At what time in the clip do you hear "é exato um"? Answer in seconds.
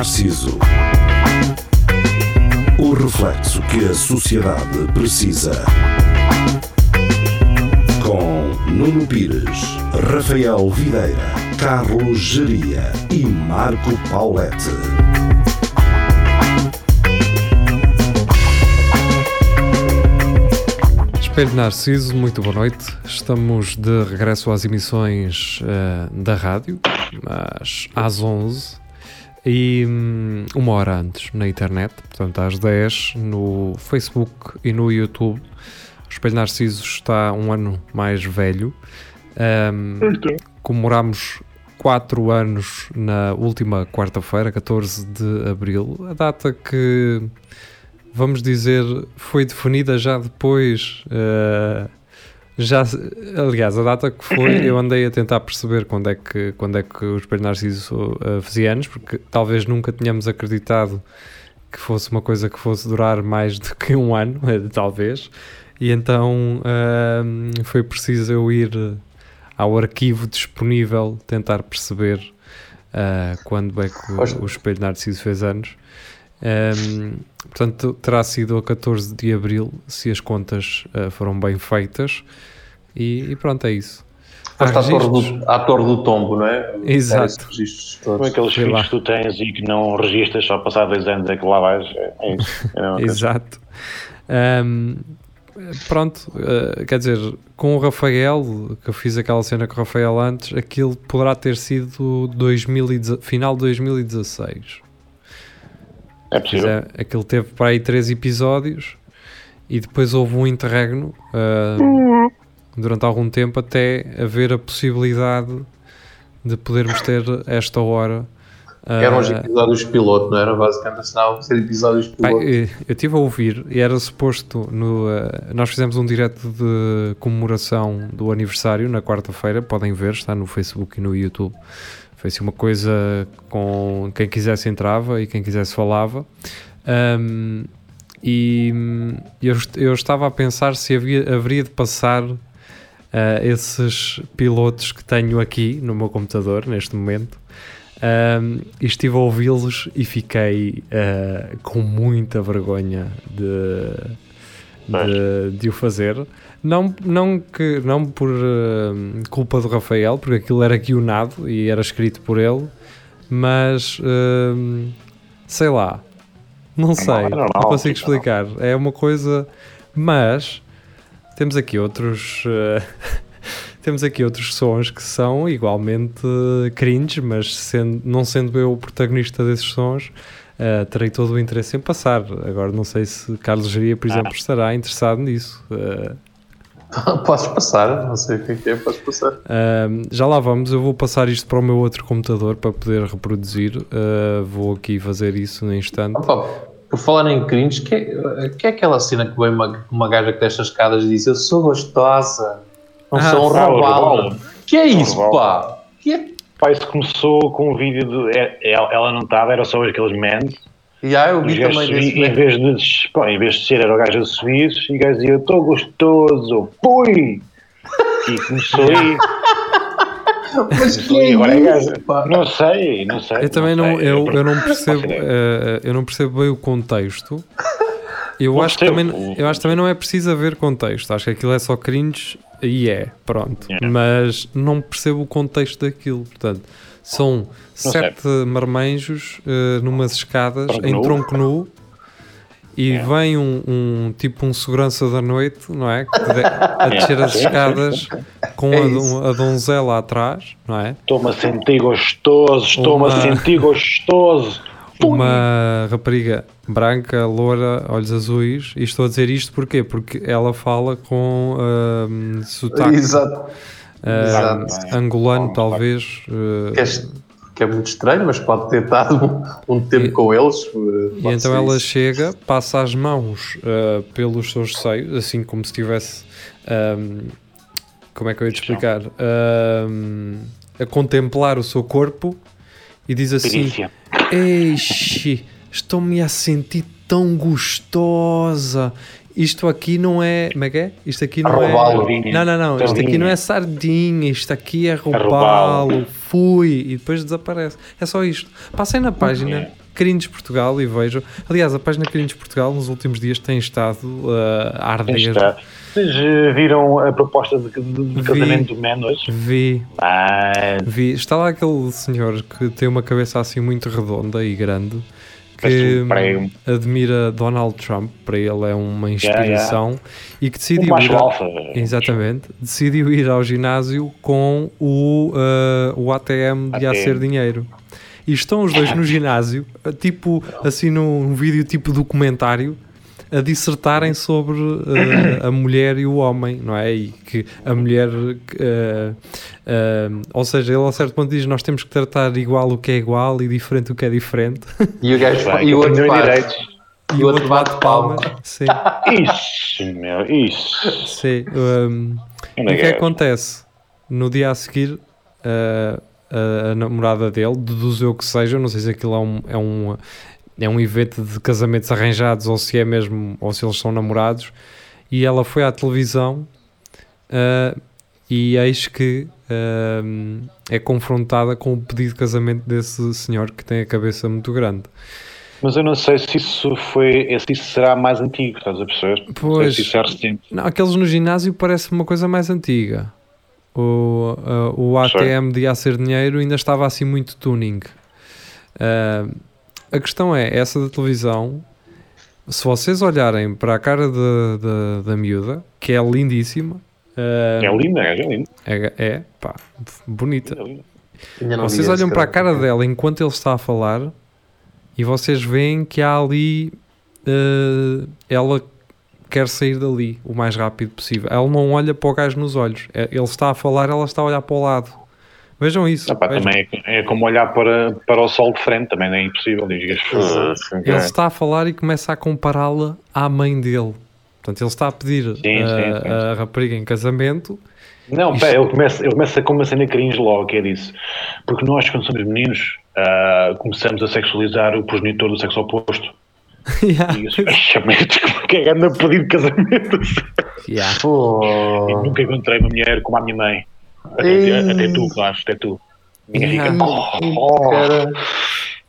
92.76-94.96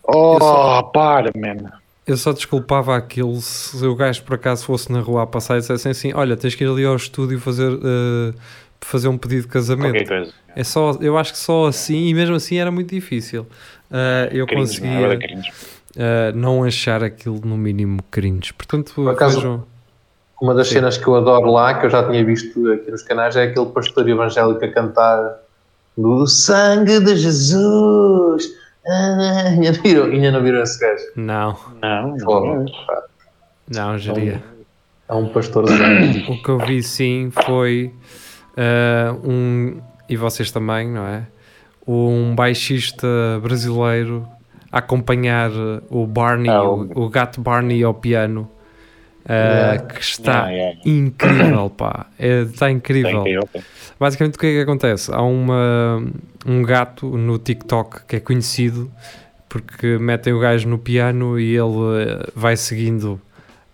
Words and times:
oh, 0.03 0.83
para, 0.91 1.31
man. 1.35 1.71
Eu 2.05 2.17
só 2.17 2.33
desculpava 2.33 2.95
aquilo 2.95 3.39
se 3.41 3.85
o 3.85 3.95
gajo 3.95 4.23
por 4.23 4.35
acaso 4.35 4.65
fosse 4.65 4.91
na 4.91 4.99
rua 4.99 5.23
a 5.23 5.27
passar 5.27 5.57
e 5.57 5.59
dissessem 5.59 5.91
assim: 5.91 6.13
Olha, 6.13 6.35
tens 6.35 6.55
que 6.55 6.63
ir 6.63 6.67
ali 6.69 6.83
ao 6.83 6.95
estúdio 6.95 7.39
fazer, 7.39 7.71
eh, 7.73 8.33
fazer 8.81 9.07
um 9.07 9.17
pedido 9.17 9.43
de 9.43 9.47
casamento. 9.47 10.11
É 10.55 10.63
só, 10.63 10.97
eu 10.99 11.17
acho 11.17 11.31
que 11.33 11.39
só 11.39 11.67
assim, 11.67 12.07
e 12.07 12.13
mesmo 12.13 12.35
assim 12.35 12.57
era 12.57 12.71
muito 12.71 12.89
difícil. 12.93 13.45
Eh, 13.91 14.29
eu 14.33 14.45
Cringe, 14.47 14.81
não 14.81 14.87
é? 14.89 14.93
conseguia 14.93 15.05
Era 15.05 15.17
cringe. 15.17 15.51
eh, 15.95 16.31
não 16.33 16.63
achar 16.63 17.03
aquilo 17.03 17.39
no 17.45 17.55
mínimo 17.57 18.01
cringe. 18.09 18.51
Portanto, 18.53 19.07
acaso- 19.09 19.35
vejam. 19.37 19.70
Uma 20.41 20.53
das 20.55 20.67
Sim. 20.67 20.75
cenas 20.75 20.97
que 20.97 21.07
eu 21.07 21.15
adoro 21.15 21.51
lá, 21.51 21.75
que 21.79 21.85
eu 21.85 21.89
já 21.89 22.07
tinha 22.09 22.23
visto 22.25 22.69
aqui 22.71 22.89
nos 22.91 23.03
canais, 23.03 23.35
é 23.35 23.43
aquele 23.43 23.67
pastor 23.67 24.07
evangélico 24.09 24.63
a 24.65 24.67
cantar 24.71 25.37
do 25.97 26.25
sangue 26.27 26.99
de 26.99 27.15
Jesus. 27.15 28.47
Ah, 28.87 29.43
ainda, 29.49 29.71
não 29.73 29.81
viram, 29.83 30.05
ainda 30.05 30.31
não 30.31 30.41
viram 30.41 30.63
esse 30.63 30.79
gajo? 30.79 31.03
Não, 31.15 31.55
Não, 31.81 32.17
não. 32.17 32.65
pá, 32.87 33.03
não, 33.71 33.97
geria. 33.97 34.41
É 35.07 35.13
um 35.13 35.27
pastorzinho. 35.29 36.31
O 36.33 36.41
que 36.41 36.49
eu 36.49 36.57
vi 36.57 36.81
sim 36.81 37.29
foi 37.45 37.93
eh, 38.57 39.13
um, 39.23 39.79
e 40.09 40.15
vocês 40.17 40.49
também, 40.51 40.89
não 40.89 41.05
é? 41.05 41.27
Um 41.87 42.33
baixista 42.33 43.07
brasileiro 43.43 44.25
a 44.71 44.77
acompanhar 44.79 45.51
o 45.89 46.07
Barney, 46.07 46.49
Ah, 46.49 46.63
o- 46.63 47.03
o 47.05 47.09
gato 47.09 47.39
Barney 47.41 47.83
ao 47.83 47.93
piano, 47.93 48.49
eh, 49.25 49.33
Yeah. 49.73 49.83
que 49.83 50.01
está 50.01 50.45
Ah, 50.45 50.53
é. 50.53 50.77
incrível, 50.85 51.69
pá, 51.69 52.07
é, 52.19 52.41
está 52.41 52.69
incrível. 52.71 53.21
ok. 53.21 53.61
Basicamente 53.99 54.35
o 54.35 54.39
que 54.39 54.47
é 54.47 54.51
que 54.53 54.59
acontece? 54.61 55.11
Há 55.13 55.21
uma, 55.21 56.03
um 56.45 56.63
gato 56.63 57.05
no 57.17 57.37
TikTok 57.37 58.05
que 58.07 58.15
é 58.15 58.19
conhecido 58.19 58.91
porque 59.47 59.97
metem 59.99 60.33
o 60.33 60.39
gajo 60.39 60.67
no 60.67 60.77
piano 60.79 61.39
e 61.39 61.55
ele 61.55 62.03
eh, 62.07 62.29
vai 62.35 62.55
seguindo. 62.57 63.19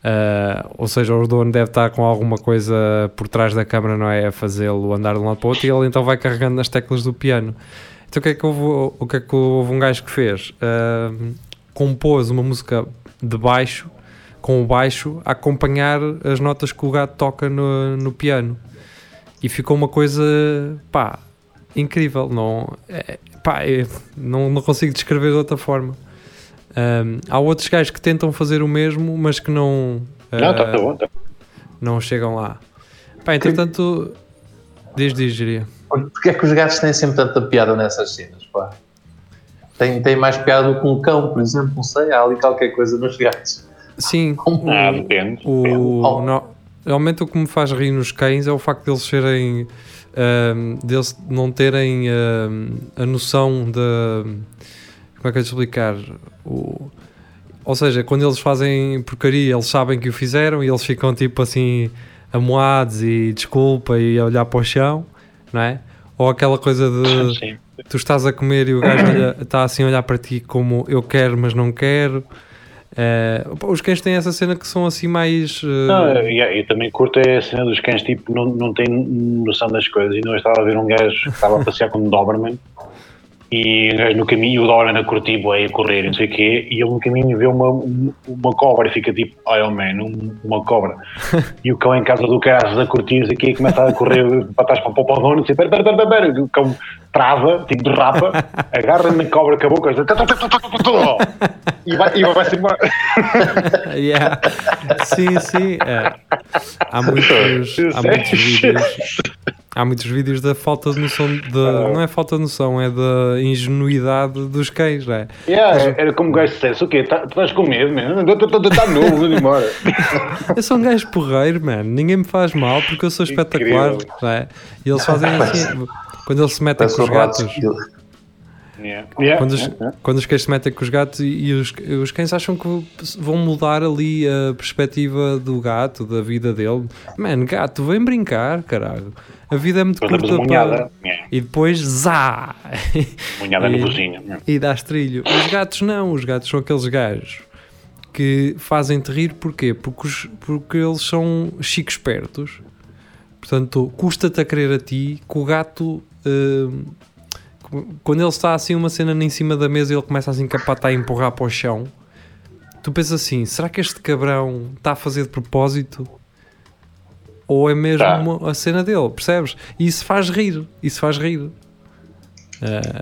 eh, 0.03 0.65
ou 0.77 0.87
seja, 0.87 1.13
o 1.15 1.27
dono 1.27 1.51
deve 1.51 1.69
estar 1.69 1.89
com 1.91 2.03
alguma 2.03 2.37
coisa 2.37 2.75
por 3.15 3.27
trás 3.27 3.53
da 3.53 3.63
câmara, 3.65 3.97
não 3.97 4.09
é? 4.09 4.27
A 4.27 4.31
fazê-lo 4.31 4.93
andar 4.93 5.13
de 5.13 5.19
um 5.19 5.25
lado 5.25 5.37
para 5.37 5.47
o 5.47 5.49
outro 5.49 5.65
e 5.65 5.69
ele 5.71 5.87
então 5.87 6.03
vai 6.03 6.17
carregando 6.17 6.55
nas 6.55 6.67
teclas 6.69 7.03
do 7.03 7.13
piano. 7.13 7.55
Então 8.09 8.19
o 8.19 8.23
que 8.23 8.29
é 8.29 8.33
que 8.33 8.45
houve, 8.45 8.93
o 8.99 9.05
que 9.07 9.17
é 9.17 9.19
que 9.19 9.35
houve 9.35 9.71
um 9.73 9.79
gajo 9.79 10.03
que 10.03 10.11
fez? 10.11 10.53
Eh, 10.61 11.11
compôs 11.73 12.29
uma 12.29 12.41
música 12.43 12.85
de 13.21 13.37
baixo, 13.37 13.89
com 14.41 14.61
o 14.61 14.65
baixo, 14.65 15.21
a 15.25 15.31
acompanhar 15.31 15.99
as 16.23 16.39
notas 16.39 16.71
que 16.71 16.85
o 16.85 16.91
gato 16.91 17.15
toca 17.15 17.49
no, 17.49 17.97
no 17.97 18.11
piano 18.11 18.57
e 19.41 19.49
ficou 19.49 19.75
uma 19.75 19.87
coisa 19.87 20.23
pá, 20.91 21.19
incrível. 21.75 22.29
Não, 22.29 22.73
é, 22.87 23.19
pá, 23.43 23.63
é- 23.63 23.85
não, 24.15 24.49
não 24.49 24.61
consigo 24.61 24.93
descrever 24.93 25.31
de 25.31 25.37
outra 25.37 25.57
forma. 25.57 25.95
Ahm, 26.75 27.19
há 27.29 27.39
outros 27.39 27.67
gajos 27.67 27.89
que 27.91 27.99
tentam 27.99 28.31
fazer 28.31 28.61
o 28.61 28.67
mesmo, 28.67 29.17
mas 29.17 29.39
que 29.39 29.49
não, 29.49 30.01
Não, 30.31 30.49
ah, 30.49 30.53
tá, 30.53 30.71
tá 30.71 30.77
bom. 30.77 30.95
Tá. 30.95 31.07
não 31.81 31.99
chegam 31.99 32.35
lá. 32.35 32.59
Pá, 33.25 33.35
entretanto, 33.35 34.13
diz, 34.95 35.13
diz, 35.13 35.33
diria. 35.33 35.67
Porquê 35.89 36.29
é 36.29 36.33
que 36.33 36.45
os 36.45 36.51
gatos 36.53 36.79
têm 36.79 36.93
sempre 36.93 37.15
tanta 37.15 37.41
piada 37.41 37.75
nessas 37.75 38.13
cenas, 38.13 38.45
pá? 38.45 38.71
Tem, 39.77 40.01
tem 40.01 40.15
mais 40.15 40.37
piada 40.37 40.73
do 40.73 40.81
que 40.81 40.87
um 40.87 41.01
cão, 41.01 41.31
por 41.33 41.41
exemplo, 41.41 41.71
não 41.75 41.83
sei, 41.83 42.11
há 42.11 42.23
ali 42.23 42.39
qualquer 42.39 42.69
coisa 42.69 42.97
nos 42.97 43.15
gatos. 43.17 43.66
Sim, 43.97 44.35
Ah, 44.67 44.91
depende. 44.91 45.41
o, 45.45 46.01
depende. 46.03 46.25
No- 46.27 46.43
realmente 46.85 47.23
o 47.23 47.27
que 47.27 47.37
me 47.37 47.47
faz 47.47 47.71
rir 47.71 47.91
nos 47.91 48.11
cães 48.11 48.47
é 48.47 48.51
o 48.51 48.59
facto 48.59 48.85
deles 48.85 49.01
serem 49.03 49.67
ahm, 50.15 50.75
deles 50.83 51.17
não 51.29 51.51
terem 51.51 52.07
ahm, 52.09 52.69
a 52.95 53.05
noção 53.05 53.65
de 53.71 53.79
como 55.17 55.27
é 55.27 55.31
que 55.31 55.39
eu 55.39 55.43
te 55.43 55.47
explicar 55.47 55.95
o, 56.45 56.89
ou 57.65 57.75
seja, 57.75 58.03
quando 58.03 58.23
eles 58.25 58.39
fazem 58.39 59.01
porcaria 59.01 59.53
eles 59.53 59.65
sabem 59.67 59.99
que 59.99 60.07
o 60.09 60.13
fizeram 60.13 60.63
e 60.63 60.67
eles 60.69 60.83
ficam 60.83 61.13
tipo 61.13 61.41
assim 61.41 61.89
amoados 62.31 63.01
e 63.03 63.33
desculpa 63.33 63.99
e 63.99 64.17
a 64.19 64.25
olhar 64.25 64.45
para 64.45 64.59
o 64.59 64.63
chão 64.63 65.05
não 65.51 65.61
é? 65.61 65.79
ou 66.17 66.29
aquela 66.29 66.57
coisa 66.57 66.89
de 66.89 67.37
Sim. 67.39 67.57
tu 67.89 67.97
estás 67.97 68.25
a 68.25 68.31
comer 68.33 68.69
e 68.69 68.73
o 68.73 68.81
gajo 68.81 69.05
olha- 69.07 69.35
está 69.41 69.63
assim 69.63 69.83
a 69.83 69.87
olhar 69.87 70.03
para 70.03 70.17
ti 70.17 70.39
como 70.39 70.85
eu 70.87 71.01
quero 71.03 71.37
mas 71.37 71.53
não 71.53 71.71
quero 71.71 72.23
Pá, 73.59 73.67
os 73.67 73.81
cães 73.81 74.01
têm 74.01 74.13
essa 74.13 74.31
cena 74.31 74.55
que 74.55 74.67
são 74.67 74.85
assim 74.85 75.07
mais 75.07 75.61
eh, 75.63 75.87
Não, 75.87 76.07
eu, 76.09 76.53
eu 76.55 76.65
também 76.67 76.89
curto 76.89 77.19
é 77.19 77.37
a 77.37 77.41
cena 77.41 77.65
dos 77.65 77.79
cães, 77.79 78.01
tipo, 78.01 78.33
não, 78.33 78.45
não 78.45 78.73
têm 78.73 78.87
noção 78.87 79.67
das 79.67 79.87
coisas. 79.87 80.15
E 80.15 80.21
não 80.21 80.35
estava 80.35 80.61
a 80.61 80.63
ver 80.63 80.77
um 80.77 80.87
gajo 80.87 81.23
que 81.23 81.29
estava 81.29 81.61
a 81.61 81.65
passear 81.65 81.89
com 81.89 81.99
um 81.99 82.09
Doberman 82.09 82.57
E 83.49 83.91
o 83.93 83.97
gajo 83.97 84.17
no 84.17 84.25
caminho, 84.25 84.63
o 84.63 84.67
Dora 84.67 84.91
na 84.91 85.03
curtir, 85.05 85.37
bué, 85.37 85.65
a 85.65 85.69
correr, 85.69 86.03
não 86.03 86.13
sei 86.13 86.25
o 86.27 86.29
quê, 86.29 86.67
e 86.69 86.75
ele 86.81 86.89
no 86.89 86.99
caminho 86.99 87.37
vê 87.37 87.47
uma, 87.47 87.69
uma 88.27 88.51
cobra 88.51 88.89
e 88.89 88.91
fica 88.91 89.13
tipo, 89.13 89.35
Iron 89.55 89.71
Man, 89.71 90.03
um- 90.03 90.35
uma 90.43 90.63
cobra. 90.65 90.97
E 91.63 91.71
o 91.71 91.77
cão 91.77 91.95
em 91.95 92.03
casa 92.03 92.23
do 92.23 92.39
carro 92.41 92.79
a 92.79 92.85
curtir, 92.85 93.19
não 93.21 93.27
sei 93.27 93.35
o 93.35 93.39
quê, 93.39 93.53
começa 93.55 93.85
a 93.87 93.93
correr 93.93 94.25
para 94.55 94.65
trás 94.65 94.79
para 94.81 94.91
o 94.91 95.05
pau 95.05 95.21
dono, 95.21 95.39
e 95.41 95.43
diz, 95.45 95.55
pera, 95.55 95.69
pera, 95.69 95.83
pera, 95.83 96.09
pera, 96.09 96.41
o 96.43 96.49
cão 96.49 96.75
trava, 97.13 97.65
tipo 97.69 97.83
derrapa, 97.83 98.31
agarra 98.73 99.11
na 99.11 99.25
cobra 99.25 99.57
com 99.57 99.67
a 99.67 99.69
boca, 99.69 99.93
e 101.85 101.95
vai, 101.95 102.17
e 102.17 102.23
vai-se 102.25 102.55
embora. 102.55 102.77
Yeah. 103.95 104.39
Sim, 105.05 105.39
sim. 105.39 105.77
é. 105.85 106.13
Há 106.91 107.01
muitos, 107.01 107.79
há 107.95 108.01
muitos 108.01 108.31
vídeos. 108.39 109.17
Há 109.77 109.85
muitos 109.85 110.05
vídeos 110.05 110.41
da 110.41 110.55
falta 110.55 110.89
de 110.91 110.99
noção 110.99 111.27
de. 111.27 111.51
Não 111.53 112.01
é 112.01 112.07
falta 112.07 112.35
de 112.35 112.41
noção, 112.41 112.81
é 112.81 112.89
da 112.89 113.39
ingenuidade 113.39 114.47
dos 114.47 114.71
cães, 114.71 115.05
não 115.05 115.13
é? 115.13 115.27
Yeah, 115.47 115.93
era 115.95 116.11
como 116.13 116.29
o 116.29 116.31
gajo 116.31 116.51
dissesse, 116.51 116.83
o 116.83 116.87
quê? 116.87 117.03
Tá- 117.03 117.19
Tu 117.19 117.29
estás 117.29 117.51
com 117.51 117.61
medo, 117.61 117.93
mano? 117.93 118.21
Está 118.67 118.87
novo, 118.87 119.17
vou 119.17 119.27
embora. 119.27 119.71
Eu 120.57 120.63
sou 120.63 120.77
um 120.77 120.81
gajo 120.81 121.07
porreiro, 121.11 121.63
mano. 121.63 121.83
Ninguém 121.83 122.17
me 122.17 122.23
faz 122.23 122.55
mal 122.55 122.81
porque 122.81 123.05
eu 123.05 123.11
sou 123.11 123.23
espetacular, 123.23 123.93
Incrível. 123.93 124.15
não 124.19 124.29
é? 124.29 124.47
E 124.83 124.89
eles 124.89 125.05
fazem 125.05 125.29
assim. 125.29 125.87
Quando 126.25 126.41
eles 126.41 126.53
se 126.53 126.63
metem 126.63 126.79
Parece 126.87 126.95
com 126.97 127.03
os 127.03 127.09
gatos. 127.09 127.45
Yeah. 128.79 129.07
Yeah, 129.19 129.37
Quando 129.39 129.51
os, 129.53 129.61
yeah, 129.61 129.93
quando 130.03 130.17
os 130.17 130.25
cães 130.25 130.43
se 130.43 130.49
metem 130.51 130.71
com 130.71 130.83
os 130.83 130.89
gatos 130.89 131.19
e, 131.19 131.25
e 131.27 131.53
os, 131.53 131.73
os 132.03 132.11
cães 132.11 132.31
acham 132.31 132.55
que 132.55 132.67
vão 133.17 133.37
mudar 133.37 133.81
ali 133.83 134.27
a 134.27 134.53
perspectiva 134.53 135.39
do 135.39 135.59
gato, 135.59 136.05
da 136.05 136.21
vida 136.21 136.53
dele. 136.53 136.85
Mano, 137.17 137.45
gato, 137.45 137.83
vem 137.83 138.03
brincar, 138.03 138.61
caralho. 138.63 139.13
A 139.49 139.55
vida 139.55 139.79
é 139.79 139.83
muito 139.83 139.99
Depois 139.99 140.21
curta 140.21 140.45
para... 140.47 140.89
E 141.31 141.41
depois, 141.41 141.79
zá! 141.79 142.55
Munhada 143.39 143.67
E- 143.69 143.79
no 143.79 143.87
yeah. 143.89 144.39
e 144.45 144.59
dás 144.59 144.83
trilho. 144.83 145.23
Os 145.25 145.47
gatos 145.51 145.81
não, 145.81 146.11
os 146.11 146.23
gatos 146.25 146.49
são 146.49 146.59
aqueles 146.59 146.85
gajos 146.87 147.39
que 148.13 148.55
fazem-te 148.57 149.11
rir 149.11 149.33
porquê? 149.35 149.73
Porque, 149.73 150.07
os- 150.07 150.29
porque 150.41 150.77
eles 150.77 151.01
são 151.01 151.51
chico 151.61 151.89
espertos. 151.89 152.59
Portanto, 153.39 153.91
custa-te 153.95 154.41
a 154.41 154.45
querer 154.45 154.71
a 154.73 154.79
ti 154.79 155.21
que 155.27 155.37
o 155.37 155.45
gato. 155.45 156.03
hum, 156.25 156.83
quando 158.03 158.21
ele 158.21 158.29
está 158.29 158.53
assim 158.53 158.75
uma 158.75 158.89
cena 158.89 159.11
em 159.23 159.29
cima 159.29 159.55
da 159.57 159.67
mesa 159.69 159.93
e 159.93 159.95
ele 159.95 160.01
começa 160.03 160.31
assim 160.31 160.47
capata 160.47 160.87
a 160.87 160.93
empurrar 160.93 161.31
para 161.31 161.45
o 161.45 161.49
chão, 161.49 161.85
tu 162.81 162.91
pensas 162.91 163.13
assim: 163.21 163.45
será 163.45 163.67
que 163.69 163.81
este 163.81 163.99
cabrão 163.99 164.71
está 164.77 164.91
a 164.93 164.95
fazer 164.95 165.23
de 165.23 165.29
propósito? 165.29 166.07
Ou 167.47 167.69
é 167.69 167.75
mesmo 167.75 167.99
Tá. 168.05 168.17
uma- 168.19 168.51
a 168.51 168.53
cena 168.53 168.83
dele, 168.83 169.09
percebes? 169.09 169.55
E 169.79 169.87
isso 169.87 170.03
faz 170.03 170.29
rir, 170.29 170.67
isso 170.83 170.99
faz 170.99 171.17
rir. 171.17 171.39
Uh, 171.39 171.51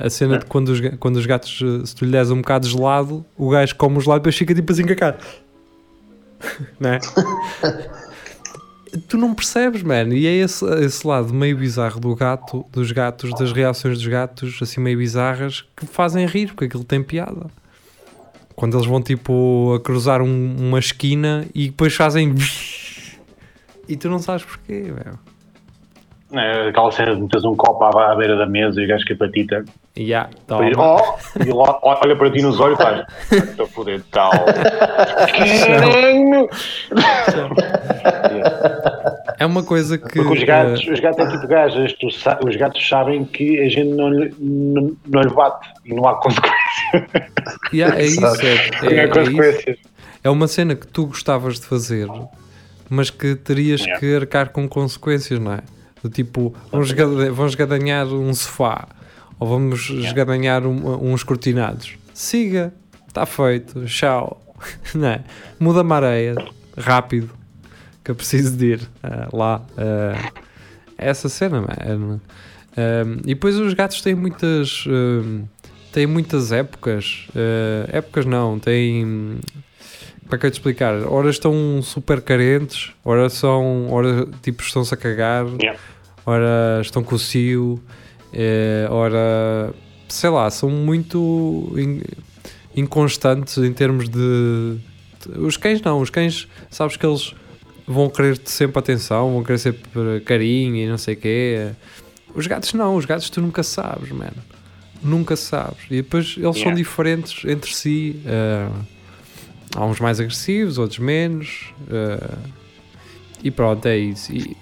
a 0.05 0.09
cena 0.09 0.37
de 0.37 0.45
quando 0.45 0.69
os, 0.69 0.79
quando 0.99 1.15
os 1.15 1.25
gatos, 1.25 1.61
uh, 1.61 1.85
se 1.87 1.95
tu 1.95 2.03
lhe 2.05 2.11
des 2.11 2.29
um 2.29 2.37
bocado 2.41 2.67
de 2.67 2.73
gelado, 2.75 3.25
o 3.37 3.49
gajo 3.49 3.73
come 3.75 3.97
o 3.97 4.01
gelado 4.01 4.17
e 4.17 4.21
depois 4.21 4.35
fica 4.35 4.53
tipo 4.53 4.71
assim 4.71 4.85
com 4.85 4.91
a 4.91 4.95
cara. 4.95 5.17
não 6.79 6.89
é? 6.89 6.99
tu 8.97 9.17
não 9.17 9.33
percebes, 9.33 9.81
mano. 9.83 10.13
E 10.13 10.25
é 10.27 10.31
esse, 10.33 10.65
esse 10.83 11.05
lado 11.05 11.33
meio 11.33 11.57
bizarro 11.57 11.99
do 11.99 12.15
gato, 12.15 12.65
dos 12.71 12.91
gatos, 12.91 13.31
das 13.37 13.51
reações 13.51 13.97
dos 13.97 14.07
gatos, 14.07 14.57
assim 14.61 14.79
meio 14.81 14.97
bizarras, 14.97 15.65
que 15.75 15.85
fazem 15.85 16.25
rir, 16.25 16.47
porque 16.47 16.65
aquilo 16.65 16.83
tem 16.83 17.01
piada. 17.03 17.47
Quando 18.55 18.77
eles 18.77 18.87
vão 18.87 19.01
tipo 19.01 19.73
a 19.75 19.79
cruzar 19.81 20.21
um- 20.21 20.55
uma 20.57 20.79
esquina 20.79 21.45
e 21.53 21.67
depois 21.67 21.93
fazem. 21.95 22.33
E 23.87 23.95
tu 23.95 24.09
não 24.09 24.17
sabes 24.17 24.43
porquê, 24.43 24.81
velho. 24.81 25.19
É, 26.37 26.69
aquela 26.69 26.91
cena 26.91 27.15
de 27.15 27.21
meteres 27.21 27.45
um 27.45 27.55
copo 27.55 27.83
à, 27.83 28.11
à 28.11 28.15
beira 28.15 28.35
da 28.37 28.45
mesa 28.45 28.81
e 28.81 28.85
o 28.85 28.87
gajo 28.87 29.05
que 29.05 29.13
apatita. 29.13 29.63
E 29.95 30.07
Depois, 30.47 30.75
toma. 30.75 30.95
oh, 31.01 31.39
e 31.39 31.43
ele 31.43 31.53
ó- 31.53 31.79
olha 31.81 32.15
para 32.15 32.31
ti 32.31 32.41
nos 32.41 32.59
olhos 32.59 32.79
e 32.79 32.83
faz. 32.83 33.05
Estou 33.31 33.65
a 33.65 33.69
foder 33.69 34.01
tal. 34.11 34.31
Caralho! 34.31 36.49
É 39.39 39.45
uma 39.45 39.63
coisa 39.63 39.97
que. 39.97 40.15
Porque 40.21 40.37
os 40.39 40.43
gatos, 40.43 40.85
uh, 40.87 40.91
os 40.93 40.99
gatos 40.99 41.25
é 41.25 41.29
tipo 41.31 41.47
gajas, 41.47 41.93
tu 41.93 42.07
os 42.07 42.55
gatos 42.55 42.87
sabem 42.87 43.25
que 43.25 43.59
a 43.61 43.69
gente 43.69 43.89
não, 43.91 44.09
lhe- 44.09 44.33
não, 44.39 44.95
não 45.07 45.21
lhe 45.21 45.33
bate 45.33 45.67
e 45.85 45.93
não 45.93 46.07
há 46.07 46.15
consequências. 46.15 46.55
yeah, 47.73 47.97
é 47.99 48.05
isso. 48.05 48.25
É, 48.25 48.93
é, 48.93 48.99
é 48.99 49.03
isso. 49.05 49.13
consequências. 49.13 49.77
É 50.23 50.29
uma 50.29 50.47
cena 50.47 50.75
que 50.75 50.87
tu 50.87 51.05
gostavas 51.07 51.59
de 51.59 51.65
fazer, 51.67 52.07
mas 52.89 53.09
que 53.09 53.35
terias 53.35 53.81
Yeah. 53.81 53.99
que 53.99 54.15
arcar 54.15 54.49
com 54.49 54.67
consequências, 54.67 55.39
não 55.39 55.53
é? 55.53 55.59
Do 56.05 56.09
tipo, 56.11 56.53
vamos, 56.71 56.89
esgada- 56.89 57.31
vamos 57.31 57.53
esgadanhar 57.53 58.05
um 58.05 58.31
sofá 58.31 58.87
ou 59.39 59.47
vamos 59.47 59.89
esgadanhar 59.89 60.63
um- 60.63 61.11
uns 61.11 61.23
cortinados. 61.23 61.93
Siga, 62.13 62.71
está 63.07 63.25
feito, 63.25 63.83
tchau. 63.85 64.39
Não 64.93 65.07
é? 65.07 65.23
Muda-me 65.59 65.91
a 65.93 65.95
areia, 65.95 66.35
rápido, 66.77 67.31
que 68.03 68.11
eu 68.11 68.15
preciso 68.15 68.55
de 68.55 68.65
ir 68.73 68.81
ah, 69.01 69.27
lá. 69.33 69.61
ah, 69.79 70.31
essa 70.95 71.27
cena, 71.27 71.61
mano. 71.61 72.21
Um, 72.77 73.13
e 73.23 73.33
depois 73.33 73.55
os 73.57 73.73
gatos 73.73 73.99
têm 74.01 74.13
muitas. 74.13 74.85
um, 74.87 75.45
têm 75.91 76.05
muitas 76.05 76.51
épocas. 76.51 77.27
uh, 77.31 77.89
épocas 77.91 78.27
não, 78.27 78.59
têm. 78.59 79.39
Para 80.29 80.37
que 80.37 80.45
eu 80.45 80.51
te 80.51 80.55
explicar? 80.55 80.93
Ora 81.07 81.29
estão 81.29 81.81
super 81.81 82.21
carentes, 82.21 82.91
ora 83.03 83.27
são. 83.29 83.87
Ora 83.91 84.27
tipo 84.41 84.61
estão-se 84.61 84.93
a 84.93 84.97
cagar, 84.97 85.45
Yeah. 85.59 85.79
Ora 86.25 86.79
estão 86.81 87.03
com 87.03 87.15
o 87.15 87.19
cio, 87.19 87.81
eh, 88.33 88.87
ora. 88.89 89.73
sei 90.09 90.29
lá, 90.29 90.49
são 90.49 90.69
muito 90.69 91.73
in- 91.77 92.01
inconstantes 92.75 93.57
em 93.57 93.71
termos 93.73 94.07
de. 94.09 94.77
Os 95.37 95.57
cães 95.57 95.81
não, 95.81 95.99
os 96.01 96.09
cães, 96.09 96.47
sabes 96.69 96.97
que 96.97 97.05
eles 97.05 97.33
vão 97.87 98.09
querer-te 98.09 98.49
sempre 98.51 98.77
atenção, 98.79 99.33
vão 99.33 99.43
querer 99.43 99.57
sempre 99.59 100.19
carinho 100.21 100.75
e 100.75 100.87
não 100.87 100.97
sei 100.97 101.15
o 101.15 101.17
quê. 101.17 101.69
Os 102.35 102.45
gatos 102.47 102.73
não, 102.73 102.95
os 102.95 103.05
gatos 103.05 103.29
tu 103.29 103.41
nunca 103.41 103.63
sabes, 103.63 104.11
mano. 104.11 104.35
Nunca 105.01 105.35
sabes. 105.35 105.79
E 105.89 105.97
depois 105.97 106.35
eles 106.37 106.43
são 106.55 106.71
Yeah. 106.71 106.75
diferentes 106.75 107.43
entre 107.45 107.73
si. 107.73 108.21
eh, 108.25 108.67
há 109.75 109.85
uns 109.85 109.99
mais 109.99 110.19
agressivos, 110.19 110.77
outros 110.77 110.99
menos. 110.99 111.73
eh, 111.89 112.37
e 113.43 113.51
pronto, 113.51 113.85
é 113.87 113.97
isso. 113.97 114.31
E, 114.33 114.55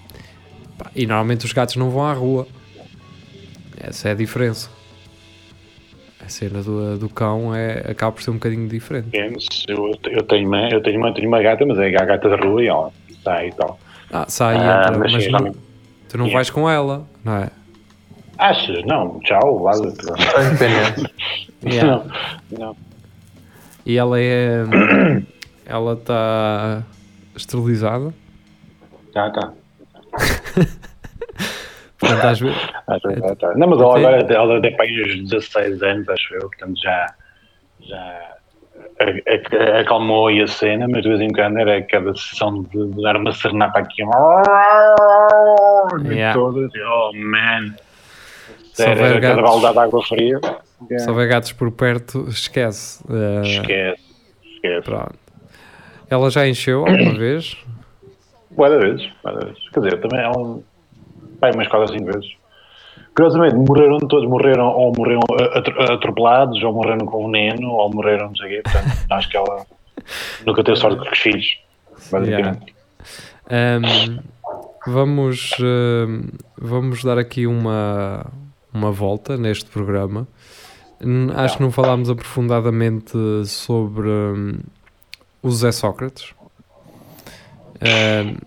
pá, 0.83 0.91
e 0.95 1.05
normalmente 1.05 1.45
os 1.45 1.53
gatos 1.53 1.75
não 1.75 1.89
vão 1.89 2.05
à 2.05 2.13
rua. 2.13 2.47
Essa 3.79 4.09
é 4.09 4.11
a 4.11 4.15
diferença. 4.15 4.69
A 6.25 6.29
cena 6.29 6.61
do, 6.63 6.97
do 6.97 7.09
cão 7.09 7.53
é, 7.53 7.83
acaba 7.91 8.13
por 8.13 8.23
ser 8.23 8.29
um 8.31 8.35
bocadinho 8.35 8.67
diferente. 8.67 9.09
É, 9.17 9.27
Eu, 9.67 9.91
eu, 10.05 10.23
tenho 10.23 10.47
uma, 10.47 10.69
eu 10.69 10.81
tenho, 10.81 10.97
uma, 10.97 11.13
tenho 11.13 11.27
uma 11.27 11.41
gata, 11.41 11.65
mas 11.65 11.77
é 11.79 11.87
a 11.87 12.05
gata 12.05 12.29
da 12.29 12.37
rua 12.37 12.63
e 12.63 12.67
ela 12.67 12.91
sai 13.23 13.49
e 13.49 13.51
tal. 13.53 13.77
Ah, 14.11 14.25
sai 14.29 14.55
Ah, 14.55 14.85
entra, 14.87 14.97
mas 14.99 15.11
mas 15.11 15.23
não- 15.25 15.39
realmente. 15.39 15.57
tu 16.07 16.17
não 16.17 16.25
Yeah. 16.25 16.37
vais 16.37 16.49
com 16.49 16.69
ela, 16.69 17.05
não 17.25 17.35
é? 17.35 17.49
Achas? 18.37 18.85
Não, 18.85 19.19
tchau, 19.21 19.63
vaza. 19.63 19.93
Yeah. 21.65 22.03
Não, 22.51 22.57
não. 22.59 22.77
E 23.85 23.97
ela 23.97 24.19
é. 24.19 24.63
ela 25.65 25.93
está 25.93 26.83
esterilizada. 27.35 28.13
Tá, 29.13 29.29
tá. 29.29 29.53
Portanto, 31.99 32.25
às 32.25 32.39
vezes. 32.39 32.57
Não, 33.55 33.67
mas 33.67 33.79
ela 33.79 33.97
agora 33.97 34.33
ela 34.33 34.61
tem 34.61 34.75
para 34.75 34.85
aí 34.85 35.03
uns 35.03 35.29
16 35.29 35.81
anos, 35.83 36.09
acho 36.09 36.33
eu, 36.35 36.41
portanto 36.41 36.77
já, 36.81 37.13
já 37.79 38.33
acalmou 39.79 40.27
aí 40.27 40.41
a 40.41 40.47
cena, 40.47 40.87
mas 40.87 41.03
de 41.03 41.09
vez 41.09 41.21
em 41.21 41.31
quando 41.31 41.57
era 41.57 41.81
cada 41.83 42.13
sessão 42.15 42.63
de, 42.63 42.87
de 42.91 43.01
dar 43.01 43.15
uma 43.15 43.31
serenata 43.31 43.79
aqui. 43.79 44.03
Yeah. 46.03 46.33
Todas, 46.33 46.71
oh 46.75 47.11
man. 47.15 47.75
Se 48.73 48.83
Era, 48.83 49.21
cada 49.21 49.71
de 49.73 49.79
água 49.79 50.03
fria. 50.03 50.39
Se 50.97 51.09
houver 51.09 51.27
gatos 51.27 51.53
por 51.53 51.71
perto, 51.71 52.27
esquece. 52.27 53.03
Eh, 53.09 53.41
Esquece, 53.43 54.01
esquece. 54.55 54.81
pronto. 54.81 55.15
Ela 56.09 56.29
já 56.29 56.47
encheu 56.47 56.85
alguma 56.85 57.13
vez? 57.13 57.55
Boa 58.55 58.79
vezes, 58.79 59.09
boa 59.23 59.39
vezes. 59.39 59.69
Quer 59.69 59.79
dizer, 59.81 60.01
também 60.01 60.19
ela. 60.19 60.59
Pai, 61.39 61.51
umas 61.53 61.67
4 61.67 61.81
ou 61.81 61.99
5 61.99 62.05
vezes. 62.13 62.31
Curiosamente, 63.15 63.55
morreram 63.55 63.97
todos, 63.99 64.27
morreram 64.27 64.67
ou 64.69 64.91
morreram 64.95 65.21
atro- 65.53 65.81
atropelados, 65.93 66.63
ou 66.63 66.73
morreram 66.73 67.05
com 67.05 67.25
veneno, 67.31 67.69
ou 67.69 67.91
morreram 67.93 68.27
não 68.27 68.35
sei 68.35 68.45
o 68.45 68.49
quê. 68.49 68.61
Portanto, 68.63 68.97
acho 69.11 69.29
que 69.29 69.37
ela 69.37 69.65
nunca 70.45 70.63
teve 70.63 70.77
sorte 70.77 70.97
com 71.03 71.11
os 71.11 71.19
filhos. 71.19 71.57
Basicamente. 72.11 72.73
Ahm, 73.49 74.19
vamos, 74.87 75.51
vamos 76.57 77.03
dar 77.03 77.17
aqui 77.17 77.45
uma, 77.45 78.25
uma 78.73 78.91
volta 78.91 79.37
neste 79.37 79.69
programa. 79.69 80.27
Acho 81.35 81.57
que 81.57 81.63
não 81.63 81.71
falámos 81.71 82.09
aprofundadamente 82.09 83.11
sobre 83.45 84.07
hum, 84.07 84.59
o 85.41 85.51
Zé 85.51 85.71
Sócrates. 85.71 86.33
Ahm, 87.83 88.37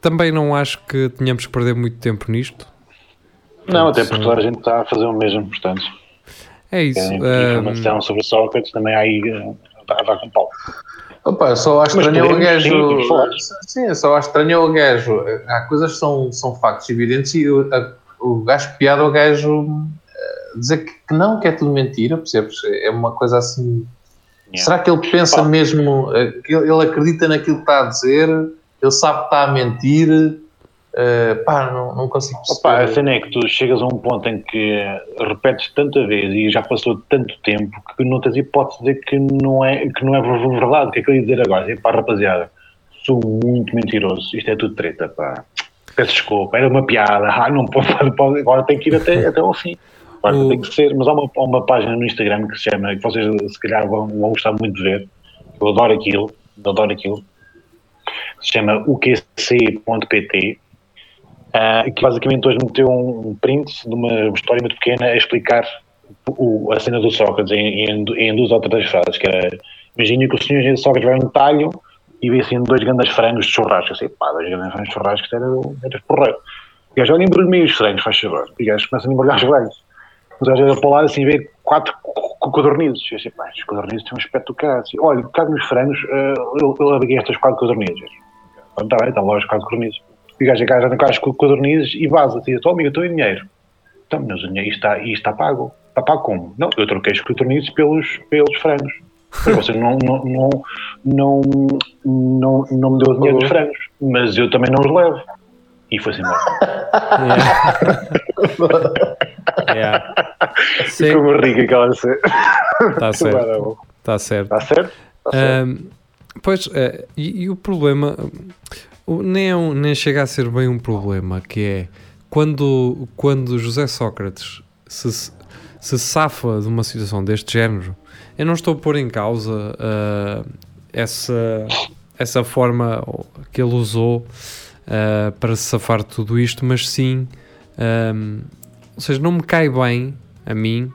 também 0.00 0.32
não 0.32 0.54
acho 0.54 0.78
que 0.86 1.08
tenhamos 1.10 1.46
que 1.46 1.52
perder 1.52 1.74
muito 1.74 1.98
tempo 1.98 2.30
nisto. 2.30 2.66
Não, 3.68 3.88
até 3.88 4.02
Sim. 4.02 4.10
porque 4.10 4.24
toda 4.24 4.40
a 4.40 4.42
gente 4.42 4.58
está 4.58 4.80
a 4.80 4.84
fazer 4.84 5.04
o 5.04 5.12
mesmo, 5.12 5.46
portanto. 5.48 5.82
É 6.70 6.82
isso. 6.82 7.00
Um, 7.00 7.16
informação 7.16 8.00
sobre 8.00 8.24
Sócrates 8.24 8.72
também 8.72 8.94
há 8.94 9.00
aí 9.00 9.20
uh, 9.20 9.56
a 9.88 10.02
dar 10.02 10.18
com 10.18 10.30
pau. 10.30 10.48
Opa, 11.24 11.54
só 11.54 11.82
acho 11.82 12.00
estranho 12.00 12.24
o 12.26 12.34
sim, 12.34 12.40
gajo. 12.40 13.30
Sim, 13.68 13.86
eu 13.86 13.94
só 13.94 14.16
acho 14.16 14.28
estranho 14.28 14.60
o 14.64 14.72
gajo. 14.72 15.24
Há 15.46 15.60
coisas 15.68 15.92
que 15.92 15.98
são, 15.98 16.32
são 16.32 16.56
factos 16.56 16.90
evidentes 16.90 17.32
e 17.34 17.48
o, 17.48 17.72
a- 17.72 17.92
o 18.20 18.42
gajo 18.42 18.76
piada 18.78 19.04
o 19.04 19.10
gajo 19.12 19.66
eh, 20.16 20.58
dizer 20.58 20.78
que, 20.78 20.92
que 21.06 21.14
não, 21.14 21.38
que 21.38 21.46
é 21.46 21.52
tudo 21.52 21.70
mentira, 21.70 22.16
percebes? 22.16 22.56
É 22.64 22.90
uma 22.90 23.12
coisa 23.12 23.38
assim. 23.38 23.86
Será 24.58 24.78
que 24.78 24.90
ele 24.90 25.00
pensa 25.10 25.36
Pá. 25.42 25.48
mesmo, 25.48 26.10
eh, 26.14 26.32
que 26.44 26.54
ele 26.54 26.82
acredita 26.82 27.26
naquilo 27.28 27.56
que 27.56 27.62
está 27.62 27.80
a 27.80 27.88
dizer? 27.88 28.28
Ele 28.28 28.90
sabe 28.90 29.18
que 29.20 29.24
está 29.24 29.42
a 29.44 29.52
mentir? 29.52 30.38
Eh, 30.94 31.34
pá, 31.46 31.70
não, 31.72 31.94
não 31.94 32.06
consigo 32.06 32.38
Opa, 32.50 32.82
a 32.82 32.86
cena 32.86 33.12
é 33.12 33.20
que 33.20 33.30
tu 33.30 33.48
chegas 33.48 33.80
a 33.80 33.86
um 33.86 33.96
ponto 33.96 34.28
em 34.28 34.42
que 34.42 34.84
repetes 35.18 35.72
tanta 35.74 36.06
vez 36.06 36.30
e 36.34 36.50
já 36.50 36.60
passou 36.60 37.00
tanto 37.08 37.34
tempo 37.42 37.70
que 37.96 38.04
não 38.04 38.20
tens 38.20 38.36
hipótese 38.36 38.78
de 38.84 38.92
dizer 38.92 39.04
que 39.06 39.18
não 39.18 39.64
é, 39.64 39.88
que 39.88 40.04
não 40.04 40.14
é 40.14 40.20
verdade. 40.20 40.88
O 40.88 40.90
que 40.90 40.98
é 40.98 41.02
que 41.02 41.10
eu 41.10 41.14
ia 41.14 41.22
dizer 41.22 41.40
agora? 41.40 41.74
Pá, 41.82 41.92
rapaziada, 41.92 42.50
sou 43.06 43.20
muito 43.42 43.74
mentiroso. 43.74 44.36
Isto 44.36 44.50
é 44.50 44.56
tudo 44.56 44.74
treta, 44.74 45.08
pá. 45.08 45.44
Peço 45.96 46.12
desculpa, 46.12 46.58
era 46.58 46.68
uma 46.68 46.84
piada. 46.84 47.26
Ah, 47.26 47.48
não 47.50 47.64
pode- 47.64 48.40
agora 48.40 48.62
tem 48.64 48.78
que 48.78 48.90
ir 48.90 48.96
até, 48.96 49.26
até 49.26 49.40
ao 49.40 49.54
fim. 49.54 49.76
Agora 50.22 50.36
O- 50.36 50.48
tem 50.48 50.60
que 50.60 50.72
ser. 50.74 50.94
Mas 50.94 51.08
há 51.08 51.12
uma, 51.12 51.30
há 51.36 51.42
uma 51.42 51.64
página 51.66 51.96
no 51.96 52.04
Instagram 52.04 52.46
que 52.48 52.56
se 52.56 52.70
chama, 52.70 52.94
que 52.94 53.02
vocês 53.02 53.26
se 53.52 53.58
calhar 53.60 53.88
vão, 53.88 54.06
vão 54.08 54.30
gostar 54.30 54.52
muito 54.52 54.74
de 54.74 54.82
ver. 54.82 55.08
Eu 55.60 55.68
adoro 55.68 55.92
aquilo, 55.92 56.30
eu 56.64 56.70
adoro 56.70 56.92
aquilo. 56.92 57.24
Se 58.40 58.52
chama 58.52 58.82
uqc.pt 58.86 60.58
ah, 61.54 61.84
que 61.94 62.02
basicamente 62.02 62.48
hoje 62.48 62.58
meteu 62.64 62.88
um 62.88 63.36
print 63.40 63.86
de 63.88 63.94
uma 63.94 64.10
história 64.34 64.60
muito 64.62 64.74
pequena 64.76 65.06
a 65.06 65.16
explicar 65.16 65.64
o- 66.38 66.72
a 66.72 66.80
cena 66.80 66.98
do 67.00 67.10
Sócrates 67.10 67.52
em, 67.52 67.84
em, 67.84 68.04
em 68.18 68.34
duas 68.36 68.50
ou 68.50 68.60
três 68.60 68.88
frases, 68.90 69.18
que 69.18 69.26
era 69.26 69.56
imagina 69.96 70.26
que 70.28 70.34
o 70.34 70.42
senhor 70.42 70.76
Sócrates 70.78 71.08
vai 71.08 71.14
a 71.20 71.24
um 71.24 71.28
talho 71.28 71.70
e 72.22 72.30
vê 72.30 72.40
assim 72.40 72.62
dois 72.62 72.80
grandes 72.82 73.10
frangos 73.14 73.46
de 73.46 73.52
churrasco, 73.52 73.92
assim, 73.92 74.08
pá, 74.08 74.30
dois 74.32 74.48
grandes 74.48 74.72
frangos 74.72 74.88
de 74.88 74.94
churrasco, 74.94 75.26
era, 75.36 75.44
era 75.84 76.02
porreiro. 76.08 76.38
O 76.90 76.94
gajo, 76.94 77.14
olha, 77.14 77.24
embrulhe-me 77.24 77.62
os 77.64 77.72
frangos, 77.72 78.02
faz 78.02 78.18
favor. 78.18 78.44
E 78.58 78.62
o 78.62 78.66
gajo 78.66 78.88
começa 78.88 79.08
a 79.08 79.12
embrulhar 79.12 79.36
os 79.36 79.42
frangos. 79.42 79.84
Os 80.40 80.48
gajos 80.48 80.64
olham 80.64 80.80
para 80.80 80.88
o 80.88 80.92
lado 80.92 81.04
assim, 81.04 81.24
vê 81.24 81.48
quatro 81.62 81.94
co- 82.02 82.12
co- 82.40 82.50
codornizes. 82.50 83.02
Eu 83.10 83.16
assim, 83.18 83.30
pá, 83.30 83.48
estes 83.48 83.64
codornizes 83.64 84.02
têm 84.04 84.12
um 84.14 84.18
aspecto 84.20 84.52
do 84.52 84.54
cara. 84.56 84.80
Assim, 84.80 84.98
olha, 85.00 85.22
cabe 85.34 85.52
nos 85.52 85.64
frangos, 85.66 85.98
ah, 86.10 86.34
eu, 86.60 86.74
eu 86.78 86.86
levei 86.88 87.08
aqui 87.08 87.18
estas 87.18 87.36
quatro 87.36 87.58
codornizes. 87.58 88.10
Então, 88.72 88.88
tá 88.88 88.96
bem, 89.00 89.08
estão 89.10 89.24
lá 89.26 89.36
os 89.38 89.44
quatro 89.44 89.64
codornizes. 89.66 90.00
E 90.40 90.44
o 90.44 90.46
gajo 90.46 90.62
agarra 90.64 90.88
na 90.88 90.96
caixa 90.96 91.20
com 91.20 91.32
codornizes 91.32 91.94
e 91.94 92.06
vaza. 92.08 92.38
Assim, 92.38 92.58
tua 92.58 92.72
amiga, 92.72 92.88
estou 92.88 93.04
em 93.04 93.10
dinheiro. 93.14 93.46
Então, 94.06 94.24
mas 94.28 94.42
o 94.42 94.48
dinheiro 94.48 94.70
está, 94.70 94.98
isto 94.98 95.12
está 95.12 95.32
pago. 95.32 95.72
Está 95.88 96.02
pago 96.02 96.22
como? 96.22 96.54
Não, 96.58 96.70
eu 96.76 96.86
troquei 96.86 97.12
os 97.12 97.20
codornizes 97.20 97.70
pelos, 97.70 98.18
pelos 98.30 98.56
frangos. 98.58 98.92
Mas 99.46 99.56
você 99.56 99.72
não, 99.72 99.96
não, 100.04 100.24
não, 100.24 100.50
não, 101.04 101.40
não, 102.04 102.64
não 102.70 102.90
me 102.90 102.98
deu 102.98 103.14
o 103.14 103.14
dinheiro 103.14 103.38
dos 103.38 103.48
frangos. 103.48 103.78
Mas 104.00 104.36
eu 104.36 104.50
também 104.50 104.70
não 104.70 104.80
os 104.80 104.90
levo. 104.90 105.22
E 105.92 105.98
foi-se 106.00 106.20
embora. 106.20 106.40
yeah. 109.68 109.74
Yeah. 109.74 110.14
Sim, 110.86 111.06
Ficou-me 111.08 111.40
rico 111.40 111.60
aquela 111.60 111.92
cena. 111.94 112.16
está 112.90 113.12
certo. 113.12 113.78
Está 113.98 114.18
certo. 114.18 114.54
Está 114.54 114.58
certo? 114.60 114.92
Tá 115.24 115.30
certo. 115.30 115.32
Ahm, 115.34 115.76
pois, 116.42 116.68
eh, 116.74 117.06
e, 117.16 117.42
e 117.42 117.50
o 117.50 117.56
problema 117.56 118.16
nem, 119.06 119.50
é 119.50 119.56
um- 119.56 119.74
nem 119.74 119.94
chega 119.94 120.22
a 120.22 120.26
ser 120.26 120.48
bem 120.48 120.68
um 120.68 120.78
problema, 120.78 121.40
que 121.40 121.60
é 121.62 121.88
quando, 122.30 123.06
quando 123.16 123.58
José 123.58 123.86
Sócrates 123.86 124.62
se, 124.86 125.32
se 125.80 125.98
safa 125.98 126.60
de 126.60 126.68
uma 126.68 126.82
situação 126.82 127.22
deste 127.22 127.52
género, 127.52 127.94
eu 128.38 128.46
não 128.46 128.54
estou 128.54 128.74
a 128.74 128.76
pôr 128.76 128.96
em 128.96 129.08
causa 129.08 129.76
ah, 129.78 130.42
essa, 130.92 131.66
essa 132.18 132.42
forma 132.42 133.02
que 133.52 133.60
ele 133.62 133.74
usou 133.74 134.26
ah, 134.86 135.32
para 135.38 135.56
se 135.56 135.62
safar 135.64 135.98
de 135.98 136.06
tudo 136.06 136.38
isto, 136.38 136.64
mas 136.64 136.88
sim, 136.88 137.26
ahm, 137.78 138.40
ou 138.94 139.00
seja, 139.00 139.20
não 139.20 139.32
me 139.32 139.42
cai 139.42 139.68
bem 139.68 140.14
a 140.44 140.54
mim 140.54 140.92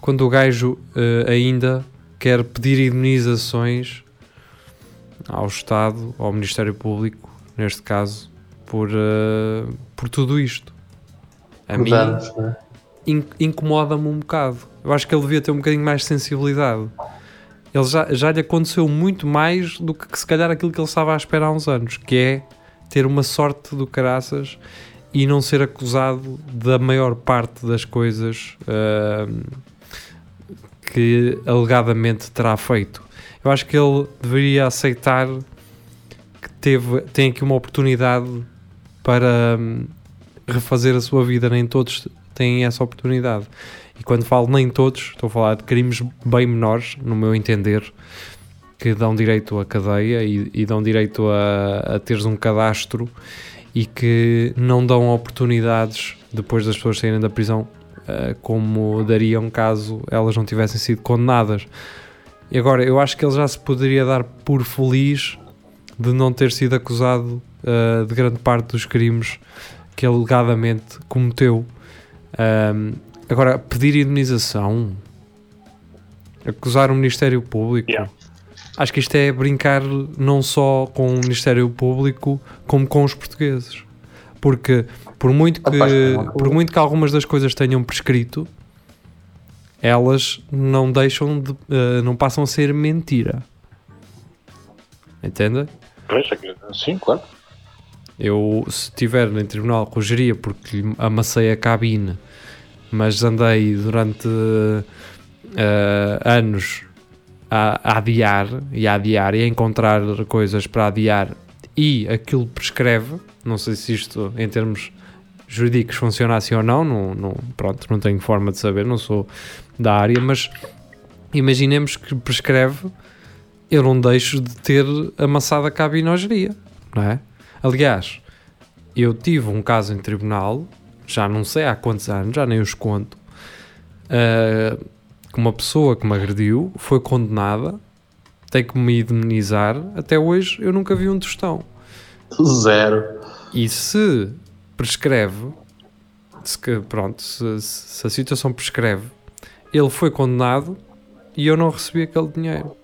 quando 0.00 0.20
o 0.22 0.28
gajo 0.28 0.78
ah, 0.94 1.30
ainda 1.30 1.84
quer 2.18 2.42
pedir 2.44 2.78
indemnizações 2.86 4.02
ao 5.28 5.46
Estado, 5.46 6.14
ao 6.18 6.32
Ministério 6.32 6.74
Público, 6.74 7.30
neste 7.56 7.82
caso, 7.82 8.30
por, 8.66 8.90
eh, 8.90 9.64
por 9.96 10.08
tudo 10.08 10.38
isto. 10.38 10.74
A 11.68 11.78
mim 11.78 11.90
né? 11.90 12.56
in- 13.06 13.24
incomoda-me 13.40 14.08
um 14.08 14.18
bocado. 14.18 14.58
Eu 14.82 14.92
acho 14.92 15.06
que 15.06 15.14
ele 15.14 15.22
devia 15.22 15.40
ter 15.40 15.50
um 15.50 15.56
bocadinho 15.56 15.84
mais 15.84 16.02
de 16.02 16.08
sensibilidade. 16.08 16.88
Ele 17.72 17.84
já, 17.84 18.06
já 18.12 18.32
lhe 18.32 18.40
aconteceu 18.40 18.86
muito 18.88 19.26
mais 19.26 19.78
do 19.78 19.94
que, 19.94 20.06
que 20.06 20.18
se 20.18 20.26
calhar 20.26 20.50
aquilo 20.50 20.70
que 20.70 20.78
ele 20.78 20.86
estava 20.88 21.14
à 21.14 21.16
espera 21.16 21.46
há 21.46 21.52
uns 21.52 21.66
anos, 21.68 21.96
que 21.96 22.16
é 22.16 22.42
ter 22.88 23.06
uma 23.06 23.22
sorte 23.22 23.74
do 23.74 23.86
caraças 23.86 24.58
e 25.12 25.26
não 25.26 25.40
ser 25.40 25.62
acusado 25.62 26.38
da 26.52 26.78
maior 26.78 27.14
parte 27.14 27.64
das 27.64 27.84
coisas 27.84 28.56
ahm, 28.66 29.42
que 30.92 31.38
alegadamente 31.46 32.30
terá 32.30 32.56
feito. 32.56 33.02
Eu 33.44 33.50
acho 33.50 33.66
que 33.66 33.76
ele 33.76 34.06
deveria 34.20 34.66
aceitar 34.66 35.28
que 36.40 36.50
teve, 36.60 37.02
tem 37.12 37.30
aqui 37.30 37.44
uma 37.44 37.54
oportunidade 37.54 38.28
para 39.02 39.56
hum, 39.58 39.86
refazer 40.48 40.96
a 40.96 41.00
sua 41.00 41.24
vida. 41.24 41.48
Nem 41.48 41.66
todos 41.66 42.08
têm 42.34 42.64
essa 42.64 42.82
oportunidade. 42.82 43.46
E 43.98 44.02
quando 44.02 44.24
falo 44.24 44.48
nem 44.48 44.68
todos, 44.68 45.12
estou 45.12 45.28
a 45.28 45.30
falar 45.30 45.54
de 45.56 45.64
crimes 45.64 46.02
bem 46.24 46.46
menores, 46.46 46.96
no 47.02 47.14
meu 47.14 47.34
entender, 47.34 47.92
que 48.84 48.92
dão 48.92 49.16
direito 49.16 49.58
à 49.58 49.64
cadeia 49.64 50.22
e, 50.22 50.50
e 50.52 50.66
dão 50.66 50.82
direito 50.82 51.26
a, 51.30 51.94
a 51.94 51.98
teres 51.98 52.26
um 52.26 52.36
cadastro 52.36 53.08
e 53.74 53.86
que 53.86 54.52
não 54.58 54.84
dão 54.84 55.08
oportunidades 55.08 56.18
depois 56.30 56.66
das 56.66 56.76
pessoas 56.76 56.98
saírem 56.98 57.18
da 57.18 57.30
prisão, 57.30 57.66
eh, 58.06 58.36
como 58.42 59.02
dariam 59.02 59.48
caso 59.48 60.02
elas 60.10 60.36
não 60.36 60.44
tivessem 60.44 60.78
sido 60.78 61.00
condenadas. 61.00 61.66
E 62.50 62.58
agora, 62.58 62.84
eu 62.84 63.00
acho 63.00 63.16
que 63.16 63.24
ele 63.24 63.34
já 63.34 63.48
se 63.48 63.58
poderia 63.58 64.04
dar 64.04 64.22
por 64.22 64.62
feliz 64.62 65.38
de 65.98 66.12
não 66.12 66.30
ter 66.30 66.52
sido 66.52 66.74
acusado 66.74 67.40
eh, 67.66 68.04
de 68.06 68.14
grande 68.14 68.38
parte 68.38 68.72
dos 68.72 68.84
crimes 68.84 69.38
que 69.96 70.04
alegadamente 70.04 70.98
cometeu. 71.08 71.64
Ahm, 72.36 72.92
agora, 73.30 73.58
pedir 73.58 73.96
indemnização, 73.96 74.92
acusar 76.44 76.90
o 76.90 76.94
Ministério 76.94 77.40
Público, 77.40 77.90
Yeah. 77.90 78.10
Acho 78.76 78.92
que 78.92 79.00
isto 79.00 79.14
é 79.14 79.30
brincar 79.32 79.82
não 79.82 80.42
só 80.42 80.86
com 80.92 81.06
o 81.08 81.18
Ministério 81.18 81.68
Público, 81.70 82.40
como 82.66 82.86
com 82.86 83.04
os 83.04 83.14
portugueses. 83.14 83.82
Porque, 84.40 84.84
por 85.18 85.32
muito 85.32 85.62
que, 85.62 85.76
é 85.76 86.16
por 86.36 86.52
muito 86.52 86.72
que 86.72 86.78
algumas 86.78 87.10
das 87.12 87.24
coisas 87.24 87.54
tenham 87.54 87.82
prescrito, 87.82 88.46
elas 89.80 90.40
não 90.52 90.90
deixam 90.92 91.40
de, 91.40 91.52
eh, 91.70 92.02
não 92.02 92.14
passam 92.16 92.44
a 92.44 92.46
ser 92.46 92.72
mentira. 92.74 93.42
Entende? 95.22 95.66
Pois, 96.08 96.26
é 96.30 96.36
que- 96.36 96.54
sim, 96.72 96.98
claro. 96.98 97.22
Eu, 98.18 98.64
se 98.68 98.90
estiver 98.90 99.28
em 99.32 99.44
tribunal, 99.46 99.86
corrigiria 99.86 100.34
porque 100.34 100.76
lhe 100.82 100.94
amassei 100.98 101.50
a 101.50 101.56
cabine, 101.56 102.16
mas 102.92 103.24
andei 103.24 103.74
durante 103.74 104.28
eh, 105.56 106.20
anos 106.24 106.84
a, 107.50 107.80
a 107.92 107.98
adiar 107.98 108.46
e 108.72 108.86
a 108.86 108.94
adiar 108.94 109.34
e 109.34 109.42
a 109.42 109.46
encontrar 109.46 110.00
coisas 110.26 110.66
para 110.66 110.86
adiar 110.88 111.28
e 111.76 112.06
aquilo 112.08 112.46
prescreve. 112.46 113.16
Não 113.44 113.58
sei 113.58 113.74
se 113.76 113.92
isto, 113.92 114.32
em 114.38 114.48
termos 114.48 114.90
jurídicos, 115.46 115.96
funciona 115.96 116.36
assim 116.36 116.54
ou 116.54 116.62
não, 116.62 116.84
não, 116.84 117.14
não- 117.14 117.36
pronto, 117.56 117.86
não 117.90 118.00
tenho 118.00 118.18
forma 118.20 118.50
de 118.50 118.58
saber, 118.58 118.84
não 118.86 118.98
sou 118.98 119.28
da 119.78 119.94
área, 119.94 120.20
mas 120.20 120.50
imaginemos 121.32 121.96
que 121.96 122.14
prescreve, 122.14 122.88
eu 123.70 123.82
não 123.82 124.00
deixo 124.00 124.40
de 124.40 124.54
ter 124.56 124.84
amassado 125.18 125.66
a 125.66 125.70
cabine 125.70 126.08
ao 126.08 126.16
geria, 126.16 126.50
não 126.94 127.02
é? 127.02 127.20
Aliás, 127.62 128.20
eu 128.96 129.12
tive 129.14 129.48
um 129.48 129.60
caso 129.62 129.92
em 129.92 129.98
tribunal, 129.98 130.66
já 131.06 131.28
não 131.28 131.44
sei 131.44 131.64
há 131.66 131.74
quantos 131.76 132.08
anos, 132.08 132.34
já 132.34 132.46
nem 132.46 132.60
os 132.60 132.72
conto, 132.74 133.16
ah, 134.08 134.78
que 135.34 135.40
uma 135.40 135.52
pessoa 135.52 135.96
que 135.96 136.06
me 136.06 136.14
agrediu 136.14 136.72
foi 136.76 137.00
condenada, 137.00 137.74
tem 138.50 138.62
que 138.62 138.78
me 138.78 139.00
indemnizar. 139.00 139.76
Até 139.96 140.16
hoje 140.16 140.58
eu 140.60 140.72
nunca 140.72 140.94
vi 140.94 141.08
um 141.08 141.18
tostão. 141.18 141.64
Zero. 142.40 143.02
E 143.52 143.68
se 143.68 144.30
prescreve, 144.76 145.48
se, 146.44 146.58
pronto, 146.88 147.20
se, 147.20 147.60
se 147.60 148.06
a 148.06 148.10
situação 148.10 148.52
prescreve, 148.52 149.08
ele 149.72 149.90
foi 149.90 150.08
condenado 150.08 150.76
e 151.36 151.48
eu 151.48 151.56
não 151.56 151.68
recebi 151.68 152.02
aquele 152.02 152.28
dinheiro. 152.28 152.76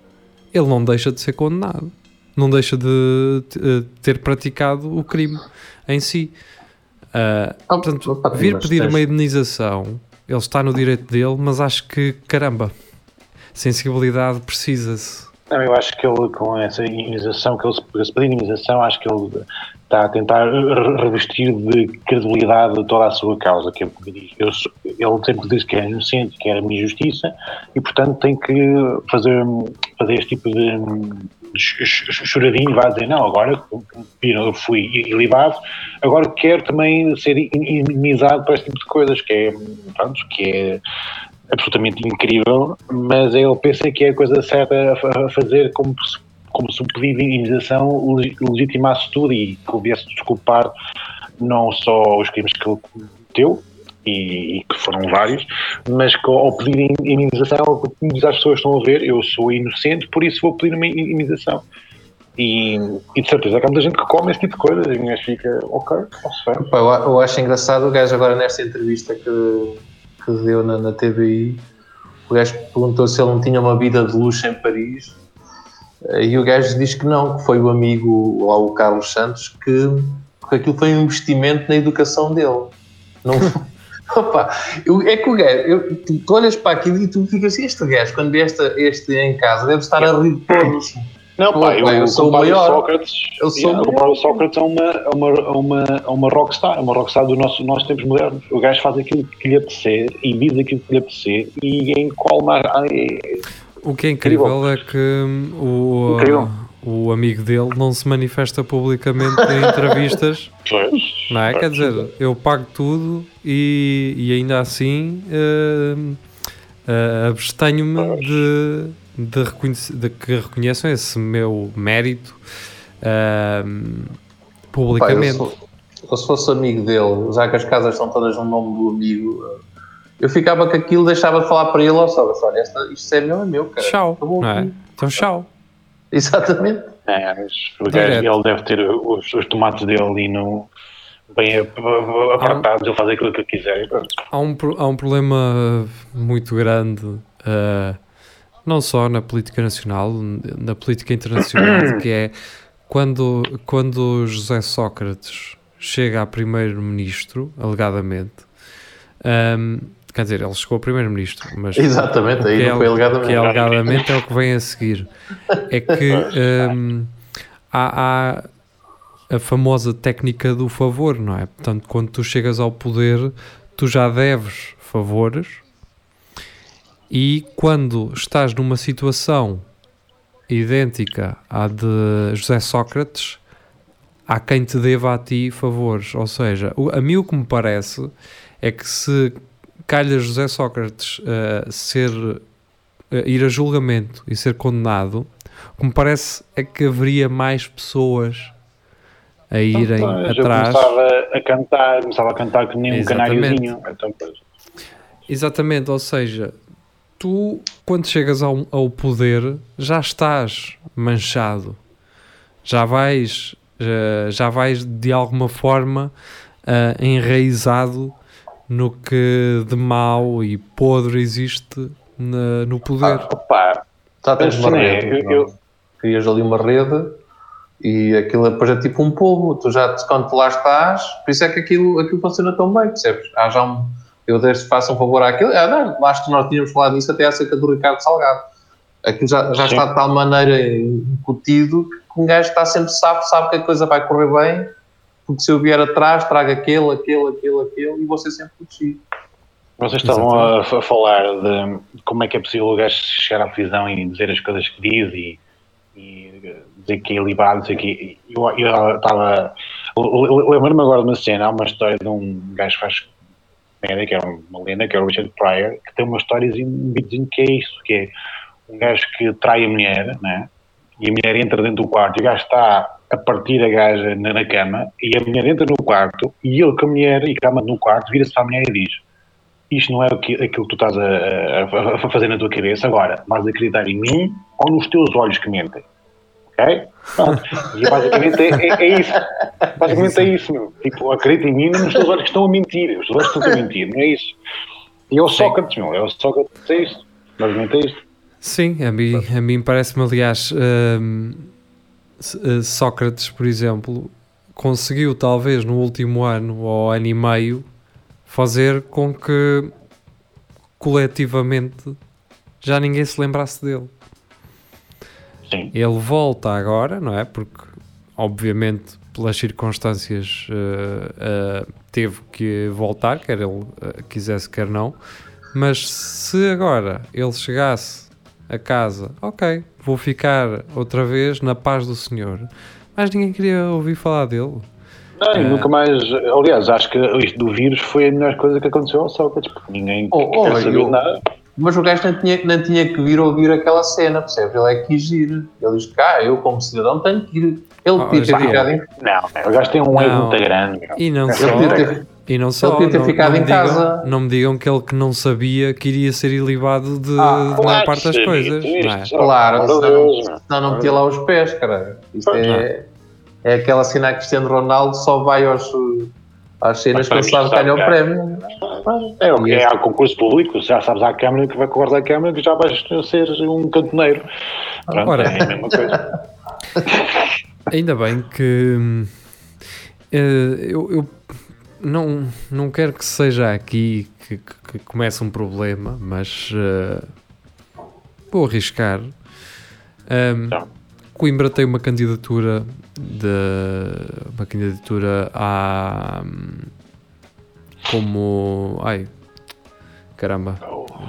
Ele 0.53 0.67
não 0.67 0.85
deixa 0.85 1.13
de 1.13 1.21
ser 1.21 1.35
condenado. 1.35 1.91
Não 2.37 2.51
deixa 2.51 2.77
de 2.77 3.45
eh, 3.57 3.85
ter 4.03 4.19
praticado 4.19 4.97
o 4.97 5.05
crime 5.05 5.39
em 5.87 6.01
si. 6.01 6.33
Ah, 7.15 7.55
portanto, 7.69 8.21
vir 8.35 8.59
pedir 8.59 8.89
uma 8.89 9.01
indenização, 9.01 10.01
ele 10.31 10.39
está 10.39 10.63
no 10.63 10.73
direito 10.73 11.11
dele, 11.11 11.35
mas 11.37 11.61
acho 11.61 11.89
que, 11.89 12.13
caramba, 12.29 12.71
sensibilidade 13.53 14.41
precisa-se. 14.41 15.29
Não, 15.51 15.61
eu 15.61 15.75
acho 15.75 15.97
que 15.97 16.07
ele, 16.07 16.29
com 16.29 16.57
essa 16.57 16.85
imunização, 16.85 17.59
que 17.59 17.67
ele 17.67 17.75
se 17.75 18.13
pedir 18.13 18.27
imunização, 18.31 18.81
acho 18.81 19.01
que 19.01 19.13
ele 19.13 19.45
está 19.83 20.03
a 20.03 20.09
tentar 20.09 20.49
revestir 21.03 21.53
de 21.53 21.89
credibilidade 22.07 22.87
toda 22.87 23.09
a 23.09 23.11
sua 23.11 23.37
causa, 23.39 23.73
que 23.73 23.83
é 23.83 23.91
eu, 24.39 24.51
ele 24.87 25.25
sempre 25.25 25.49
diz 25.49 25.65
que 25.65 25.75
é 25.75 25.89
inocente, 25.89 26.39
que 26.39 26.49
é 26.49 26.59
a 26.59 26.63
minha 26.63 26.81
justiça, 26.81 27.35
e 27.75 27.81
portanto 27.81 28.21
tem 28.21 28.39
que 28.39 28.55
fazer, 29.11 29.45
fazer 29.99 30.15
este 30.15 30.37
tipo 30.37 30.49
de, 30.49 30.79
choradinho, 31.57 32.75
vai 32.75 32.89
dizer, 32.93 33.09
não, 33.09 33.27
agora 33.27 33.63
eu 34.23 34.53
fui 34.53 34.81
ilibado, 34.95 35.57
agora 36.03 36.29
quero 36.31 36.63
também 36.63 37.17
ser 37.17 37.37
imunizado 37.55 38.45
para 38.45 38.55
este 38.55 38.67
tipo 38.67 38.79
de 38.79 38.85
coisas, 38.87 39.21
que 39.21 39.33
é, 39.33 39.53
pronto, 39.97 40.29
que 40.29 40.51
é 40.51 40.81
absolutamente 41.53 42.07
incrível, 42.07 42.77
mas 42.91 43.35
ele 43.35 43.55
pensa 43.57 43.91
que 43.91 44.05
é 44.05 44.09
a 44.11 44.15
coisa 44.15 44.41
certa 44.43 44.93
a 44.93 45.29
fazer 45.31 45.73
como 45.73 45.95
se, 46.05 46.19
como 46.51 46.73
se 46.73 46.83
o 46.83 46.87
pedido 46.87 47.19
de 47.19 47.25
indenização 47.25 48.17
legitimasse 48.41 49.11
tudo 49.11 49.33
e 49.33 49.57
que 49.57 49.77
o 49.77 49.81
viesse 49.81 50.07
desculpar 50.07 50.71
não 51.41 51.73
só 51.73 52.03
os 52.19 52.31
crimes 52.31 52.53
que 52.53 52.69
ele 52.69 52.79
cometeu, 52.81 53.63
e, 54.05 54.59
e, 54.59 54.65
que 54.65 54.79
foram 54.79 55.09
vários, 55.11 55.47
mas 55.89 56.15
que 56.17 56.31
ao 56.31 56.57
pedir 56.57 56.93
indenização, 57.03 57.83
diz 58.03 58.25
às 58.25 58.37
pessoas 58.37 58.59
estão 58.59 58.81
a 58.81 58.85
ver, 58.85 59.03
eu 59.03 59.23
sou 59.23 59.53
inocente, 59.53 60.09
por 60.09 60.25
isso 60.25 60.41
vou 60.43 60.57
pedir 60.57 60.75
uma 60.75 60.87
indenização. 60.87 61.63
E, 62.39 62.77
e 63.17 63.23
de 63.23 63.29
certeza 63.29 63.61
que 63.61 63.67
há 63.67 63.69
muita 63.69 63.83
gente 63.83 63.97
que 63.99 64.07
come 64.07 64.31
esse 64.31 64.41
tipo 64.41 64.55
de 64.55 64.59
coisas 64.59 64.87
e 64.87 64.99
gajo 64.99 65.23
fica, 65.25 65.59
ok, 65.65 65.97
posso 66.23 66.45
ver. 66.47 66.57
eu, 66.73 66.79
eu 66.79 67.21
acho 67.21 67.41
engraçado 67.41 67.87
o 67.87 67.91
gajo 67.91 68.15
agora 68.15 68.37
nesta 68.37 68.63
entrevista 68.63 69.15
que 69.15 69.79
que 70.25 70.33
deu 70.45 70.63
na, 70.63 70.79
na 70.79 70.93
TVI, 70.93 71.59
o 72.29 72.35
gajo 72.35 72.55
perguntou 72.73 73.09
se 73.09 73.21
ele 73.21 73.31
não 73.31 73.41
tinha 73.41 73.61
uma 73.61 73.79
vida 73.79 74.05
de 74.05 74.17
luxo 74.17 74.47
em 74.47 74.55
Paris 74.55 75.17
eh, 76.09 76.27
e 76.27 76.39
o 76.39 76.45
gajo 76.45 76.79
diz 76.79 76.95
que 76.95 77.07
não, 77.07 77.37
que 77.37 77.45
foi 77.45 77.61
o 77.61 77.69
amigo 77.69 78.47
lá, 78.47 78.57
o 78.57 78.73
Carlos 78.73 79.13
Santos, 79.13 79.49
que, 79.49 79.89
que 80.49 80.55
aquilo 80.55 80.77
foi 80.79 80.95
um 80.95 81.03
investimento 81.03 81.69
na 81.69 81.77
educação 81.77 82.33
dele. 82.35 82.67
Não, 83.25 83.35
Opa, 84.17 84.51
eu, 84.85 85.01
é 85.03 85.17
que 85.17 85.29
o 85.29 85.35
gajo, 85.35 85.59
eu, 85.59 85.97
tu, 86.05 86.19
tu, 86.19 86.35
olhas 86.35 86.57
para 86.57 86.73
aquilo 86.73 87.03
e 87.03 87.09
tu 87.09 87.27
ficas 87.27 87.55
assim, 87.55 87.65
este 87.65 87.87
gajo, 87.87 88.15
quando 88.15 88.31
vê 88.31 88.41
este, 88.41 88.63
este 88.77 89.15
em 89.15 89.37
casa, 89.37 89.67
deve 89.67 89.81
estar 89.81 90.03
a 90.03 90.21
rir 90.21 90.37
todos. 90.47 90.95
Não, 91.41 91.59
pá, 91.59 91.75
eu, 91.75 91.89
eu 91.89 92.07
sou 92.07 92.29
o 92.29 92.33
maior. 92.33 92.67
Sócrates, 92.67 93.13
eu 93.41 93.49
sou 93.49 93.71
yeah, 93.71 93.83
comparo 93.83 94.13
o 94.13 94.17
Sócrates 94.17 94.59
a 94.59 94.63
uma, 94.63 94.91
a 94.91 95.11
uma, 95.11 95.41
a 95.41 95.53
uma, 95.53 95.85
a 96.05 96.11
uma 96.11 96.29
rockstar, 96.29 96.79
uma 96.83 96.93
rockstar 96.93 97.27
do 97.27 97.35
nosso, 97.35 97.65
nossos 97.65 97.89
tempos 97.89 98.05
modernos. 98.05 98.43
O 98.51 98.61
gajo 98.61 98.83
faz 98.83 98.99
aquilo 98.99 99.25
que 99.25 99.49
lhe 99.49 99.57
apetecer 99.57 100.15
e 100.23 100.35
diz 100.35 100.59
aquilo 100.59 100.81
que 100.81 100.93
lhe 100.93 100.99
apetecer 100.99 101.49
e 101.63 101.93
em 101.93 102.11
qual 102.11 102.43
mais. 102.43 102.63
O 103.83 103.95
que 103.95 104.09
é 104.09 104.11
incrível, 104.11 104.47
incrível. 104.47 104.69
é 104.69 104.77
que 104.77 105.25
o, 105.59 106.17
incrível. 106.19 106.49
O 106.83 107.13
amigo 107.13 107.43
dele 107.43 107.71
não 107.77 107.93
se 107.93 108.09
manifesta 108.09 108.65
publicamente 108.65 109.41
em 109.43 109.69
entrevistas. 109.69 110.51
Pois, 110.71 111.03
não 111.33 111.41
é? 111.41 111.53
Quer 111.55 111.69
dizer, 111.69 112.15
eu 112.21 112.33
pago 112.33 112.65
tudo 112.73 113.27
e, 113.45 114.15
e 114.17 114.33
ainda 114.33 114.61
assim 114.61 115.21
uh, 115.27 116.17
uh, 116.87 117.29
abstenho-me 117.29 118.21
de 118.21 118.91
de, 119.27 119.45
de 119.95 120.11
que 120.11 120.37
reconheçam 120.37 120.91
esse 120.91 121.19
meu 121.19 121.71
mérito 121.77 122.35
uh, 123.03 124.09
publicamente. 124.73 125.39
Pai, 125.39 125.49
eu, 126.11 126.17
se 126.17 126.27
fosse 126.27 126.51
amigo 126.51 126.85
dele, 126.85 127.33
já 127.33 127.49
que 127.49 127.57
as 127.57 127.65
casas 127.65 127.95
estão 127.95 128.09
todas 128.09 128.37
no 128.37 128.45
nome 128.45 128.79
do 128.79 128.89
amigo, 128.91 129.61
eu 130.19 130.29
ficava 130.29 130.67
com 130.67 130.77
aquilo, 130.77 131.05
deixava 131.05 131.41
de 131.41 131.49
falar 131.49 131.67
para 131.67 131.83
ele, 131.83 131.93
ó, 131.93 132.07
só, 132.09 132.33
olha, 132.43 132.63
isto 132.93 133.15
é 133.15 133.21
meu, 133.21 133.43
é 133.43 133.45
meu, 133.45 133.65
cara. 133.67 133.87
Tchau, 133.87 134.19
não 134.21 134.49
é? 134.49 134.69
Então, 134.95 135.09
tchau. 135.09 135.47
Exatamente. 136.13 136.85
É, 137.07 137.33
ele 137.41 138.43
deve 138.43 138.63
ter 138.63 138.81
os, 138.81 139.33
os 139.33 139.47
tomates 139.47 139.85
dele 139.87 140.03
ali 140.03 140.29
no 140.29 140.69
bem 141.35 141.59
apartados, 142.35 142.87
ele 142.87 142.97
faz 142.97 143.09
aquilo 143.09 143.33
que 143.33 143.45
quiser. 143.45 143.89
Há 144.31 144.39
um, 144.39 144.57
há 144.79 144.87
um 144.87 144.97
problema 144.97 145.87
muito 146.13 146.57
grande 146.57 147.07
uh, 147.07 147.97
não 148.67 148.81
só 148.81 149.09
na 149.09 149.23
política 149.23 149.63
nacional, 149.63 150.13
na 150.59 150.75
política 150.75 151.15
internacional, 151.15 151.99
que 152.03 152.09
é 152.09 152.31
quando, 152.89 153.43
quando 153.65 154.27
José 154.27 154.61
Sócrates 154.61 155.57
chega 155.79 156.23
a 156.23 156.27
primeiro-ministro, 156.27 157.53
alegadamente, 157.59 158.45
um, 159.25 159.79
quer 160.13 160.23
dizer, 160.23 160.43
ele 160.43 160.55
chegou 160.55 160.77
a 160.77 160.81
primeiro-ministro, 160.81 161.49
mas 161.57 161.77
exatamente, 161.79 162.47
aí 162.47 162.67
não 162.67 162.75
é, 162.75 162.77
foi 162.77 162.87
alegadamente. 162.87 163.27
que 163.27 163.33
é 163.33 163.37
alegadamente 163.37 164.13
é 164.13 164.17
o 164.17 164.23
que 164.23 164.35
vem 164.35 164.53
a 164.55 164.61
seguir. 164.61 165.09
É 165.71 165.81
que 165.81 166.13
um, 166.73 167.07
há, 167.73 168.41
há 169.31 169.37
a 169.37 169.39
famosa 169.39 169.95
técnica 169.95 170.55
do 170.55 170.69
favor, 170.69 171.19
não 171.19 171.39
é? 171.39 171.47
Portanto, 171.47 171.87
quando 171.89 172.11
tu 172.11 172.25
chegas 172.25 172.59
ao 172.59 172.73
poder, 172.73 173.33
tu 173.77 173.87
já 173.87 174.09
deves 174.09 174.75
favores 174.79 175.47
e 177.11 177.45
quando 177.57 178.13
estás 178.15 178.55
numa 178.55 178.77
situação 178.77 179.61
idêntica 180.49 181.37
à 181.49 181.69
de 181.69 182.35
José 182.35 182.61
Sócrates, 182.61 183.39
há 184.27 184.39
quem 184.39 184.65
te 184.65 184.79
deva 184.79 185.15
a 185.15 185.19
ti 185.19 185.51
favores. 185.51 186.15
Ou 186.15 186.27
seja, 186.27 186.73
a 186.93 187.01
mim 187.01 187.17
o 187.17 187.25
que 187.25 187.35
me 187.35 187.45
parece 187.45 188.11
é 188.63 188.71
que 188.71 188.89
se 188.89 189.33
calha 189.87 190.19
José 190.19 190.49
Sócrates 190.49 191.19
uh, 191.21 191.71
ser 191.71 192.11
uh, 192.11 192.41
ir 193.11 193.45
a 193.45 193.49
julgamento 193.49 194.23
e 194.27 194.37
ser 194.37 194.55
condenado, 194.55 195.27
o 195.75 195.81
que 195.81 195.87
me 195.87 195.93
parece 195.93 196.45
é 196.57 196.63
que 196.63 196.85
haveria 196.85 197.29
mais 197.29 197.67
pessoas 197.67 198.53
a 199.51 199.61
irem 199.61 199.99
então, 199.99 200.25
atrás. 200.27 200.75
Eu 200.75 200.81
começava 200.81 201.09
a 201.33 201.41
cantar, 201.41 202.01
começava 202.03 202.31
a 202.31 202.35
cantar 202.35 202.69
que 202.69 202.79
nem 202.79 203.01
um 203.01 203.05
canáriozinho. 203.05 203.83
Então, 203.91 204.15
Exatamente, 205.29 205.91
ou 205.91 205.99
seja, 205.99 206.53
tu, 207.19 207.61
quando 207.85 208.07
chegas 208.07 208.43
ao, 208.43 208.67
ao 208.71 208.89
poder, 208.89 209.57
já 209.79 210.01
estás 210.01 210.77
manchado, 210.95 211.77
já 212.65 212.85
vais, 212.85 213.55
já, 213.79 214.31
já 214.31 214.51
vais 214.51 214.85
de 214.85 215.13
alguma 215.13 215.49
forma 215.49 216.13
uh, 216.63 217.05
enraizado 217.05 218.13
no 218.71 218.93
que 218.93 219.65
de 219.67 219.75
mau 219.75 220.45
e 220.45 220.57
podre 220.57 221.21
existe 221.21 221.91
na, 222.17 222.65
no 222.67 222.79
poder. 222.79 223.19
Ah, 223.21 223.29
opa, 223.33 223.83
já 224.25 224.37
tens 224.37 224.57
uma 224.61 224.71
rede. 224.79 225.25
Eu, 225.25 225.31
eu... 225.31 225.55
Crias 225.99 226.27
ali 226.27 226.41
uma 226.41 226.57
rede 226.57 227.11
e 227.83 228.17
aquilo 228.17 228.49
depois 228.49 228.71
é 228.71 228.77
tipo 228.77 229.03
um 229.03 229.11
polvo. 229.11 229.57
Tu 229.57 229.73
já, 229.73 229.97
quando 230.07 230.31
tu 230.31 230.37
lá 230.37 230.47
estás, 230.47 231.05
por 231.25 231.33
isso 231.33 231.43
é 231.43 231.49
que 231.49 231.59
aquilo, 231.59 231.99
aquilo 231.99 232.21
funciona 232.21 232.53
tão 232.53 232.73
bem, 232.73 232.87
percebes? 232.87 233.29
Há 233.37 233.51
já 233.51 233.65
um 233.65 233.85
eu 234.25 234.39
desde 234.39 234.69
faço 234.69 234.93
um 234.93 234.97
favor 234.97 235.21
àquilo. 235.23 235.51
Ah, 235.53 235.67
não, 235.67 236.05
acho 236.07 236.25
que 236.25 236.31
nós 236.31 236.49
tínhamos 236.49 236.71
falado 236.71 236.95
disso 236.95 237.11
até 237.11 237.25
acerca 237.25 237.57
do 237.57 237.73
Ricardo 237.73 238.01
Salgado. 238.01 238.43
Aquilo 239.05 239.27
já, 239.27 239.53
já 239.53 239.67
está 239.67 239.87
de 239.87 239.95
tal 239.97 240.09
maneira 240.11 240.61
incutido 240.61 241.89
que 242.15 242.21
um 242.21 242.27
gajo 242.27 242.49
está 242.49 242.65
sempre 242.65 242.91
sabe, 242.91 243.29
sabe 243.29 243.51
que 243.51 243.57
a 243.57 243.63
coisa 243.63 243.87
vai 243.87 244.07
correr 244.07 244.27
bem, 244.27 244.69
porque 245.31 245.43
se 245.43 245.53
eu 245.53 245.61
vier 245.61 245.79
atrás, 245.79 246.25
traga 246.25 246.55
aquele, 246.55 246.91
aquele, 246.91 247.29
aquele, 247.29 247.61
aquele, 247.61 248.03
e 248.03 248.05
vou 248.05 248.19
ser 248.19 248.33
sempre 248.33 248.51
protegido. 248.59 249.01
Vocês 249.79 250.03
estavam 250.03 250.35
a, 250.35 250.61
a, 250.61 250.83
falar 250.83 251.23
de 251.23 251.79
como 252.05 252.25
é 252.25 252.29
que 252.29 252.37
é 252.37 252.41
possível 252.41 252.67
o 252.67 252.75
gajo 252.75 252.97
chegar 252.97 253.45
à 253.47 253.49
prisão 253.49 253.89
e 253.89 254.05
dizer 254.07 254.29
as 254.29 254.41
coisas 254.41 254.69
que 254.69 254.83
diz 254.83 255.15
e, 255.15 255.39
e 255.97 256.57
dizer 256.79 256.99
que 256.99 257.17
é 257.17 257.23
libado, 257.23 257.63
dizer 257.63 257.77
que. 257.77 258.19
Eu, 258.29 258.51
eu 258.59 258.97
estava. 258.97 259.55
Lembro-me 259.97 260.83
agora 260.83 261.03
de 261.03 261.09
uma 261.09 261.15
cena, 261.15 261.47
há 261.47 261.51
uma 261.51 261.65
história 261.65 261.97
de 261.97 262.09
um 262.09 262.43
gajo 262.55 262.75
que 262.75 262.81
faz 262.81 263.09
que 263.81 264.15
é 264.15 264.19
uma 264.51 264.65
lenda, 264.65 264.89
que 264.89 264.97
é 264.97 265.01
o 265.01 265.07
Richard 265.07 265.33
Pryor, 265.39 265.79
que 265.87 265.95
tem 265.95 266.05
uma 266.05 266.19
história 266.19 266.53
um 266.67 266.93
que 267.31 267.41
é 267.41 267.53
isso, 267.53 267.81
que 267.85 267.95
é 267.95 268.09
um 268.69 268.79
gajo 268.79 269.07
que 269.17 269.33
trai 269.35 269.65
a 269.65 269.69
mulher, 269.69 270.19
né? 270.21 270.51
e 271.01 271.09
a 271.09 271.13
mulher 271.13 271.37
entra 271.37 271.63
dentro 271.63 271.83
do 271.83 271.89
quarto 271.89 272.19
e 272.19 272.21
o 272.21 272.25
gajo 272.25 272.43
está 272.43 273.00
a 273.11 273.17
partir 273.17 273.63
a 273.63 273.69
gaja 273.69 274.15
na, 274.15 274.33
na, 274.33 274.45
cama 274.45 274.87
e 275.03 275.17
a 275.17 275.21
mulher 275.21 275.47
entra 275.47 275.67
no 275.69 275.77
quarto 275.85 276.33
e 276.45 276.63
ele 276.63 276.77
com 276.77 276.87
a 276.87 276.89
mulher 276.89 277.25
e 277.29 277.35
cama 277.35 277.61
no 277.61 277.79
quarto 277.79 278.11
vira-se 278.11 278.33
para 278.33 278.43
a 278.43 278.47
mulher 278.47 278.63
e 278.69 278.73
diz 278.73 278.93
isto 279.71 279.93
não 279.93 280.03
é 280.03 280.07
aquilo 280.07 280.39
que 280.39 280.49
tu 280.49 280.75
estás 280.75 280.97
a, 280.97 281.03
a, 281.03 281.95
a, 281.95 282.11
fazer 282.11 282.27
na 282.27 282.37
tua 282.37 282.51
cabeça 282.51 282.89
agora, 282.89 283.23
mas 283.29 283.47
acreditar 283.47 283.87
em 283.87 284.01
mim 284.01 284.33
ou 284.59 284.75
nos 284.75 284.89
teus 284.89 285.15
olhos 285.15 285.39
que 285.39 285.49
mentem 285.49 285.83
ok? 286.61 286.83
Pronto. 287.17 287.43
E 287.77 287.91
basicamente 287.91 288.43
é, 288.43 288.49
é, 288.49 288.69
é 288.69 289.01
isso. 289.01 289.13
Basicamente 289.79 290.21
é 290.21 290.25
isso, 290.35 290.53
meu. 290.53 290.73
Tipo, 290.83 291.13
acredita 291.13 291.49
em 291.49 291.55
mim, 291.55 291.71
mas 291.73 291.95
os 291.95 292.09
olhos 292.09 292.23
que 292.23 292.29
estão 292.29 292.45
a 292.45 292.49
mentir. 292.49 292.99
Os 292.99 293.11
olhos 293.11 293.27
estão 293.27 293.43
a 293.43 293.57
mentir, 293.57 293.89
não 293.89 294.01
é 294.01 294.07
isso. 294.07 294.35
E 295.11 295.19
é 295.19 295.23
o 295.23 295.29
Sócrates, 295.29 295.77
meu. 295.77 295.95
É 295.95 296.03
o 296.03 296.09
Sócrates, 296.09 296.71
é 296.71 296.83
isso. 296.83 297.07
Basicamente 297.39 297.77
é 297.77 297.81
isso. 297.81 297.97
Sim, 298.39 298.85
a 298.85 298.93
mim, 298.93 299.15
a 299.37 299.41
mim 299.41 299.61
parece-me, 299.61 300.05
aliás, 300.05 300.53
hum, 300.53 301.33
Sócrates, 302.63 303.31
por 303.31 303.47
exemplo, 303.47 304.11
conseguiu, 304.55 305.15
talvez 305.15 305.65
no 305.65 305.75
último 305.75 306.23
ano 306.23 306.59
ou 306.59 306.91
ano 306.91 307.07
e 307.07 307.15
meio, 307.15 307.65
fazer 308.25 308.83
com 308.83 309.13
que 309.15 309.71
coletivamente 310.79 311.97
já 312.61 312.79
ninguém 312.79 313.05
se 313.05 313.21
lembrasse 313.21 313.65
dele. 313.65 313.89
Sim. 315.51 315.71
Ele 315.75 315.99
volta 315.99 316.51
agora, 316.51 317.01
não 317.01 317.19
é? 317.19 317.25
Porque, 317.25 317.65
obviamente, 318.17 318.99
pelas 319.13 319.37
circunstâncias, 319.37 320.47
uh, 320.51 321.65
uh, 321.65 321.73
teve 321.91 322.21
que 322.31 322.71
voltar, 322.73 323.19
quer 323.19 323.39
ele 323.39 323.47
uh, 323.47 323.69
quisesse, 324.09 324.49
quer 324.49 324.67
não. 324.67 324.95
Mas 325.55 325.91
se 325.91 326.51
agora 326.51 327.03
ele 327.13 327.33
chegasse 327.33 328.09
a 328.49 328.59
casa, 328.59 329.11
ok, 329.21 329.65
vou 329.83 329.97
ficar 329.97 330.65
outra 330.75 331.05
vez 331.05 331.41
na 331.41 331.55
paz 331.55 331.87
do 331.87 331.95
Senhor, 331.95 332.41
mas 332.97 333.11
ninguém 333.11 333.33
queria 333.33 333.67
ouvir 333.67 333.95
falar 333.95 334.27
dele. 334.27 334.59
Não, 335.21 335.33
é. 335.33 335.39
nunca 335.39 335.69
mais. 335.69 336.03
Aliás, 336.13 336.69
acho 336.69 336.91
que 336.91 336.99
isto 337.19 337.39
do 337.39 337.53
vírus 337.53 337.81
foi 337.81 338.09
a 338.09 338.13
melhor 338.13 338.37
coisa 338.37 338.61
que 338.61 338.69
aconteceu 338.69 339.01
ao 339.01 339.09
Sócrates, 339.09 339.53
porque 339.53 339.73
ninguém 339.73 340.09
oh, 340.11 340.31
oh, 340.35 340.45
quer 340.45 340.63
saber 340.63 340.77
eu, 340.77 340.89
nada. 340.89 341.21
Mas 341.59 341.77
o 341.77 341.83
gajo 341.83 342.11
não 342.11 342.19
tinha, 342.21 342.41
não 342.45 342.63
tinha 342.63 342.89
que 342.89 343.03
vir 343.03 343.21
ouvir 343.21 343.53
aquela 343.53 343.83
cena, 343.83 344.21
percebes? 344.21 344.55
Ele 344.55 344.73
é 344.73 344.75
que 344.77 344.87
quis 344.87 345.11
ir. 345.11 345.47
Ele 345.61 345.77
diz 345.77 345.87
que, 345.87 346.01
ah, 346.01 346.23
eu 346.23 346.39
como 346.39 346.59
cidadão 346.59 347.01
tenho 347.01 347.21
que 347.23 347.39
ir. 347.39 347.45
Ele 347.85 347.97
oh, 347.97 348.07
podia 348.07 348.25
ter 348.25 348.39
ficado 348.39 348.71
em... 348.71 348.79
Não, 349.03 349.47
o 349.47 349.51
gajo 349.51 349.71
tem 349.71 349.83
um 349.83 350.01
ego 350.01 350.15
muito 350.15 350.43
grande. 350.43 350.89
E 350.97 351.11
não 351.11 351.31
só... 351.31 351.47
Ter... 351.75 352.07
E 352.31 352.39
não 352.39 352.53
só, 352.53 352.81
ele 352.81 352.93
ter 352.93 353.05
ficado 353.05 353.33
não 353.33 353.39
em 353.41 353.45
casa. 353.45 353.97
Digam, 353.97 354.07
não 354.07 354.21
me 354.21 354.29
digam 354.29 354.57
que 354.57 354.69
ele 354.69 354.81
que 354.83 354.95
não 354.95 355.13
sabia 355.13 355.75
que 355.75 355.89
iria 355.89 356.13
ser 356.13 356.31
ilibado 356.31 357.01
de, 357.01 357.19
ah, 357.19 357.57
de 357.59 357.67
maior 357.67 357.85
parte 357.85 358.05
das 358.05 358.25
coisas. 358.25 358.65
Não 358.65 358.71
é? 358.71 359.03
Claro, 359.09 359.67
senão, 359.67 360.41
senão 360.47 360.61
não 360.61 360.75
metia 360.75 360.93
lá 360.93 361.05
os 361.07 361.19
pés, 361.25 361.53
cara. 361.55 361.99
Isto 362.15 362.31
é, 362.37 362.85
é 363.43 363.55
aquela 363.55 363.83
cena 363.83 364.13
que 364.13 364.19
Cristiano 364.19 364.49
Ronaldo 364.49 364.95
só 364.95 365.25
vai 365.25 365.45
aos, 365.45 365.73
às 366.61 366.79
cenas 366.79 367.09
que 367.09 367.15
ele 367.15 367.23
sabe 367.25 367.51
que 367.51 367.57
ganha 367.57 367.75
o 367.75 367.85
prémio. 367.85 368.39
É, 369.19 369.33
okay, 369.33 369.55
é, 369.55 369.79
concurso 369.79 370.17
público, 370.17 370.61
já 370.61 370.81
sabes 370.83 371.03
à 371.03 371.13
Câmara 371.13 371.49
que 371.49 371.57
vai 371.57 371.67
guardar 371.67 371.99
a 371.99 372.03
Câmara 372.05 372.33
que 372.33 372.45
já 372.45 372.55
vais 372.55 372.81
ser 373.09 373.29
um 373.43 373.69
cantoneiro. 373.69 374.23
Pronto, 374.87 375.11
Ora, 375.11 375.25
é 375.25 375.43
a 375.43 375.47
mesma 375.47 375.69
coisa. 375.69 376.21
Ainda 377.73 377.97
bem 377.97 378.23
que 378.23 378.77
uh, 380.13 380.17
eu, 380.63 380.93
eu, 380.93 381.09
não, 381.83 382.29
não 382.51 382.71
quero 382.71 382.93
que 382.93 383.05
seja 383.05 383.53
aqui 383.53 384.09
que, 384.27 384.39
que, 384.39 384.55
que 384.73 384.79
comece 384.81 385.23
um 385.25 385.31
problema, 385.31 385.97
mas 386.01 386.51
uh, 386.53 387.07
vou 388.31 388.47
arriscar. 388.47 389.01
Um, 389.01 390.81
Coimbra 391.15 391.51
tem 391.51 391.67
uma 391.67 391.79
candidatura 391.79 392.65
de 392.99 393.27
uma 394.35 394.47
candidatura 394.47 395.31
a 395.35 396.23
como 397.91 398.81
ai 398.83 399.07
caramba 400.17 400.59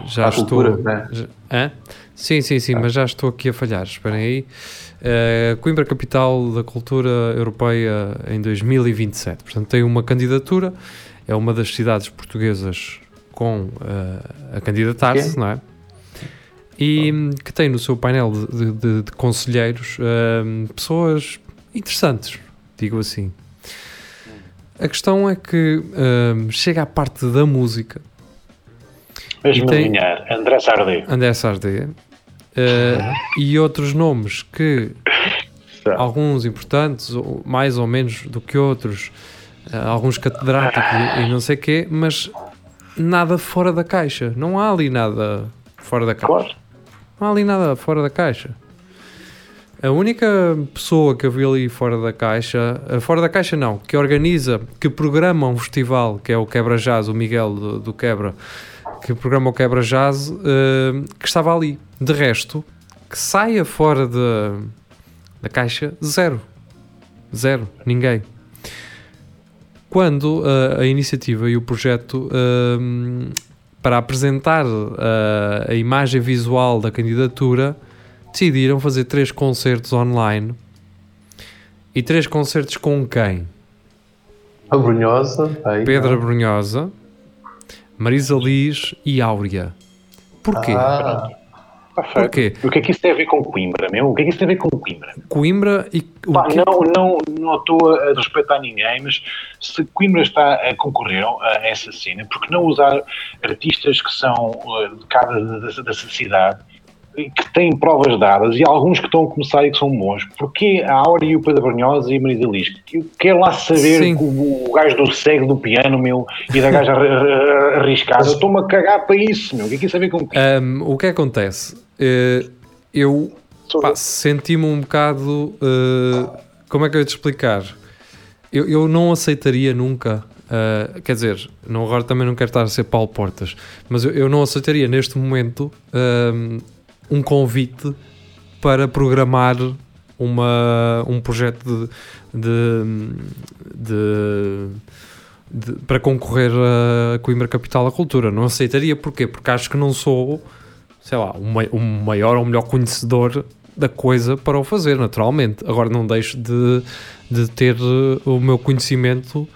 já 0.05 0.29
estou 0.29 0.63
cultura, 0.63 0.77
né? 0.77 1.07
já, 1.11 1.71
sim 2.15 2.41
sim 2.41 2.59
sim 2.59 2.75
ah. 2.75 2.79
mas 2.79 2.93
já 2.93 3.05
estou 3.05 3.29
aqui 3.29 3.49
a 3.49 3.53
falhar 3.53 3.83
esperem 3.83 4.19
aí 4.19 4.45
uh, 5.01 5.57
Coimbra 5.57 5.85
capital 5.85 6.51
da 6.51 6.63
cultura 6.63 7.09
europeia 7.35 8.15
em 8.27 8.41
2027 8.41 9.43
portanto 9.43 9.67
tem 9.67 9.83
uma 9.83 10.03
candidatura 10.03 10.73
é 11.27 11.35
uma 11.35 11.53
das 11.53 11.73
cidades 11.73 12.09
portuguesas 12.09 12.99
com 13.31 13.63
uh, 13.63 14.57
a 14.57 14.61
candidatar-se 14.61 15.37
não 15.37 15.47
é 15.47 15.61
e 16.81 17.11
que 17.45 17.53
tem 17.53 17.69
no 17.69 17.77
seu 17.77 17.95
painel 17.95 18.31
de, 18.31 18.71
de, 18.71 19.01
de 19.03 19.11
conselheiros 19.11 19.99
uh, 19.99 20.73
pessoas 20.73 21.39
interessantes, 21.75 22.39
digo 22.75 22.97
assim. 22.97 23.31
A 24.79 24.87
questão 24.87 25.29
é 25.29 25.35
que 25.35 25.77
uh, 25.77 26.51
chega 26.51 26.81
à 26.81 26.85
parte 26.87 27.25
da 27.27 27.45
música. 27.45 28.01
Mesmo 29.43 29.67
tem 29.67 29.93
André 30.29 30.59
Sardé. 30.59 31.05
André 31.07 31.33
Sardé. 31.33 31.87
Uh, 32.51 33.39
e 33.39 33.57
outros 33.57 33.93
nomes 33.93 34.43
que 34.43 34.91
alguns 35.95 36.43
importantes, 36.45 37.15
mais 37.45 37.77
ou 37.77 37.87
menos 37.87 38.23
do 38.23 38.41
que 38.41 38.57
outros, 38.57 39.11
uh, 39.73 39.87
alguns 39.87 40.17
catedráticos 40.17 40.91
e, 41.17 41.21
e 41.21 41.29
não 41.29 41.39
sei 41.39 41.55
quê, 41.55 41.87
mas 41.89 42.29
nada 42.97 43.37
fora 43.37 43.71
da 43.71 43.83
caixa. 43.83 44.33
Não 44.35 44.59
há 44.59 44.71
ali 44.71 44.89
nada 44.89 45.45
fora 45.77 46.05
da 46.05 46.13
caixa. 46.13 46.27
Claro. 46.27 46.55
Não 47.19 47.27
há 47.27 47.31
ali 47.31 47.43
nada 47.43 47.75
fora 47.75 48.01
da 48.01 48.09
caixa. 48.09 48.55
A 49.83 49.89
única 49.89 50.27
pessoa 50.75 51.15
que 51.15 51.25
eu 51.25 51.31
vi 51.31 51.43
ali 51.43 51.67
fora 51.67 51.99
da 51.99 52.13
caixa, 52.13 52.79
eh, 52.87 52.99
fora 52.99 53.19
da 53.19 53.27
caixa 53.27 53.57
não, 53.57 53.79
que 53.79 53.97
organiza, 53.97 54.61
que 54.79 54.87
programa 54.87 55.47
um 55.47 55.57
festival, 55.57 56.19
que 56.23 56.31
é 56.31 56.37
o 56.37 56.45
Quebra 56.45 56.77
Jazz, 56.77 57.07
o 57.07 57.15
Miguel 57.15 57.55
do, 57.55 57.79
do 57.79 57.91
Quebra, 57.91 58.35
que 59.03 59.15
programa 59.15 59.49
o 59.49 59.53
Quebra 59.53 59.81
Jazz, 59.81 60.29
uh, 60.29 61.03
que 61.17 61.25
estava 61.25 61.55
ali. 61.55 61.79
De 62.01 62.13
resto, 62.13 62.65
que 63.07 63.15
saia 63.15 63.63
fora 63.63 64.07
de, 64.07 64.65
da 65.39 65.47
caixa, 65.47 65.93
zero. 66.03 66.41
Zero. 67.33 67.69
Ninguém. 67.85 68.23
Quando 69.87 70.41
uh, 70.41 70.79
a 70.79 70.85
iniciativa 70.87 71.47
e 71.47 71.55
o 71.55 71.61
projeto 71.61 72.27
uh, 72.27 73.31
para 73.83 73.99
apresentar 73.99 74.65
uh, 74.65 74.95
a 75.67 75.75
imagem 75.75 76.19
visual 76.19 76.81
da 76.81 76.89
candidatura, 76.89 77.77
decidiram 78.31 78.79
fazer 78.79 79.03
três 79.03 79.31
concertos 79.31 79.93
online. 79.93 80.55
E 81.93 82.01
três 82.01 82.25
concertos 82.25 82.77
com 82.77 83.05
quem? 83.05 83.47
A 84.71 84.77
Brunhosa, 84.77 85.55
aí, 85.65 85.85
Pedra. 85.85 86.17
Brunhosa, 86.17 86.89
Marisa 87.95 88.35
Liz 88.35 88.95
e 89.05 89.21
Áurea. 89.21 89.71
Porquê? 90.41 90.71
Ah. 90.71 91.40
Porquê? 91.93 92.53
O 92.63 92.69
que 92.69 92.79
é 92.79 92.81
que 92.81 92.91
isso 92.91 93.01
tem 93.01 93.11
a 93.11 93.15
ver 93.15 93.25
com 93.25 93.43
Coimbra, 93.43 93.87
meu? 93.91 94.09
O 94.09 94.15
que 94.15 94.21
é 94.21 94.25
que 94.25 94.29
isso 94.29 94.39
tem 94.39 94.45
a 94.45 94.49
ver 94.49 94.57
com 94.57 94.69
Coimbra? 94.69 95.13
Coimbra 95.29 95.87
e... 95.91 96.01
Pá, 96.01 96.47
que... 96.47 96.55
não, 96.55 96.81
não, 96.95 97.17
não 97.39 97.55
estou 97.55 97.93
a 97.93 98.13
respeitar 98.13 98.59
ninguém, 98.59 99.01
mas 99.01 99.21
se 99.59 99.83
Coimbra 99.93 100.21
está 100.21 100.53
a 100.53 100.75
concorrer 100.75 101.25
a 101.25 101.67
essa 101.67 101.91
cena, 101.91 102.25
por 102.25 102.41
que 102.41 102.51
não 102.51 102.63
usar 102.63 103.01
artistas 103.43 104.01
que 104.01 104.11
são 104.11 104.51
uh, 104.65 104.95
de 104.95 105.05
cada 105.07 105.59
dessa 105.83 106.07
cidade 106.09 106.70
que 107.29 107.53
têm 107.53 107.75
provas 107.75 108.19
dadas 108.19 108.55
e 108.55 108.63
alguns 108.65 108.99
que 108.99 109.05
estão 109.05 109.25
a 109.25 109.27
começar 109.27 109.65
e 109.65 109.71
que 109.71 109.77
são 109.77 109.89
bons. 109.89 110.25
Porque 110.37 110.83
a 110.85 110.93
Áurea 110.93 111.29
e 111.29 111.35
o 111.35 111.41
Pedro 111.41 111.61
Brunhosa 111.61 112.11
e 112.11 112.17
a 112.17 112.21
Marisa 112.21 112.47
Liz? 112.47 112.73
Quer 113.19 113.33
lá 113.35 113.51
saber 113.53 114.15
o, 114.15 114.69
o 114.69 114.71
gajo 114.73 114.97
do 114.97 115.11
cego 115.11 115.45
do 115.45 115.57
piano, 115.57 115.97
meu, 115.97 116.25
e 116.53 116.61
da 116.61 116.71
gaja 116.71 116.93
arriscada. 116.93 118.27
Estou-me 118.27 118.59
a 118.59 118.63
cagar 118.63 119.05
para 119.05 119.15
isso, 119.15 119.55
meu. 119.55 119.65
O 119.65 119.69
que 119.69 119.75
é 119.75 119.77
que 119.77 119.85
isso 119.85 119.97
a 119.97 119.99
ver 119.99 120.09
com 120.09 120.17
um, 120.17 120.83
O 120.83 120.97
que 120.97 121.07
acontece? 121.07 121.75
Uh, 121.75 122.49
eu 122.93 123.31
senti-me 123.95 124.65
um 124.65 124.81
bocado. 124.81 125.53
Uh, 125.61 126.29
como 126.67 126.85
é 126.85 126.89
que 126.89 126.95
eu 126.95 127.01
ia 127.01 127.05
te 127.05 127.15
explicar? 127.15 127.63
Eu, 128.51 128.67
eu 128.67 128.87
não 128.87 129.11
aceitaria 129.11 129.73
nunca. 129.73 130.23
Uh, 130.47 131.01
quer 131.01 131.13
dizer, 131.13 131.49
não, 131.65 131.85
agora 131.85 132.03
também 132.03 132.27
não 132.27 132.35
quero 132.35 132.49
estar 132.49 132.63
a 132.63 132.67
ser 132.67 132.83
Paulo 132.83 133.07
Portas, 133.07 133.55
mas 133.87 134.03
eu, 134.03 134.11
eu 134.11 134.27
não 134.27 134.41
aceitaria 134.41 134.85
neste 134.85 135.17
momento 135.17 135.71
um 137.11 137.21
convite 137.21 137.93
para 138.61 138.87
programar 138.87 139.57
uma, 140.17 141.03
um 141.07 141.19
projeto 141.19 141.89
de, 142.33 142.39
de, 142.39 142.83
de, 143.75 144.67
de, 145.51 145.73
para 145.85 145.99
concorrer 145.99 146.51
a 146.51 147.19
Coimbra 147.19 147.47
Capital 147.47 147.85
da 147.85 147.91
Cultura. 147.91 148.31
Não 148.31 148.43
aceitaria, 148.43 148.95
porquê? 148.95 149.27
Porque 149.27 149.51
acho 149.51 149.69
que 149.69 149.75
não 149.75 149.91
sou, 149.91 150.41
sei 151.01 151.17
lá, 151.17 151.35
o, 151.35 151.75
um 151.75 152.03
maior 152.03 152.37
ou 152.37 152.45
melhor 152.45 152.63
conhecedor 152.63 153.43
da 153.75 153.89
coisa 153.89 154.37
para 154.37 154.59
o 154.59 154.63
fazer, 154.63 154.97
naturalmente. 154.97 155.65
Agora 155.67 155.89
não 155.89 156.05
deixo 156.05 156.37
de, 156.37 156.83
de 157.29 157.49
ter 157.49 157.75
o 158.25 158.39
meu 158.39 158.59
conhecimento 158.59 159.47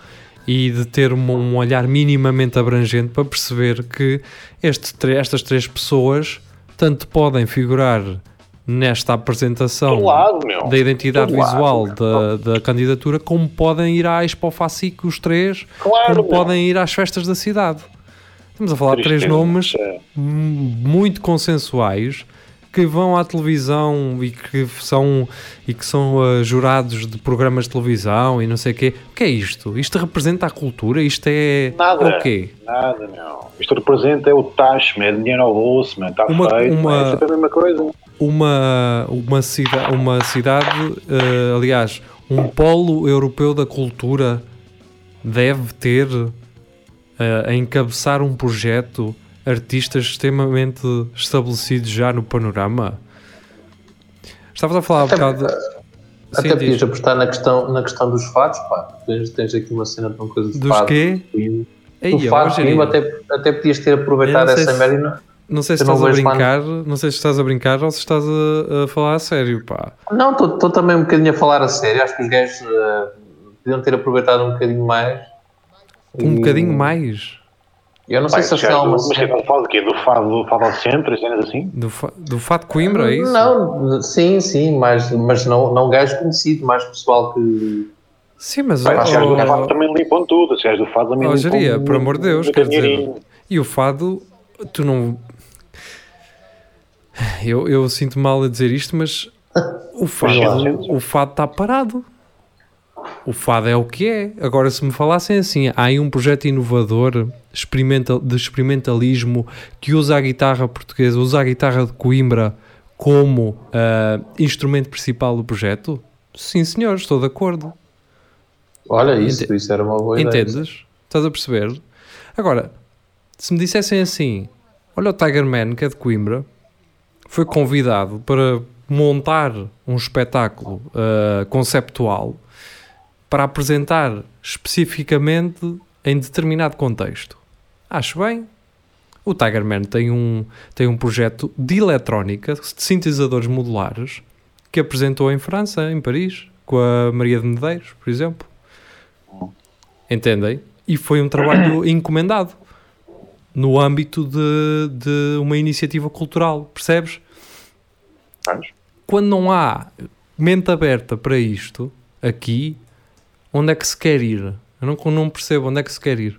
e 0.48 0.72
de 0.72 0.86
ter 0.86 1.13
um, 1.13 1.32
um 1.32 1.56
olhar 1.58 1.88
minimamente 1.88 2.58
abrangente 2.58 3.10
para 3.10 3.26
perceber 3.26 3.84
que 3.84 4.22
este, 4.62 4.94
estas 5.12 5.41
três 5.41 5.68
pessoas 5.68 6.39
tanto 6.77 7.07
podem 7.07 7.45
figurar 7.45 8.01
nesta 8.67 9.13
apresentação 9.13 10.03
lado, 10.03 10.39
da 10.69 10.77
identidade 10.77 11.31
visual 11.31 11.88
da, 11.88 12.38
da, 12.38 12.59
candidatura, 12.59 13.19
como 13.19 13.47
podem 13.47 13.95
ir 13.95 14.07
à 14.07 14.25
Expo 14.25 14.49
Facic 14.49 15.05
os 15.05 15.19
três, 15.19 15.67
claro, 15.79 16.15
como 16.15 16.27
meu. 16.27 16.38
podem 16.38 16.67
ir 16.67 16.77
às 16.77 16.93
festas 16.93 17.27
da 17.27 17.35
cidade. 17.35 17.83
Estamos 18.51 18.71
a 18.71 18.75
falar 18.75 18.95
de 18.95 19.03
três 19.03 19.27
nomes 19.27 19.73
é. 19.77 19.99
muito 20.15 21.21
consensuais 21.21 22.25
que 22.75 22.85
vão 22.85 23.15
à 23.15 23.23
televisão 23.23 24.17
e 24.21 24.31
que 24.31 24.67
são, 24.81 25.25
e 25.65 25.73
que 25.73 25.85
são 25.85 26.17
uh, 26.17 26.43
jurados 26.43 27.07
de 27.07 27.17
programas 27.17 27.63
de 27.63 27.69
televisão 27.69 28.41
e 28.41 28.47
não 28.47 28.57
sei 28.57 28.73
o 28.73 28.75
quê. 28.75 28.93
O 29.11 29.15
que 29.15 29.23
é 29.23 29.27
isto? 29.27 29.79
Isto 29.79 29.97
representa 29.97 30.45
a 30.45 30.49
cultura? 30.49 31.01
Isto 31.01 31.27
é 31.27 31.73
nada, 31.77 32.05
o 32.05 32.19
quê? 32.19 32.49
Nada, 32.65 33.07
não. 33.07 33.47
Isto 33.57 33.75
representa 33.75 34.29
é 34.29 34.33
o 34.33 34.43
tacho, 34.43 35.01
é 35.01 35.09
dinheiro 35.09 35.41
ao 35.41 35.53
bolso, 35.53 35.97
man. 36.01 36.09
está 36.09 36.25
uma, 36.25 36.49
feito, 36.49 36.75
uma, 36.75 37.01
é 37.01 37.11
sempre 37.11 37.25
a 37.25 37.29
mesma 37.29 37.49
coisa. 37.49 37.91
Uma, 38.19 39.05
uma, 39.07 39.41
cida, 39.41 39.89
uma 39.93 40.21
cidade, 40.25 40.67
uh, 40.77 41.55
aliás, 41.55 42.01
um 42.29 42.43
polo 42.43 43.07
europeu 43.07 43.53
da 43.53 43.65
cultura 43.65 44.43
deve 45.23 45.73
ter 45.75 46.07
uh, 46.07 46.33
a 47.45 47.53
encabeçar 47.53 48.21
um 48.21 48.35
projeto 48.35 49.15
artistas 49.45 50.05
extremamente 50.05 50.81
estabelecidos 51.15 51.89
já 51.89 52.12
no 52.12 52.23
panorama. 52.23 52.99
Estavas 54.53 54.77
a 54.77 54.81
falar 54.81 55.03
um 55.03 55.08
bocado. 55.08 55.45
Até 56.34 56.49
Sim, 56.49 56.49
podias 56.49 56.84
apostar 56.84 57.15
na 57.15 57.27
questão, 57.27 57.71
na 57.71 57.81
questão 57.81 58.10
dos 58.10 58.25
fados, 58.25 58.60
pá. 58.67 58.99
Tens, 59.05 59.29
tens 59.29 59.53
aqui 59.53 59.73
uma 59.73 59.86
cena 59.86 60.10
tão 60.10 60.27
coisa 60.27 60.51
de 60.51 60.60
dos 60.60 60.69
fado. 60.69 60.88
quê? 60.88 61.21
Do 61.34 62.19
fado, 62.29 62.81
até, 62.81 63.19
até 63.31 63.51
podias 63.51 63.79
ter 63.79 63.93
aproveitado 63.93 64.49
essa 64.49 64.73
merda. 64.73 65.21
Não 65.47 65.62
sei 65.62 65.77
se 65.77 65.84
estás 65.84 66.03
a 66.03 66.10
brincar, 66.10 66.62
não 66.62 66.97
sei 66.97 67.12
se 67.12 67.17
estás 67.17 67.39
a 67.39 67.43
brincar 67.43 67.84
ou 67.84 67.91
se 67.91 67.99
estás 67.99 68.23
a, 68.25 68.84
a 68.84 68.88
falar 68.88 69.13
a 69.13 69.19
sério, 69.19 69.63
pá. 69.63 69.93
Não, 70.12 70.31
estou 70.31 70.71
também 70.71 70.95
um 70.95 71.01
bocadinho 71.01 71.29
a 71.29 71.34
falar 71.34 71.62
a 71.62 71.67
sério. 71.67 72.01
Acho 72.01 72.17
que 72.17 72.23
os 72.23 72.29
gajos 72.29 72.62
uh, 72.62 73.10
podiam 73.63 73.81
ter 73.81 73.93
aproveitado 73.93 74.43
um 74.43 74.53
bocadinho 74.53 74.86
mais. 74.86 75.19
Um 76.19 76.34
e... 76.34 76.36
bocadinho 76.38 76.73
mais? 76.73 77.39
Eu 78.08 78.22
não 78.22 78.30
sei 78.30 78.44
se 78.44 78.54
afinal 78.54 78.86
uma. 78.86 78.91
Mas 78.91 79.18
que 79.18 79.46
fala 79.46 79.63
do 79.63 79.68
quê? 79.68 79.82
Do 79.82 79.96
fado, 80.04 80.30
do 80.30 80.48
fado 80.48 80.65
ao 80.65 80.74
centro, 80.74 81.18
cenas 81.18 81.48
assim? 81.48 81.72
Do, 81.74 81.89
fa, 81.89 82.13
do 82.15 82.39
fado 82.39 82.68
Coimbra, 82.68 83.12
é 83.12 83.18
isso? 83.18 83.32
Não, 83.32 84.02
sim, 84.02 84.39
sim, 84.39 84.78
mas, 84.78 85.12
mas 85.12 85.46
não, 85.46 85.74
não 85.74 85.89
gajo 85.89 86.20
conhecido, 86.20 86.65
mais 86.65 86.84
pessoal 86.84 87.34
que. 87.34 87.91
Sim, 88.38 88.63
mas. 88.63 88.84
Pai, 88.84 88.96
os 89.04 89.12
gajos 89.12 89.30
do 89.30 89.48
fado 89.48 89.68
também 89.68 89.91
limpam 89.94 90.26
tudo, 90.26 90.54
os 90.54 90.62
gajos 90.62 90.86
do 90.86 90.94
fado 90.94 91.10
também 91.10 91.28
oh, 91.28 91.34
limpam 91.34 91.84
por 91.84 91.96
amor 91.96 92.18
de 92.18 92.24
Deus, 92.24 92.50
quer 92.50 92.68
dizer. 92.68 93.12
E 93.50 93.60
o 93.60 93.63
fado, 93.63 94.22
tu 94.72 94.86
não. 94.86 95.18
Eu, 97.44 97.68
eu 97.68 97.88
sinto 97.89 98.20
mal 98.20 98.44
a 98.44 98.50
dizer 98.50 98.72
isto, 98.72 98.96
mas 98.96 99.32
o 99.94 100.06
fado, 100.06 100.91
o 100.91 101.00
fado 101.00 101.32
está 101.32 101.48
parado. 101.48 102.06
O 103.25 103.33
fado 103.33 103.67
é 103.67 103.75
o 103.75 103.83
que 103.83 104.07
é. 104.07 104.31
Agora, 104.39 104.69
se 104.69 104.85
me 104.85 104.91
falassem 104.91 105.39
assim, 105.39 105.69
há 105.69 105.85
aí 105.85 105.99
um 105.99 106.09
projeto 106.09 106.45
inovador 106.45 107.27
experimental, 107.51 108.19
de 108.19 108.35
experimentalismo 108.35 109.47
que 109.81 109.93
usa 109.93 110.15
a 110.15 110.21
guitarra 110.21 110.67
portuguesa, 110.67 111.17
usa 111.17 111.39
a 111.39 111.43
guitarra 111.43 111.85
de 111.85 111.93
Coimbra 111.93 112.55
como 112.95 113.49
uh, 113.49 114.23
instrumento 114.38 114.89
principal 114.89 115.35
do 115.35 115.43
projeto? 115.43 115.99
Sim, 116.35 116.63
senhor, 116.63 116.95
estou 116.95 117.19
de 117.19 117.25
acordo. 117.25 117.73
Olha, 118.88 119.19
isso, 119.19 119.43
Ent 119.43 119.49
isso 119.49 119.73
era 119.73 119.83
uma 119.83 119.97
boa 119.97 120.21
Entendes? 120.21 120.53
ideia. 120.53 120.63
Entendes? 120.63 120.85
Estás 121.05 121.25
a 121.25 121.31
perceber? 121.31 121.81
Agora, 122.38 122.71
se 123.38 123.53
me 123.53 123.59
dissessem 123.59 124.01
assim, 124.01 124.47
olha 124.95 125.09
o 125.09 125.13
Tiger 125.13 125.45
Man, 125.45 125.73
que 125.75 125.83
é 125.83 125.89
de 125.89 125.95
Coimbra, 125.95 126.45
foi 127.27 127.43
convidado 127.43 128.21
para 128.23 128.61
montar 128.88 129.51
um 129.88 129.95
espetáculo 129.95 130.79
uh, 130.88 131.45
conceptual 131.47 132.35
para 133.29 133.43
apresentar 133.43 134.23
especificamente 134.41 135.77
em 136.03 136.19
determinado 136.19 136.77
contexto. 136.77 137.38
Acho 137.89 138.19
bem. 138.19 138.47
O 139.23 139.33
Tigerman 139.33 139.83
tem 139.83 140.11
um, 140.11 140.45
tem 140.75 140.88
um 140.88 140.95
projeto 140.95 141.51
de 141.57 141.77
eletrónica, 141.79 142.53
de 142.53 142.61
sintetizadores 142.77 143.47
modulares, 143.47 144.21
que 144.71 144.79
apresentou 144.79 145.31
em 145.31 145.39
França, 145.39 145.91
em 145.91 145.99
Paris, 145.99 146.47
com 146.65 146.77
a 146.77 147.11
Maria 147.11 147.39
de 147.39 147.47
Medeiros, 147.47 147.93
por 147.99 148.09
exemplo. 148.09 148.47
Entendem? 150.09 150.61
E 150.88 150.95
foi 150.95 151.21
um 151.21 151.29
trabalho 151.29 151.83
encomendado 151.89 152.53
no 153.53 153.79
âmbito 153.79 154.25
de, 154.25 154.89
de 154.91 155.38
uma 155.39 155.57
iniciativa 155.57 156.09
cultural, 156.09 156.69
percebes? 156.73 157.19
Quando 159.07 159.27
não 159.27 159.51
há 159.51 159.88
mente 160.38 160.69
aberta 160.69 161.15
para 161.17 161.38
isto, 161.38 161.91
aqui, 162.21 162.77
onde 163.56 163.72
é 163.72 163.76
que 163.76 163.88
se 163.88 163.98
quer 163.98 164.22
ir? 164.22 164.54
Eu 164.82 164.88
não, 164.88 165.12
não 165.12 165.30
percebo 165.30 165.70
onde 165.70 165.80
é 165.80 165.84
que 165.84 165.91
se 165.91 166.00
quer 166.00 166.20
ir. 166.20 166.38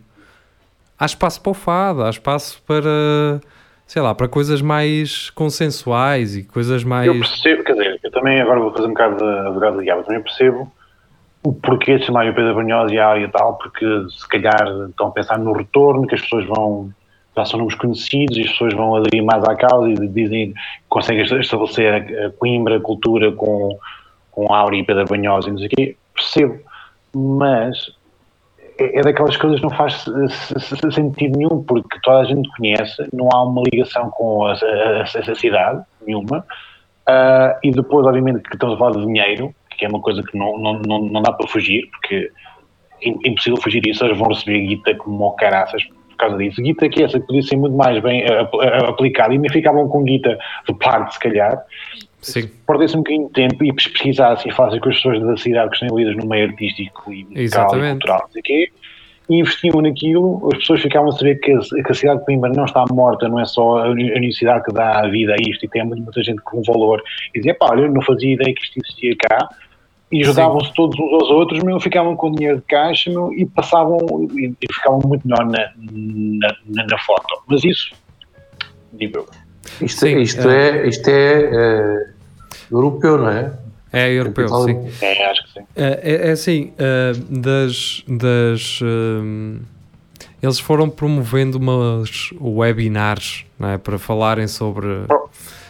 Há 0.99 1.07
espaço 1.07 1.41
para 1.41 1.51
o 1.51 1.55
fado, 1.55 2.05
há 2.05 2.11
espaço 2.11 2.63
para, 2.67 3.41
sei 3.87 4.03
lá, 4.03 4.15
para 4.15 4.29
coisas 4.29 4.61
mais 4.61 5.31
consensuais 5.31 6.37
e 6.37 6.45
coisas 6.45 6.85
mais. 6.85 7.07
Eu 7.07 7.15
percebo, 7.15 7.65
quer 7.65 7.73
dizer, 7.73 8.01
eu 8.03 8.11
também 8.11 8.41
agora 8.41 8.61
vou 8.61 8.71
fazer 8.71 8.87
um 8.87 8.91
bocado 8.91 9.17
de 9.17 9.25
advogado 9.47 9.79
de 9.79 9.85
diabo, 9.85 10.03
também 10.05 10.23
percebo 10.23 10.71
o 11.43 11.53
porquê 11.55 11.99
de 11.99 12.05
chamar 12.05 12.29
o 12.29 12.35
Pedro 12.35 12.55
Banhosa 12.55 12.93
e 12.93 12.99
a 12.99 13.09
área 13.09 13.29
tal, 13.29 13.55
porque 13.55 13.87
se 14.11 14.29
calhar 14.29 14.89
estão 14.89 15.09
a 15.09 15.11
pensar 15.11 15.39
no 15.39 15.53
retorno, 15.53 16.07
que 16.07 16.17
as 16.17 16.21
pessoas 16.21 16.45
vão, 16.47 16.91
já 17.35 17.45
são 17.47 17.61
nomes 17.61 17.77
conhecidos 17.77 18.37
e 18.37 18.43
as 18.43 18.51
pessoas 18.51 18.75
vão 18.75 18.97
aderir 18.97 19.25
mais 19.25 19.43
à 19.45 19.55
causa 19.55 19.89
e 19.89 20.09
dizem 20.09 20.53
conseguem 20.89 21.23
estabelecer 21.23 22.27
a 22.27 22.31
Coimbra, 22.33 22.77
a 22.77 22.81
cultura 22.81 23.33
com, 23.33 23.79
com 24.33 24.53
Áurea 24.53 24.81
e 24.81 24.85
Pedro 24.85 25.07
Banhosa 25.07 25.49
e 25.49 25.53
não 25.53 25.59
sei 25.59 25.67
o 25.67 25.71
quê, 25.71 25.97
percebo 26.15 26.66
mas 27.17 27.91
é, 28.79 28.99
é 28.99 29.03
daquelas 29.03 29.37
coisas 29.37 29.59
que 29.59 29.67
não 29.67 29.75
faz 29.75 30.05
sentido 30.93 31.39
nenhum, 31.39 31.63
porque 31.63 31.99
toda 32.03 32.21
a 32.21 32.25
gente 32.25 32.49
conhece, 32.57 33.09
não 33.13 33.29
há 33.33 33.43
uma 33.43 33.63
ligação 33.63 34.11
com 34.11 34.45
a, 34.45 34.53
a, 34.53 35.03
a 35.03 35.35
cidade 35.35 35.83
nenhuma, 36.07 36.45
uh, 37.09 37.59
e 37.63 37.71
depois, 37.71 38.07
obviamente, 38.07 38.43
que 38.43 38.55
estamos 38.55 38.75
a 38.75 38.79
falar 38.79 38.93
de 38.93 39.07
dinheiro, 39.07 39.55
que 39.79 39.87
é 39.87 39.89
uma 39.89 40.01
coisa 40.01 40.23
que 40.23 40.37
não, 40.37 40.59
não, 40.59 40.81
não, 40.87 41.01
não 41.01 41.23
dá 41.23 41.33
para 41.33 41.49
fugir, 41.49 41.89
porque 41.91 42.31
é 43.03 43.09
impossível 43.29 43.61
fugir 43.61 43.87
isso, 43.87 44.05
eles 44.05 44.19
vão 44.19 44.29
receber 44.29 44.61
guita 44.61 44.95
como 44.97 45.31
caraças 45.33 45.83
por 45.85 46.17
causa 46.17 46.39
disso. 46.39 46.63
Guita 46.63 46.89
que 46.89 47.03
essa 47.03 47.21
que 47.21 47.27
podia 47.27 47.43
ser 47.43 47.57
muito 47.57 47.77
mais 47.77 48.03
bem 48.03 48.25
aplicada, 48.89 49.35
e 49.35 49.39
me 49.39 49.51
ficavam 49.51 49.89
com 49.89 50.03
guita 50.03 50.39
de 50.67 50.75
parte, 50.75 51.15
se 51.15 51.21
calhar, 51.21 51.63
perdesse 52.67 52.95
um 52.95 53.01
bocadinho 53.01 53.27
de 53.27 53.33
tempo 53.33 53.65
e 53.65 53.73
pesquisasse 53.73 54.49
e 54.49 54.53
fazem 54.53 54.81
com 54.81 54.89
as 54.89 54.97
pessoas 54.97 55.23
da 55.23 55.37
cidade 55.37 55.71
que 55.71 55.77
estão 55.77 55.99
lidas 55.99 56.17
no 56.17 56.27
meio 56.27 56.49
artístico 56.49 57.13
e 57.13 57.25
musical 57.25 57.85
e 57.85 57.91
cultural, 57.91 58.21
não 58.23 58.31
sei 58.31 58.43
quê, 58.43 58.73
e 59.29 59.41
investiam 59.41 59.81
naquilo, 59.81 60.49
as 60.53 60.59
pessoas 60.61 60.83
ficavam 60.83 61.09
a 61.09 61.13
saber 61.13 61.37
que 61.41 61.53
a, 61.53 61.59
que 61.59 61.93
a 61.93 61.95
cidade 61.95 62.21
de 62.21 62.27
Coimbra 62.27 62.51
não 62.51 62.65
está 62.65 62.85
morta, 62.91 63.29
não 63.29 63.41
é 63.41 63.45
só 63.45 63.85
a 63.85 63.89
universidade 63.89 64.65
que 64.65 64.73
dá 64.73 65.01
a 65.01 65.09
vida 65.09 65.33
a 65.33 65.37
isto, 65.49 65.65
e 65.65 65.69
tem 65.69 65.85
muita 65.85 66.23
gente 66.23 66.41
com 66.43 66.63
valor, 66.63 67.03
e 67.35 67.39
dizia, 67.39 67.55
pá, 67.55 67.71
olha, 67.71 67.83
eu 67.83 67.93
não 67.93 68.03
fazia 68.03 68.35
ideia 68.35 68.55
que 68.55 68.63
isto 68.63 68.79
existia 68.85 69.17
cá, 69.17 69.49
e 70.11 70.23
ajudavam-se 70.23 70.73
todos 70.75 70.97
uns 70.99 71.13
aos 71.13 71.31
outros, 71.31 71.63
meu, 71.65 71.81
ficavam 71.81 72.15
com 72.15 72.31
dinheiro 72.31 72.59
de 72.59 72.63
caixa 72.63 73.11
meu, 73.11 73.33
e 73.33 73.45
passavam 73.45 73.99
e, 74.37 74.55
e 74.61 74.73
ficavam 74.73 75.01
muito 75.05 75.27
melhor 75.27 75.45
na, 75.45 75.73
na, 75.77 76.87
na, 76.87 76.99
foto. 76.99 77.43
Mas 77.49 77.65
isso, 77.65 77.93
digo 78.93 79.19
eu. 79.19 79.27
Isto, 79.81 80.01
sim, 80.01 80.19
isto 80.19 80.49
é, 80.49 80.79
é 80.79 80.89
isto 80.89 81.09
é, 81.09 81.51
é 81.53 82.16
europeu, 82.71 83.19
não 83.19 83.29
é? 83.29 83.53
É 83.93 84.13
europeu, 84.13 84.49
sim. 84.49 84.91
É, 85.01 85.31
acho 85.31 85.45
que 85.45 85.53
sim. 85.53 85.67
É, 85.75 86.01
é, 86.03 86.29
é 86.29 86.31
assim, 86.33 86.73
uh, 86.73 87.41
das. 87.41 88.05
das 88.07 88.81
uh, 88.83 89.61
eles 90.43 90.59
foram 90.59 90.91
promovendo 90.91 91.57
umas 91.57 92.31
webinars 92.39 93.47
é? 93.59 93.79
para 93.79 93.99
falarem 93.99 94.47
sobre, 94.47 94.87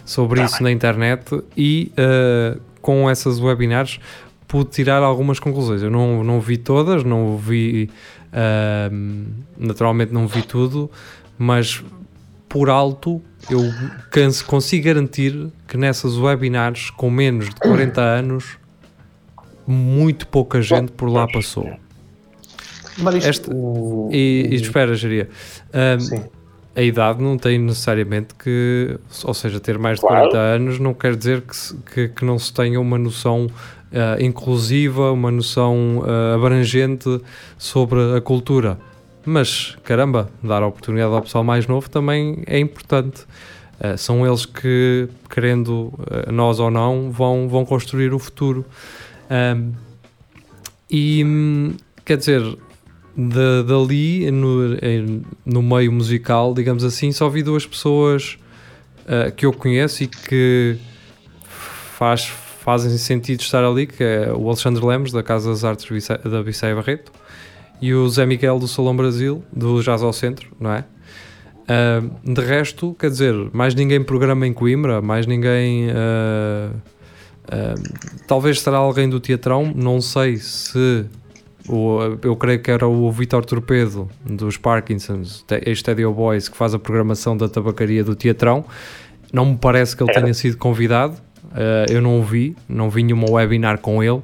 sobre 0.05 0.43
isso 0.43 0.61
na 0.63 0.73
internet 0.73 1.41
e 1.57 1.93
uh, 1.93 2.61
com 2.83 3.09
essas 3.09 3.39
webinars 3.39 4.01
pude 4.49 4.71
tirar 4.71 5.03
algumas 5.03 5.39
conclusões. 5.39 5.83
Eu 5.83 5.91
não, 5.91 6.25
não 6.25 6.41
vi 6.41 6.57
todas, 6.57 7.05
não 7.05 7.37
vi. 7.37 7.89
naturalmente 9.57 10.13
não 10.13 10.27
vi 10.27 10.43
tudo, 10.43 10.91
mas 11.39 11.83
por 12.49 12.69
alto 12.69 13.23
eu 13.51 13.63
canso, 14.11 14.45
consigo 14.45 14.85
garantir 14.85 15.49
que 15.69 15.77
nessas 15.77 16.17
webinars 16.17 16.91
com 16.91 17.11
menos 17.11 17.49
de 17.49 17.57
40 17.57 18.01
anos 18.01 18.59
muito 19.67 20.27
pouca 20.29 20.63
gente 20.63 20.93
por 20.93 21.09
lá 21.09 21.27
passou. 21.27 21.69
Esta, 23.23 23.51
e, 24.11 24.49
e 24.51 24.55
espera, 24.55 24.95
Geria. 24.95 25.29
Um, 25.75 26.37
a 26.75 26.83
idade 26.83 27.23
não 27.23 27.39
tem 27.39 27.59
necessariamente 27.59 28.35
que, 28.35 28.99
ou 29.25 29.35
seja, 29.35 29.59
ter 29.59 29.79
mais 29.79 29.97
de 29.99 30.07
claro. 30.07 30.31
40 30.31 30.39
anos 30.39 30.79
não 30.79 30.93
quer 30.93 31.17
dizer 31.17 31.43
que, 31.43 31.77
que, 31.95 32.09
que 32.09 32.25
não 32.25 32.39
se 32.39 32.53
tenha 32.53 32.81
uma 32.81 32.99
noção 32.99 33.47
uh, 33.47 34.23
inclusiva, 34.23 35.11
uma 35.11 35.31
noção 35.31 36.01
uh, 36.01 36.35
abrangente 36.35 37.21
sobre 37.59 38.17
a 38.17 38.21
cultura. 38.21 38.79
Mas, 39.27 39.77
caramba, 39.83 40.31
dar 40.41 40.63
a 40.63 40.69
oportunidade 40.69 41.13
ao 41.13 41.21
pessoal 41.21 41.43
mais 41.43 41.67
novo 41.67 41.91
também 41.91 42.45
é 42.47 42.61
importante. 42.61 43.23
Uh, 43.81 43.99
são 43.99 44.25
eles 44.25 44.47
que, 44.47 45.09
querendo 45.29 45.93
uh, 45.99 46.33
nós 46.33 46.61
ou 46.61 46.71
não, 46.71 47.11
vão, 47.11 47.49
vão 47.49 47.65
construir 47.67 48.15
o 48.15 48.21
futuro. 48.21 48.65
Um, 49.29 49.73
e, 50.89 51.75
quer 52.05 52.19
dizer, 52.19 52.41
de, 53.17 53.63
dali, 53.67 54.31
no, 54.31 54.77
no 55.45 55.61
meio 55.61 55.91
musical, 55.91 56.55
digamos 56.55 56.85
assim, 56.85 57.11
só 57.11 57.29
vi 57.29 57.43
duas 57.43 57.67
pessoas 57.67 58.39
uh, 59.07 59.33
que 59.33 59.45
eu 59.45 59.53
conheço 59.53 60.05
e 60.05 60.07
que 60.07 60.79
faz, 61.97 62.27
fazem 62.27 62.97
sentido 62.97 63.41
estar 63.41 63.65
ali, 63.65 63.89
que 63.89 64.05
é 64.05 64.33
o 64.33 64.47
Alexandre 64.49 64.87
Lemos, 64.87 65.11
da 65.11 65.25
Casa 65.25 65.51
das 65.51 65.65
Artes 65.65 66.09
da 66.25 66.43
Bissaia 66.45 66.77
Barreto, 66.77 67.11
e 67.81 67.93
o 67.95 68.09
Zé 68.09 68.25
Miguel 68.27 68.59
do 68.59 68.69
Salão 68.69 68.97
Brasil, 68.97 69.43
do 69.53 69.83
Jazz 69.83 70.03
ao 70.03 70.13
Centro, 70.13 70.51
não 70.59 70.73
é? 70.73 70.85
Uh, 71.67 72.33
de 72.33 72.41
resto, 72.41 72.95
quer 72.99 73.11
dizer, 73.11 73.35
mais 73.53 73.75
ninguém 73.75 74.03
programa 74.03 74.47
em 74.47 74.53
Coimbra, 74.53 75.03
mais 75.03 75.27
ninguém. 75.27 75.89
Uh, 75.89 76.77
uh, 77.47 78.23
talvez 78.29 78.61
será 78.61 78.79
alguém 78.79 79.09
do 79.09 79.19
Teatrão, 79.19 79.73
não 79.75 80.01
sei 80.01 80.37
se 80.37 81.07
o, 81.69 81.99
eu 82.23 82.37
creio 82.37 82.61
que 82.61 82.71
era 82.71 82.87
o 82.87 83.11
Vitor 83.11 83.45
Torpedo 83.45 84.09
dos 84.25 84.57
Parkinsons, 84.57 85.45
ex-Stadio 85.65 86.13
Boys, 86.13 86.49
que 86.49 86.57
faz 86.57 86.73
a 86.73 86.79
programação 86.79 87.37
da 87.37 87.49
tabacaria 87.49 88.05
do 88.05 88.15
Teatrão. 88.15 88.65
Não 89.33 89.45
me 89.47 89.57
parece 89.57 89.97
que 89.97 90.05
ele 90.05 90.13
tenha 90.13 90.33
sido 90.33 90.57
convidado, 90.57 91.17
eu 91.91 92.01
não 92.01 92.21
o 92.21 92.23
vi, 92.23 92.57
não 92.69 92.89
vi 92.89 93.03
nenhuma 93.03 93.29
webinar 93.29 93.79
com 93.79 94.05
ele. 94.05 94.23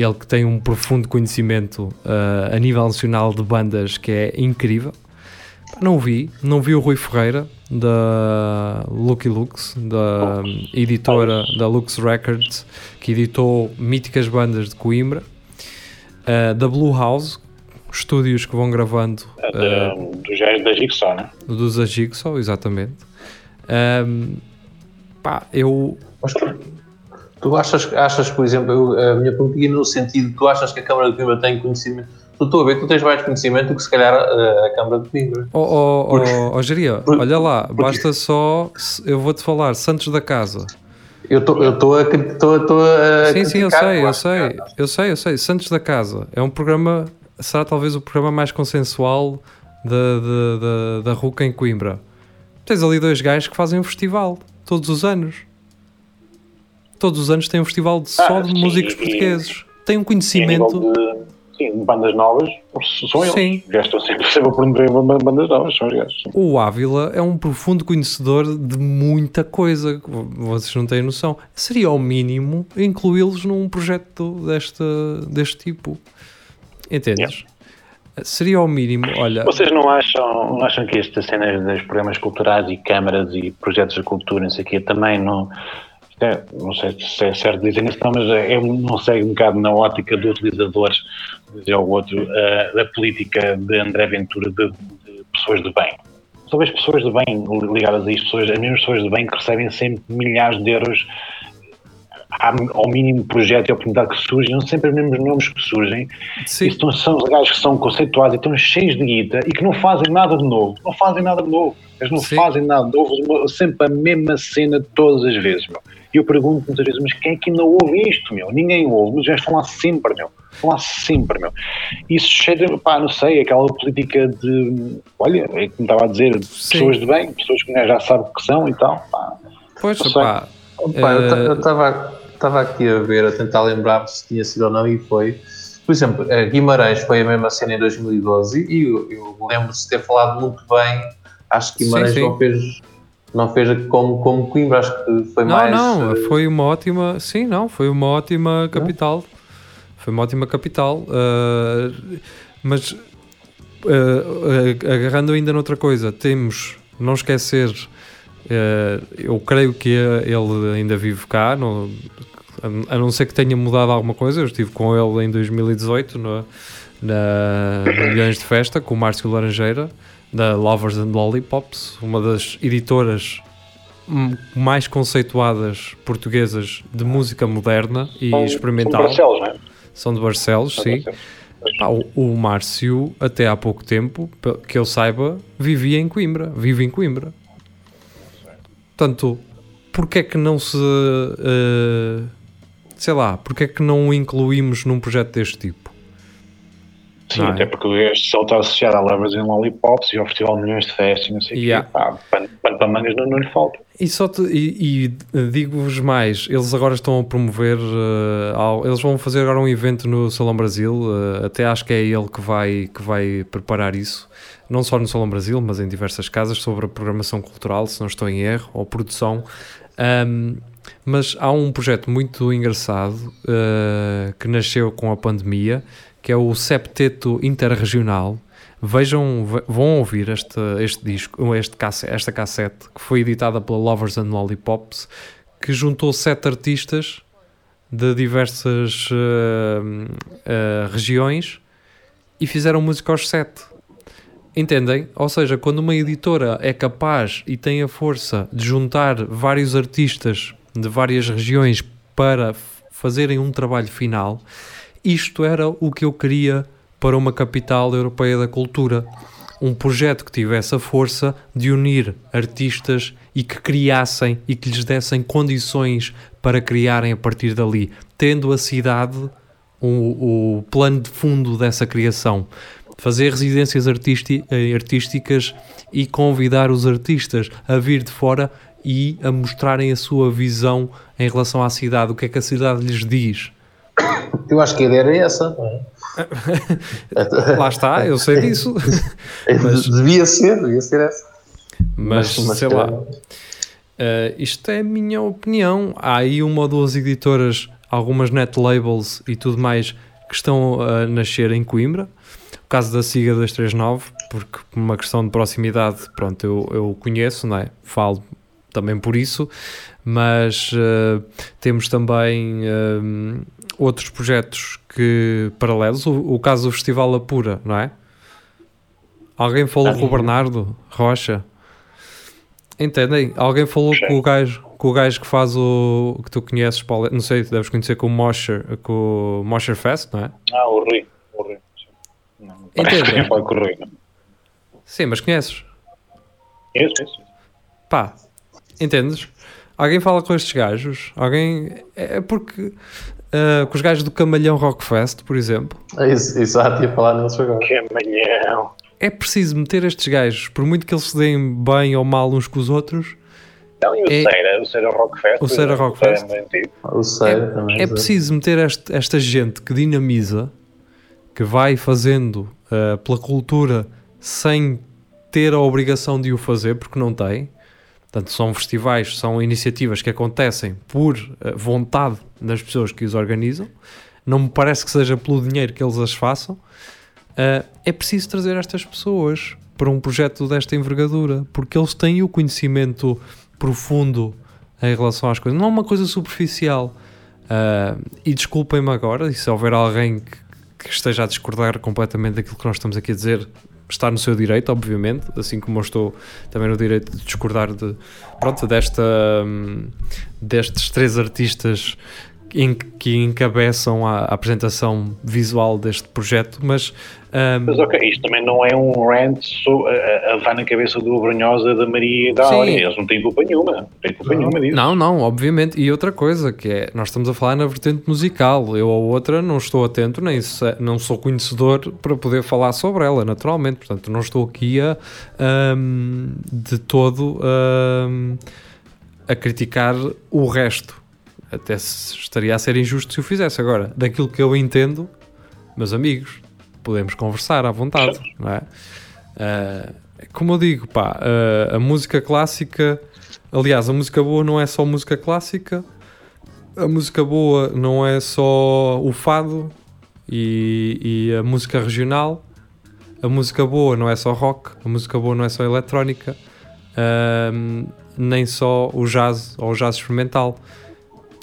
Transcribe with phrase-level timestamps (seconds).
[0.00, 4.92] Ele que tem um profundo conhecimento uh, a nível nacional de bandas que é incrível.
[5.80, 10.42] Não vi, não vi o Rui Ferreira da Lucky Lux, da
[10.74, 12.66] editora da Lux Records,
[13.00, 15.22] que editou míticas bandas de Coimbra,
[16.22, 17.40] uh, da Blue House,
[17.92, 21.30] estúdios que vão gravando uh, do género da Jigsaw, né?
[21.46, 22.94] Dos da Jigsaw, exatamente.
[23.68, 24.36] Um,
[25.22, 25.96] pá, eu.
[27.40, 30.82] Tu achas, achas por exemplo, eu, a minha pergunta no sentido, tu achas que a
[30.82, 32.08] Câmara de Coimbra tem conhecimento
[32.40, 35.02] tu estou a ver, tu tens mais conhecimento do que se calhar a, a Câmara
[35.02, 35.46] de Coimbra.
[35.52, 38.70] Oh, oh, porque, oh, oh Geria, porque, olha lá, basta só,
[39.04, 40.66] eu vou-te falar, Santos da Casa.
[41.28, 42.04] Eu estou a,
[42.38, 43.32] tô, tô a.
[43.32, 45.36] Sim, sim, eu sei, eu sei, eu sei, eu sei.
[45.36, 47.04] Santos da Casa é um programa,
[47.38, 49.38] será talvez o programa mais consensual
[49.84, 52.00] da, da, da, da RUCA em Coimbra.
[52.64, 55.49] Tens ali dois gajos que fazem um festival todos os anos.
[57.00, 59.64] Todos os anos tem um festival de, só ah, de sim, músicos e, portugueses.
[59.84, 60.92] Tem um conhecimento
[61.60, 62.48] sim, bandas novas
[63.10, 63.34] são eles.
[63.34, 63.62] Sim.
[63.70, 66.22] Já estou sempre, sempre a promover bandas novas, são os gajos.
[66.32, 71.36] O Ávila é um profundo conhecedor de muita coisa, vocês não têm noção.
[71.54, 74.82] Seria ao mínimo incluí-los num projeto deste,
[75.28, 75.98] deste tipo.
[76.90, 77.30] Entendes?
[77.30, 77.50] Yeah.
[78.22, 79.44] Seria ao mínimo, olha...
[79.44, 83.94] Vocês não acham, não acham que esta cena dos programas culturais e câmaras e projetos
[83.94, 85.48] de cultura, não sei o quê, também não
[86.20, 89.28] é, não sei se é certo dizer isso, não, mas é, é, não segue um
[89.28, 90.90] bocado na ótica do utilizador,
[91.54, 95.96] dizer ao outro, uh, da política de André Ventura de, de, pessoas de bem.
[96.50, 99.70] Talvez pessoas de bem ligadas a isto, pessoas, as mesmas pessoas de bem que recebem
[99.70, 101.06] sempre milhares de euros
[102.72, 106.08] ao mínimo projeto e oportunidade que surgem, não sempre os mesmos nomes que surgem.
[106.46, 106.68] Sim.
[106.68, 109.72] E são os gajos que são conceituados e estão cheios de guita e que não
[109.72, 110.76] fazem nada de novo.
[110.84, 111.76] Não fazem nada de novo.
[112.00, 112.36] Eles não Sim.
[112.36, 115.80] fazem nada de novo, sempre a mesma cena todas as vezes, meu.
[116.12, 118.50] E eu pergunto muitas vezes, mas quem é que não ouve isto, meu?
[118.50, 120.30] Ninguém ouve, mas já estão lá sempre, meu.
[120.52, 121.52] Estão lá sempre, meu.
[122.08, 126.72] Isso cheira, pá, não sei, aquela política de, olha, é como estava a dizer, Sim.
[126.72, 129.36] pessoas de bem, pessoas que já sabem o que são e tal, pá.
[129.80, 130.48] Pois, pá.
[130.78, 130.92] Uh...
[130.98, 134.98] Eu estava estava aqui a ver, a tentar lembrar se tinha sido ou não, e
[134.98, 135.38] foi.
[135.84, 139.98] Por exemplo, Guimarães foi a mesma cena em 2012 e eu, eu lembro-se de ter
[140.04, 141.02] falado muito bem.
[141.50, 142.28] Acho que Guimarães sim, sim.
[142.28, 142.80] não fez
[143.34, 145.70] não fez como, como Coimbra, acho que foi não, mais.
[145.70, 146.28] Não, não, uh...
[146.28, 147.18] foi uma ótima.
[147.20, 149.18] Sim, não, foi uma ótima capital.
[149.18, 149.40] Não?
[149.96, 150.98] Foi uma ótima capital.
[150.98, 152.18] Uh,
[152.62, 157.72] mas uh, agarrando ainda noutra coisa, temos, não esquecer,
[159.16, 161.88] eu creio que ele ainda vive cá, no,
[162.88, 164.40] a não ser que tenha mudado alguma coisa.
[164.40, 166.44] Eu estive com ele em 2018 no,
[167.00, 169.88] na, no Milhões de Festa com o Márcio Laranjeira
[170.32, 173.40] da Lovers and Lollipops, uma das editoras
[174.56, 179.02] mais conceituadas portuguesas de música moderna e são, experimental.
[179.02, 179.56] São de Barcelos, não é?
[179.94, 181.04] São de Barcelos, são sim.
[181.80, 184.30] Ah, o, o Márcio, até há pouco tempo,
[184.66, 187.34] que eu saiba, vivia em Coimbra, vive em Coimbra.
[188.96, 189.38] Portanto,
[189.92, 190.76] porquê é que não se.
[190.76, 192.26] Uh,
[192.96, 195.89] sei lá, porquê é que não o incluímos num projeto deste tipo?
[197.30, 200.62] Sim, até porque este só está associado a Lovers and Lollipops e ao Festival de
[200.62, 201.86] Milhões de Festas e não sei o yeah.
[201.86, 201.92] quê.
[201.92, 203.78] Pá, pano, para mangas não, não lhe falta.
[204.00, 209.00] E, só te, e, e digo-vos mais, eles agora estão a promover, uh, ao, eles
[209.00, 212.40] vão fazer agora um evento no Salão Brasil, uh, até acho que é ele que
[212.40, 214.28] vai, que vai preparar isso,
[214.68, 218.06] não só no Salão Brasil, mas em diversas casas, sobre a programação cultural, se não
[218.06, 219.44] estou em erro, ou produção.
[220.26, 220.56] Um,
[221.04, 225.82] mas há um projeto muito engraçado uh, que nasceu com a pandemia,
[226.22, 228.38] que é o Septeto Interregional.
[228.82, 234.30] Vejam, vão ouvir este, este disco, este esta cassete que foi editada pela Lovers and
[234.30, 235.08] Lollipops,
[235.60, 237.20] que juntou sete artistas
[237.92, 241.60] de diversas uh, uh, regiões
[242.40, 243.62] e fizeram música aos sete.
[244.56, 245.08] Entendem?
[245.14, 250.54] Ou seja, quando uma editora é capaz e tem a força de juntar vários artistas
[250.74, 251.82] de várias regiões
[252.16, 252.54] para
[252.90, 254.40] fazerem um trabalho final,
[255.04, 256.66] isto era o que eu queria
[256.98, 259.06] para uma capital europeia da cultura.
[259.60, 264.84] Um projeto que tivesse a força de unir artistas e que criassem e que lhes
[264.84, 269.18] dessem condições para criarem a partir dali, tendo a cidade
[269.80, 272.46] o, o plano de fundo dessa criação.
[272.98, 275.54] Fazer residências eh, artísticas
[275.90, 278.50] e convidar os artistas a vir de fora
[278.84, 282.42] e a mostrarem a sua visão em relação à cidade, o que é que a
[282.42, 283.50] cidade lhes diz
[284.48, 285.56] eu acho que a ideia era essa.
[287.58, 288.74] Lá está, eu sei disso.
[289.62, 291.24] mas, devia ser, devia ser essa.
[291.96, 292.90] Mas, mas sei lá.
[292.90, 295.94] Uh, isto é a minha opinião.
[295.96, 299.94] Há aí uma ou duas editoras, algumas net labels e tudo mais
[300.28, 302.08] que estão a nascer em Coimbra.
[302.64, 307.46] O caso da Siga 239, porque por uma questão de proximidade, pronto, eu, eu conheço,
[307.46, 307.68] não é?
[307.82, 308.22] Falo
[308.72, 309.48] também por isso,
[310.04, 311.22] mas uh,
[311.60, 313.44] temos também uh,
[313.80, 316.04] outros projetos que paralelos.
[316.06, 317.90] O, o, caso do Festival Apura, não é?
[319.36, 321.42] Alguém falou com o Bernardo Rocha.
[322.78, 323.32] Entendem?
[323.36, 327.08] Alguém falou com o gajo, com o gajo que faz o que tu conheces, Paulo,
[327.10, 330.30] não sei, deves conhecer com o Mosher, com o Mosher Fest, não é?
[330.52, 331.06] Ah, o Rui.
[331.32, 331.58] O Rui.
[332.38, 333.28] Não, Entendem?
[333.28, 333.88] com o Rui, não.
[334.84, 335.64] Sim, mas conheces?
[336.72, 337.20] Conheço, conheço.
[337.88, 338.14] Pá,
[338.80, 339.28] entendes?
[339.76, 341.12] Alguém fala com estes gajos?
[341.16, 341.84] Alguém.
[341.96, 342.74] É, é porque.
[343.32, 345.78] Uh, com os gajos do Camalhão Rockfest, por exemplo.
[345.98, 347.60] É exato, ia falar neles agora.
[347.60, 348.72] Camalhão.
[348.98, 352.48] É preciso meter estes gajos, por muito que eles se deem bem ou mal uns
[352.48, 353.16] com os outros.
[353.82, 355.42] Não, e o é, Ceira, o Ceira Rockfest.
[355.42, 356.26] O Ceira Rockfest.
[356.84, 357.80] O Ceira é, também.
[357.80, 360.52] É preciso meter este, esta gente que dinamiza,
[361.34, 363.86] que vai fazendo uh, pela cultura
[364.18, 364.80] sem
[365.30, 367.48] ter a obrigação de o fazer, porque não tem
[368.10, 373.68] Portanto, são festivais, são iniciativas que acontecem por uh, vontade das pessoas que os organizam.
[374.26, 376.56] Não me parece que seja pelo dinheiro que eles as façam.
[376.56, 382.28] Uh, é preciso trazer estas pessoas para um projeto desta envergadura, porque eles têm o
[382.28, 383.18] conhecimento
[383.58, 384.34] profundo
[384.82, 386.94] em relação às coisas, não é uma coisa superficial.
[387.44, 390.36] Uh, e desculpem-me agora, e se houver alguém que,
[390.80, 393.46] que, esteja a discordar completamente daquilo que nós estamos aqui a dizer,
[393.88, 396.16] está no seu direito, obviamente, assim como eu estou
[396.50, 397.94] também no direito de discordar de,
[398.40, 399.02] pronto, desta,
[399.44, 399.88] hum,
[400.40, 401.96] destes três artistas
[402.98, 406.92] que encabeçam a, apresentação visual deste projeto, mas...
[407.32, 407.64] Um...
[407.64, 411.20] Mas ok, isto também não é um rant so, a, a levar na cabeça do
[411.20, 414.40] Brunhosa da Maria e da Áurea, eles não têm culpa nenhuma, não têm culpa não,
[414.40, 414.76] nenhuma disso.
[414.76, 418.76] Não, não, obviamente, e outra coisa, que é, nós estamos a falar na vertente musical,
[418.76, 420.40] eu ou outra não estou atento, nem
[420.80, 424.96] não sou conhecedor para poder falar sobre ela, naturalmente, portanto não estou aqui a,
[425.76, 428.36] um, de todo um,
[429.28, 429.94] a criticar
[430.30, 430.99] o resto,
[431.50, 433.60] até estaria a ser injusto se o fizesse.
[433.60, 435.08] Agora, daquilo que eu entendo,
[435.76, 436.40] meus amigos,
[436.82, 438.62] podemos conversar à vontade, não é?
[439.36, 439.94] Uh,
[440.32, 443.00] como eu digo, pá, uh, a música clássica,
[443.50, 445.84] aliás, a música boa não é só música clássica,
[446.76, 449.70] a música boa não é só o fado
[450.28, 452.44] e, e a música regional,
[453.22, 456.36] a música boa não é só rock, a música boa não é só eletrónica,
[456.92, 460.58] uh, nem só o jazz ou o jazz experimental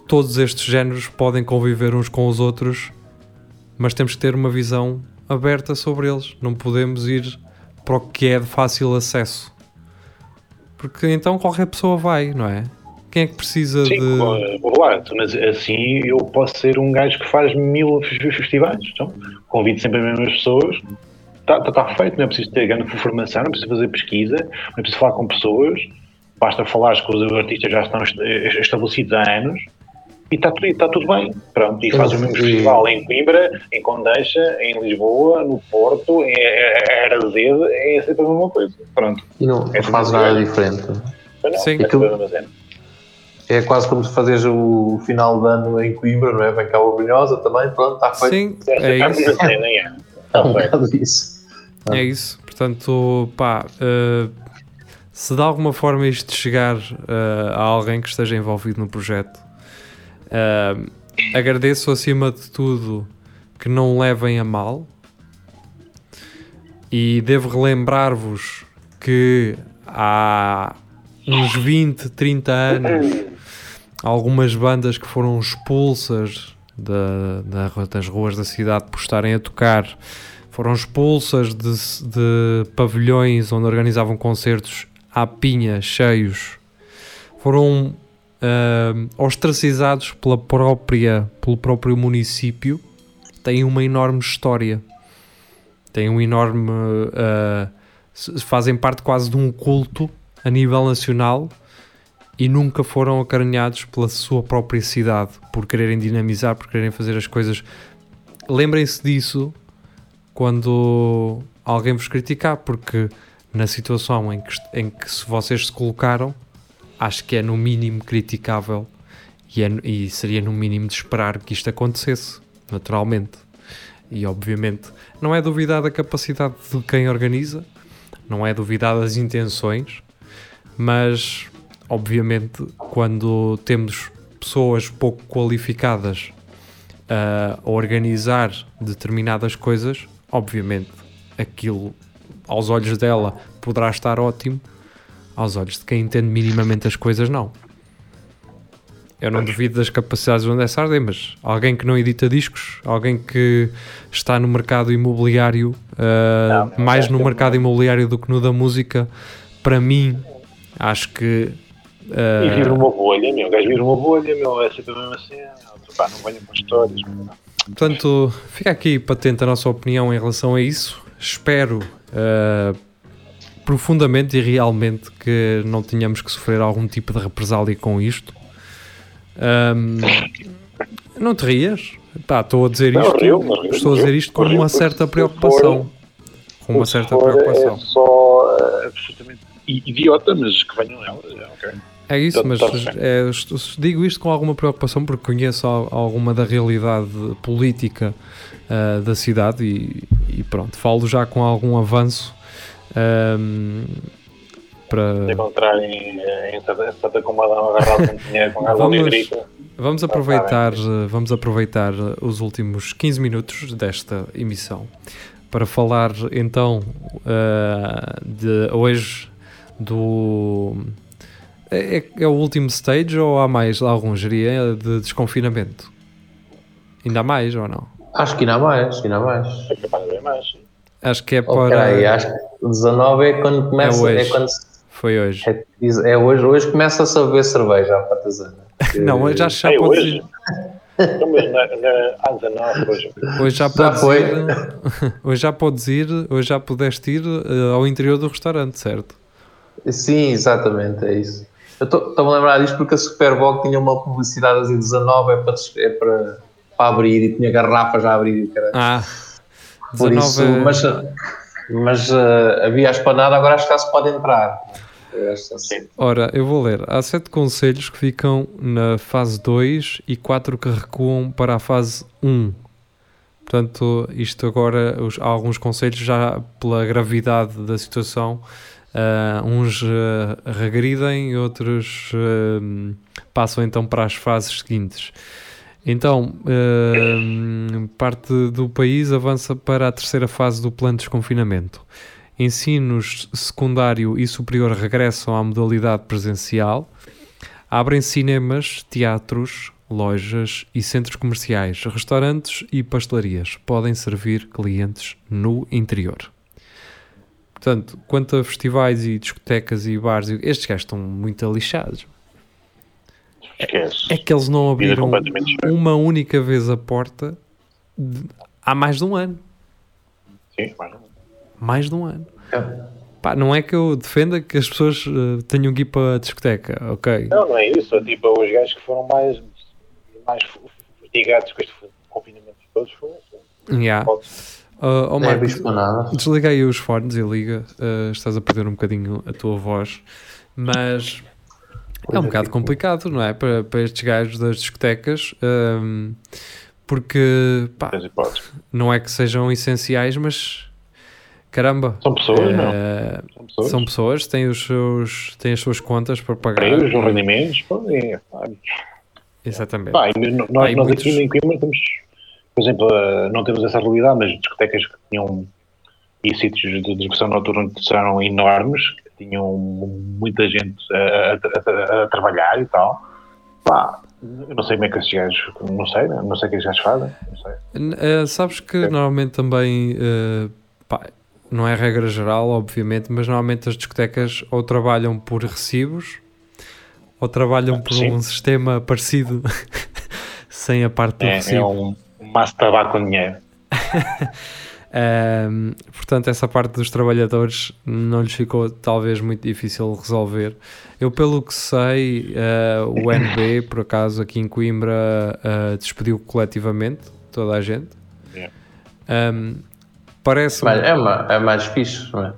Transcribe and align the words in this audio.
todos 0.08 0.38
estes 0.38 0.64
géneros 0.64 1.08
podem 1.08 1.43
conviver 1.43 1.93
uns 1.93 2.08
com 2.08 2.28
os 2.28 2.39
outros, 2.39 2.91
mas 3.78 3.93
temos 3.93 4.16
que 4.16 4.22
ter 4.22 4.34
uma 4.34 4.49
visão 4.49 5.01
aberta 5.28 5.76
sobre 5.76 6.10
eles. 6.10 6.36
Não 6.41 6.53
podemos 6.53 7.08
ir 7.08 7.38
para 7.84 7.97
o 7.97 7.99
que 7.99 8.28
é 8.28 8.39
de 8.39 8.45
fácil 8.45 8.95
acesso. 8.95 9.53
Porque 10.78 11.10
então 11.10 11.38
qualquer 11.38 11.68
pessoa 11.68 11.97
vai, 11.97 12.34
não 12.34 12.47
é? 12.47 12.64
Quem 13.12 13.24
é 13.24 13.28
que 13.28 13.36
precisa 13.36 13.86
Sim, 13.86 13.99
de. 13.99 14.60
Claro, 14.60 15.03
mas 15.16 15.36
assim 15.36 16.01
eu 16.05 16.18
posso 16.18 16.58
ser 16.60 16.78
um 16.78 16.91
gajo 16.91 17.18
que 17.20 17.28
faz 17.28 17.53
mil 17.55 18.01
festivais. 18.01 18.78
Então, 18.93 19.12
convido 19.47 19.80
sempre 19.80 19.99
as 19.99 20.05
mesmas 20.05 20.34
pessoas. 20.34 20.78
Está 21.39 21.62
tá, 21.62 21.72
tá 21.72 21.95
feito, 21.95 22.18
não 22.18 22.26
é 22.26 22.28
preciso 22.28 22.51
ter 22.51 22.68
grande 22.68 22.86
formação, 22.97 23.41
não 23.41 23.47
é 23.47 23.51
preciso 23.51 23.70
fazer 23.70 23.88
pesquisa, 23.88 24.36
não 24.36 24.74
é 24.78 24.82
preciso 24.82 24.99
falar 24.99 25.14
com 25.14 25.28
pessoas. 25.28 25.80
Basta 26.39 26.66
falar 26.66 27.01
que 27.01 27.16
os 27.16 27.32
artistas 27.34 27.72
já 27.72 27.82
estão 27.82 28.01
estabelecidos 28.03 29.14
há 29.14 29.38
anos 29.38 29.60
e 30.32 30.36
está 30.36 30.51
tudo, 30.51 30.73
tá 30.75 30.89
tudo 30.89 31.07
bem. 31.07 31.34
Pronto, 31.53 31.86
e 31.86 31.91
faz 31.91 32.11
o 32.11 32.19
mesmo 32.19 32.36
festival 32.36 32.88
em 32.88 33.05
Coimbra, 33.05 33.61
em 33.71 33.82
Condeixa, 33.82 34.57
em 34.61 34.80
Lisboa, 34.82 35.43
no 35.43 35.59
Porto, 35.71 36.23
em 36.23 36.34
Arazede, 37.05 37.63
é 37.63 38.01
sempre 38.05 38.25
a 38.25 38.30
mesma 38.30 38.49
coisa. 38.49 38.75
Pronto. 38.93 39.23
E 39.39 39.47
não, 39.47 39.69
é 39.73 39.82
faz 39.82 40.11
nada 40.11 40.39
diferente. 40.39 40.84
Não, 41.43 41.53
Sim. 41.59 41.78
É, 43.49 43.57
é 43.57 43.61
quase 43.61 43.88
como 43.88 44.03
se 44.03 44.13
fazeres 44.13 44.43
o 44.45 45.01
final 45.05 45.39
de 45.41 45.47
ano 45.47 45.82
em 45.82 45.93
Coimbra, 45.93 46.34
não 46.34 46.43
é? 46.43 46.51
Vem 46.51 46.67
cá 46.67 46.80
o 46.80 46.97
Brunhosa 46.97 47.38
também, 47.38 47.69
pronto, 47.71 47.95
está 47.95 48.13
feito. 48.13 48.63
Sim, 48.63 48.71
é, 48.71 48.99
é 48.99 49.09
isso. 49.09 49.38
É, 50.34 50.41
um 50.41 50.53
bocado 50.53 50.95
isso. 50.95 51.38
É 51.91 52.03
isso. 52.03 52.39
Portanto, 52.41 53.30
pá, 53.38 53.65
uh, 53.65 54.30
se 55.11 55.36
de 55.36 55.41
alguma 55.41 55.71
forma 55.71 56.07
isto 56.07 56.34
chegar 56.34 56.75
uh, 56.75 57.53
a 57.53 57.61
alguém 57.61 58.01
que 58.01 58.09
esteja 58.09 58.36
envolvido 58.36 58.82
no 58.82 58.88
projeto, 58.88 59.46
Uh, 60.28 60.89
agradeço 61.34 61.91
acima 61.91 62.32
de 62.32 62.49
tudo 62.51 63.07
que 63.59 63.67
não 63.67 63.97
levem 63.97 64.39
a 64.39 64.43
mal. 64.43 64.88
E 66.91 67.21
devo 67.21 67.49
relembrar-vos 67.49 68.63
que 68.99 69.57
há 69.86 70.75
uns 71.28 71.55
20, 71.55 72.09
30 72.09 72.51
anos 72.51 73.25
algumas 74.03 74.55
bandas 74.55 74.97
que 74.97 75.07
foram 75.07 75.39
expulsas 75.39 76.55
da, 76.78 77.41
da, 77.43 77.86
das 77.86 78.07
ruas 78.07 78.38
da 78.38 78.45
cidade 78.45 78.86
por 78.89 78.99
estarem 78.99 79.34
a 79.34 79.39
tocar 79.39 79.97
foram 80.57 80.73
expulsas 80.73 81.53
de, 81.53 81.71
de 82.07 82.67
pavilhões 82.75 83.51
onde 83.51 83.67
organizavam 83.67 84.17
concertos 84.17 84.88
à 85.13 85.28
pinha, 85.28 85.80
cheios. 85.82 86.57
Foram 87.38 87.95
uh, 88.41 89.09
ostracizados 89.17 90.11
pela 90.11 90.38
própria, 90.38 91.29
pelo 91.41 91.57
próprio 91.57 91.95
município, 91.95 92.79
têm 93.43 93.63
uma 93.63 93.83
enorme 93.83 94.19
história. 94.19 94.81
Têm 95.91 96.09
um 96.09 96.21
enorme. 96.21 96.69
Uh, 96.69 97.69
fazem 98.39 98.75
parte 98.75 99.01
quase 99.01 99.29
de 99.29 99.38
um 99.38 99.51
culto 99.51 100.09
a 100.43 100.49
nível 100.49 100.85
nacional 100.85 101.49
e 102.38 102.47
nunca 102.47 102.83
foram 102.83 103.19
acarinhados 103.19 103.85
pela 103.85 104.07
sua 104.07 104.43
própria 104.43 104.81
cidade 104.81 105.31
por 105.51 105.65
quererem 105.65 105.97
dinamizar, 105.97 106.55
por 106.55 106.67
quererem 106.67 106.91
fazer 106.91 107.17
as 107.17 107.27
coisas. 107.27 107.63
Lembrem-se 108.49 109.03
disso 109.03 109.53
quando 110.33 111.41
alguém 111.65 111.93
vos 111.93 112.07
criticar, 112.07 112.57
porque 112.57 113.09
na 113.53 113.65
situação 113.65 114.31
em 114.31 114.39
que, 114.39 114.55
em 114.73 114.89
que 114.89 115.07
vocês 115.27 115.67
se 115.67 115.71
colocaram, 115.71 116.33
acho 116.99 117.23
que 117.23 117.35
é 117.35 117.41
no 117.41 117.55
mínimo 117.55 118.03
criticável 118.03 118.87
e, 119.55 119.63
é, 119.63 119.69
e 119.83 120.09
seria 120.09 120.41
no 120.41 120.51
mínimo 120.51 120.87
de 120.87 120.93
esperar 120.93 121.39
que 121.39 121.53
isto 121.53 121.69
acontecesse, 121.69 122.39
naturalmente. 122.71 123.37
E 124.09 124.25
obviamente 124.25 124.89
não 125.21 125.35
é 125.35 125.41
duvidada 125.41 125.87
a 125.87 125.91
capacidade 125.91 126.55
de 126.71 126.81
quem 126.81 127.09
organiza, 127.09 127.65
não 128.29 128.45
é 128.45 128.53
duvidada 128.53 129.03
as 129.03 129.17
intenções, 129.17 130.01
mas 130.77 131.47
obviamente 131.89 132.65
quando 132.77 133.57
temos 133.65 134.11
pessoas 134.39 134.89
pouco 134.89 135.23
qualificadas 135.25 136.31
uh, 137.09 137.59
a 137.63 137.69
organizar 137.69 138.51
determinadas 138.79 139.55
coisas, 139.55 140.07
obviamente 140.31 140.91
aquilo 141.37 141.93
aos 142.47 142.69
olhos 142.69 142.97
dela 142.97 143.37
poderá 143.59 143.89
estar 143.89 144.19
ótimo, 144.19 144.59
aos 145.38 145.55
olhos 145.55 145.77
de 145.77 145.85
quem 145.85 146.01
entende 146.01 146.27
minimamente 146.27 146.88
as 146.88 146.95
coisas, 146.95 147.29
não. 147.29 147.51
Eu 149.21 149.31
não 149.31 149.43
duvido 149.43 149.75
das 149.79 149.89
capacidades 149.89 150.45
do 150.45 150.51
André 150.51 150.67
Sardem, 150.67 150.99
mas 150.99 151.35
alguém 151.41 151.75
que 151.75 151.85
não 151.85 151.97
edita 151.97 152.27
discos, 152.27 152.79
alguém 152.83 153.17
que 153.17 153.69
está 154.11 154.39
no 154.39 154.47
mercado 154.47 154.91
imobiliário, 154.91 155.71
uh, 155.93 156.75
não, 156.77 156.85
mais 156.85 157.09
no 157.09 157.17
mercado 157.23 157.55
imobiliário 157.55 158.07
do 158.07 158.17
que 158.17 158.29
no 158.29 158.39
da 158.39 158.51
música, 158.51 159.07
para 159.63 159.79
mim, 159.79 160.19
acho 160.79 161.09
que. 161.09 161.51
Uh, 162.09 162.45
e 162.45 162.49
vive 162.49 162.69
numa 162.69 162.91
bolha, 162.91 163.33
meu. 163.33 163.47
O 163.47 163.49
gajo 163.49 163.67
vive 163.67 163.79
numa 163.79 163.95
bolha, 163.95 164.35
meu. 164.35 164.61
É 164.61 164.69
sempre 164.69 164.93
mesmo 164.93 165.15
assim. 165.15 165.35
Pá, 165.97 166.07
não 166.09 166.17
venho 166.19 166.41
com 166.45 166.53
histórias. 166.53 167.01
Portanto, 167.65 168.31
fica 168.49 168.69
aqui 168.69 168.99
patente 168.99 169.43
a 169.43 169.47
nossa 169.47 169.67
opinião 169.67 170.13
em 170.13 170.19
relação 170.19 170.53
a 170.53 170.61
isso. 170.61 171.01
Espero 171.19 171.79
uh, 171.79 172.77
profundamente 173.68 174.38
e 174.38 174.39
realmente 174.39 175.11
que 175.11 175.61
não 175.65 175.84
tenhamos 175.84 176.22
que 176.22 176.32
sofrer 176.32 176.61
algum 176.61 176.88
tipo 176.88 177.11
de 177.11 177.20
represália 177.20 177.76
com 177.76 178.01
isto. 178.01 178.34
Um, 179.76 179.97
não 181.20 181.36
te 181.36 181.45
rias? 181.45 181.91
estou 182.15 182.65
a 182.65 182.70
dizer 182.70 182.95
isto, 182.95 183.11
não, 183.11 183.20
rio, 183.20 183.39
rio, 183.41 183.72
estou 183.72 183.91
a 183.91 183.95
dizer 183.97 184.15
isto 184.15 184.32
com 184.32 184.43
uma 184.43 184.70
certa 184.70 185.05
preocupação. 185.05 185.91
Com 186.65 186.78
uma 186.78 186.86
certa 186.86 187.18
preocupação. 187.18 187.74
É 187.74 187.78
só 187.78 188.57
uh, 188.57 188.88
absolutamente 188.88 189.41
idiota, 189.68 190.34
mas 190.34 190.63
que 190.63 190.76
venham 190.78 191.03
elas, 191.03 191.26
é, 191.26 191.45
ok. 191.45 191.80
É 192.07 192.18
isso, 192.18 192.41
mas 192.47 192.61
é, 192.95 193.30
digo 193.78 194.05
isto 194.05 194.22
com 194.22 194.32
alguma 194.32 194.55
preocupação 194.55 195.03
porque 195.05 195.26
conheço 195.26 195.68
alguma 195.68 196.34
da 196.34 196.45
realidade 196.45 197.09
política 197.41 198.15
uh, 198.70 199.01
da 199.01 199.13
cidade 199.13 199.65
e, 199.65 200.03
e, 200.39 200.43
pronto, 200.43 200.78
falo 200.78 201.05
já 201.05 201.26
com 201.26 201.43
algum 201.43 201.76
avanço 201.78 202.34
um, 202.95 203.85
para 204.89 205.31
encontrarem 205.31 206.21
em 206.53 206.61
Santa 207.01 207.21
Comadão 207.21 207.69
agarrado 207.71 208.07
com 208.07 208.15
dinheiro 208.15 208.53
com 208.53 208.67
água 208.67 208.89
vamos, 208.89 209.29
vamos 209.77 210.03
aproveitar 210.03 210.73
vamos 211.07 211.31
aproveitar 211.31 211.93
os 212.21 212.39
últimos 212.39 212.93
15 212.93 213.19
minutos 213.19 213.73
desta 213.73 214.25
emissão 214.33 214.88
para 215.51 215.65
falar 215.65 216.11
então 216.31 216.81
uh, 217.17 218.25
de 218.25 218.71
hoje 218.71 219.29
do 219.79 220.75
é, 221.69 221.97
é, 221.97 222.09
é, 222.19 222.27
o 222.27 222.31
último 222.31 222.67
stage 222.67 223.19
ou 223.19 223.39
há 223.39 223.47
mais 223.47 223.81
algum 223.81 224.15
geria 224.15 224.73
de 224.75 225.01
desconfinamento? 225.01 225.91
Ainda 227.05 227.19
há 227.19 227.23
mais 227.23 227.55
ou 227.55 227.67
não? 227.67 227.88
Acho 228.13 228.38
que 228.38 228.43
ainda 228.43 228.55
há 228.55 228.59
mais 228.59 229.03
ainda 229.03 229.17
há 229.17 229.19
mais. 229.19 229.47
É 229.69 229.75
capaz 229.75 230.03
de 230.03 230.09
haver 230.09 230.21
mais 230.21 230.57
acho 231.01 231.23
que 231.23 231.35
é 231.37 231.41
para 231.41 231.53
okay, 231.53 232.05
acho 232.05 232.27
que 232.27 232.67
19 232.67 233.25
é 233.25 233.41
quando 233.41 233.69
começa 233.69 233.99
é, 233.99 234.01
hoje. 234.01 234.17
é 234.17 234.25
quando 234.29 234.47
foi 234.89 235.19
hoje. 235.19 235.43
É, 235.47 236.11
é 236.11 236.17
hoje. 236.17 236.45
Hoje 236.45 236.71
começa-se 236.71 237.17
a 237.17 237.23
beber 237.23 237.43
cerveja 237.43 237.95
à 237.95 238.01
patazana. 238.01 238.57
Não, 238.95 239.31
já, 239.35 239.47
já 239.47 239.71
é 239.71 239.77
pode 239.77 239.99
hoje. 239.99 240.23
Então, 240.99 241.31
mas 241.31 241.51
na, 241.51 241.67
na, 242.49 242.89
hoje. 242.89 243.11
Hoje 243.39 243.55
já, 243.55 243.67
já 243.67 243.93
foi. 243.93 244.21
Ir, 244.21 245.13
hoje 245.23 245.41
já 245.41 245.53
podes 245.53 245.87
ir, 245.87 246.07
hoje 246.29 246.49
já 246.49 246.59
pudeste 246.59 247.11
ir 247.11 247.21
uh, 247.21 247.73
ao 247.75 247.85
interior 247.85 248.17
do 248.17 248.27
restaurante, 248.27 248.79
certo? 248.79 249.15
Sim, 249.87 250.31
exatamente, 250.31 251.05
é 251.05 251.13
isso. 251.13 251.45
Eu 251.79 251.85
estou-me 251.85 252.31
a 252.31 252.35
lembrar 252.35 252.57
disto 252.57 252.75
porque 252.77 252.95
a 252.95 252.97
Superboc 252.97 253.61
tinha 253.61 253.77
uma 253.77 254.03
publicidade 254.03 254.61
assim, 254.61 254.79
19 254.79 255.31
é 255.31 255.35
para, 255.37 255.53
é 255.77 255.89
para, 255.89 256.37
para 256.75 256.87
abrir 256.87 257.23
e 257.23 257.35
tinha 257.35 257.51
garrafas 257.51 258.03
a 258.03 258.15
abrir. 258.15 258.47
Cara. 258.47 258.71
Ah, 258.73 259.03
19 259.93 259.97
Por 259.97 260.13
isso, 260.13 260.41
é... 260.41 260.59
mas, 260.59 260.83
mas 261.69 262.11
uh, 262.11 262.65
havia 262.65 262.89
a 262.89 262.91
espanada, 262.91 263.35
agora 263.35 263.55
acho 263.55 263.65
que 263.67 263.73
já 263.73 263.79
se 263.79 263.91
pode 263.91 264.09
entrar. 264.09 264.61
Ora, 265.97 266.29
eu 266.33 266.45
vou 266.45 266.61
ler. 266.63 266.83
Há 266.88 267.01
sete 267.01 267.29
conselhos 267.29 267.89
que 267.89 267.97
ficam 267.97 268.47
na 268.59 268.97
fase 268.97 269.41
2 269.41 270.01
e 270.07 270.15
quatro 270.15 270.57
que 270.57 270.69
recuam 270.69 271.31
para 271.31 271.55
a 271.55 271.59
fase 271.59 272.05
1. 272.21 272.29
Um. 272.29 272.53
Portanto, 273.43 274.09
isto 274.11 274.45
agora, 274.45 275.01
os, 275.01 275.17
há 275.19 275.25
alguns 275.25 275.57
conselhos 275.57 275.97
já 275.97 276.41
pela 276.59 276.85
gravidade 276.85 277.53
da 277.65 277.77
situação. 277.77 278.41
Uh, 278.93 279.45
uns 279.45 279.81
uh, 279.83 279.88
regridem, 280.45 281.38
outros 281.38 282.11
uh, 282.13 282.95
passam 283.33 283.63
então 283.63 283.85
para 283.85 284.03
as 284.03 284.15
fases 284.15 284.59
seguintes. 284.59 285.13
Então, 285.89 286.35
parte 287.97 288.51
do 288.51 288.67
país 288.67 289.11
avança 289.11 289.55
para 289.55 289.88
a 289.88 289.91
terceira 289.91 290.27
fase 290.27 290.61
do 290.61 290.71
plano 290.71 290.97
de 290.97 291.03
desconfinamento 291.03 291.85
ensinos 292.39 293.29
secundário 293.33 294.17
e 294.17 294.27
superior 294.27 294.71
regressam 294.71 295.35
à 295.35 295.43
modalidade 295.43 296.03
presencial, 296.07 296.91
abrem 297.69 298.01
cinemas, 298.01 298.83
teatros, 298.89 299.71
lojas 299.89 300.65
e 300.75 300.83
centros 300.83 301.15
comerciais, 301.15 301.83
restaurantes 301.85 302.65
e 302.71 302.83
pastelarias 302.83 303.57
podem 303.65 303.95
servir 303.95 304.47
clientes 304.49 305.17
no 305.29 305.67
interior. 305.71 306.17
Portanto, 307.53 307.97
quanto 308.07 308.35
a 308.35 308.43
festivais 308.43 309.03
e 309.05 309.17
discotecas 309.17 309.88
e 309.88 309.97
bares, 309.97 310.29
estes 310.29 310.67
gajos 310.67 310.83
estão 310.83 310.99
muito 310.99 311.51
lixados. 311.51 312.05
Esquece. 313.60 314.14
É 314.14 314.18
que 314.18 314.32
eles 314.32 314.47
não 314.47 314.72
abriram 314.72 315.10
uma 315.66 315.95
única 315.95 316.41
vez 316.41 316.70
a 316.70 316.78
porta 316.78 317.38
de, 317.97 318.26
há 318.62 318.76
mais 318.76 318.97
de 318.97 319.05
um 319.05 319.16
ano. 319.16 319.39
Sim, 320.55 320.74
mais 320.78 320.91
de 320.91 320.97
um 320.97 320.99
ano 320.99 321.08
mais 321.60 321.89
de 321.89 321.95
um 321.95 322.05
ano. 322.05 322.26
É. 322.51 322.97
Pá, 323.22 323.36
não 323.36 323.53
é 323.53 323.62
que 323.62 323.76
eu 323.76 323.95
defenda 323.95 324.39
que 324.39 324.58
as 324.58 324.70
pessoas 324.70 325.05
uh, 325.08 325.41
tenham 325.47 325.74
que 325.74 325.82
ir 325.82 325.86
para 325.86 326.16
a 326.16 326.18
discoteca, 326.20 326.80
ok? 326.91 327.28
Não, 327.30 327.49
não 327.49 327.58
é 327.58 327.68
isso. 327.70 327.95
É 327.95 328.03
tipo, 328.03 328.32
os 328.39 328.51
gajos 328.51 328.74
que 328.76 328.82
foram 328.82 329.08
mais, 329.08 329.41
mais 330.26 330.43
fatigados 331.01 331.51
com 331.51 331.62
este 331.62 331.74
confinamento 332.10 332.58
todos 332.74 332.91
foram. 332.93 333.16
Yeah. 333.70 334.10
Uh, 334.10 335.10
oh, 335.10 335.20
Marco, 335.20 335.43
é 335.43 336.16
desliga 336.16 336.49
aí 336.49 336.64
os 336.64 336.78
fones 336.78 337.16
e 337.16 337.22
liga. 337.22 337.66
Uh, 337.80 338.12
estás 338.12 338.38
a 338.38 338.41
perder 338.41 338.68
um 338.68 338.72
bocadinho 338.72 339.24
a 339.26 339.34
tua 339.34 339.58
voz, 339.58 340.01
mas 340.55 341.24
é 342.12 342.20
um 342.20 342.24
bocado 342.24 342.49
complicado, 342.49 343.10
não 343.10 343.22
é? 343.22 343.34
Para, 343.34 343.64
para 343.64 343.82
estes 343.82 344.01
gajos 344.01 344.39
das 344.39 344.58
discotecas, 344.58 345.34
um, 345.43 346.14
porque 346.86 347.70
pá, 347.78 347.91
não 348.72 348.93
é 348.93 348.99
que 348.99 349.12
sejam 349.12 349.51
essenciais, 349.51 350.16
mas 350.16 350.70
caramba. 351.51 351.97
São 352.01 352.14
pessoas, 352.14 352.55
não? 352.55 352.72
Eh, 352.74 353.22
são 353.34 353.45
pessoas. 353.45 353.70
São 353.70 353.86
pessoas, 353.86 354.28
têm, 354.28 354.47
os 354.47 354.66
seus, 354.66 355.36
têm 355.38 355.53
as 355.53 355.60
suas 355.60 355.80
contas 355.80 356.22
para 356.22 356.36
pagar. 356.36 356.62
Prémios, 356.62 356.93
os 356.93 357.03
rendimentos, 357.03 357.66
é, 357.89 358.20
Exatamente. 359.43 359.91
Pá, 359.91 360.08
nós, 360.16 360.49
nós 360.49 360.76
muitos... 360.76 361.05
aqui 361.05 361.22
em 361.22 361.28
Coimbra 361.28 361.60
temos, 361.60 361.78
por 362.55 362.62
exemplo, 362.62 362.88
eh, 362.89 363.30
não 363.34 363.43
temos 363.43 363.64
essa 363.64 363.80
realidade, 363.80 364.18
mas 364.20 364.32
discotecas 364.39 364.86
que 364.86 364.95
tinham 365.10 365.45
e 366.24 366.36
sítios 366.36 366.84
de 366.84 366.95
diversão 366.95 367.28
noturna 367.28 367.70
que 367.70 367.93
eram 367.93 368.22
enormes, 368.22 368.82
que 368.89 369.26
tinham 369.26 369.57
muita 370.20 370.47
gente 370.49 370.78
a, 370.91 371.34
a, 371.34 372.03
a, 372.03 372.07
trabalhar 372.07 372.61
e 372.61 372.65
tal. 372.65 373.01
Pá, 373.63 374.01
não 374.22 374.63
sei 374.63 374.78
como 374.78 374.86
é 374.86 374.89
que 374.89 374.97
esses 374.97 375.11
gajos, 375.11 375.53
não 375.70 375.86
sei, 375.86 376.07
não 376.07 376.36
sei 376.36 376.47
o 376.47 376.49
que 376.49 376.57
esses 376.57 376.65
gajos 376.65 376.82
fazem. 376.82 377.11
Uh, 377.76 378.28
sabes 378.28 378.59
que 378.59 378.78
é. 378.78 378.89
normalmente 378.89 379.32
também, 379.32 379.93
uh, 379.93 380.49
pá, 380.88 381.01
não 381.51 381.68
é 381.68 381.76
regra 381.76 382.07
geral, 382.07 382.49
obviamente, 382.49 383.11
mas 383.11 383.28
normalmente 383.28 383.70
as 383.70 383.78
discotecas 383.78 384.43
ou 384.51 384.63
trabalham 384.63 385.20
por 385.20 385.43
recibos 385.43 386.20
ou 387.20 387.28
trabalham 387.28 387.82
por 387.82 387.93
Sim. 387.93 388.11
um 388.11 388.22
sistema 388.22 388.82
parecido 388.82 389.41
sem 390.49 390.84
a 390.84 390.89
parte 390.89 391.20
do 391.20 391.26
é, 391.26 391.36
recibo. 391.36 391.57
É 391.57 391.65
um, 391.65 391.95
um 392.20 392.32
maço 392.32 392.53
de 392.53 392.59
tabaco 392.59 392.91
com 392.91 393.05
dinheiro. 393.05 393.38
um, 394.93 395.73
portanto, 395.91 396.29
essa 396.29 396.47
parte 396.47 396.71
dos 396.73 396.89
trabalhadores 396.89 397.71
não 397.85 398.21
lhes 398.21 398.33
ficou 398.33 398.69
talvez 398.69 399.21
muito 399.21 399.41
difícil 399.41 399.93
resolver. 399.93 400.55
Eu, 400.99 401.11
pelo 401.11 401.41
que 401.41 401.53
sei, 401.53 402.33
uh, 402.33 402.89
o 402.89 403.11
NB, 403.11 403.63
por 403.63 403.81
acaso, 403.81 404.21
aqui 404.21 404.39
em 404.39 404.47
Coimbra, 404.47 405.39
uh, 405.43 405.77
despediu 405.77 406.17
coletivamente 406.19 407.01
toda 407.31 407.55
a 407.55 407.61
gente. 407.61 407.89
Yeah. 408.33 408.53
Um, 409.09 409.55
Parece. 410.27 410.61
Mas 410.65 410.83
é, 410.83 410.93
uma, 410.93 411.25
é 411.29 411.39
mais 411.39 411.63
fixe, 411.67 412.11
não 412.11 412.25
é? 412.25 412.33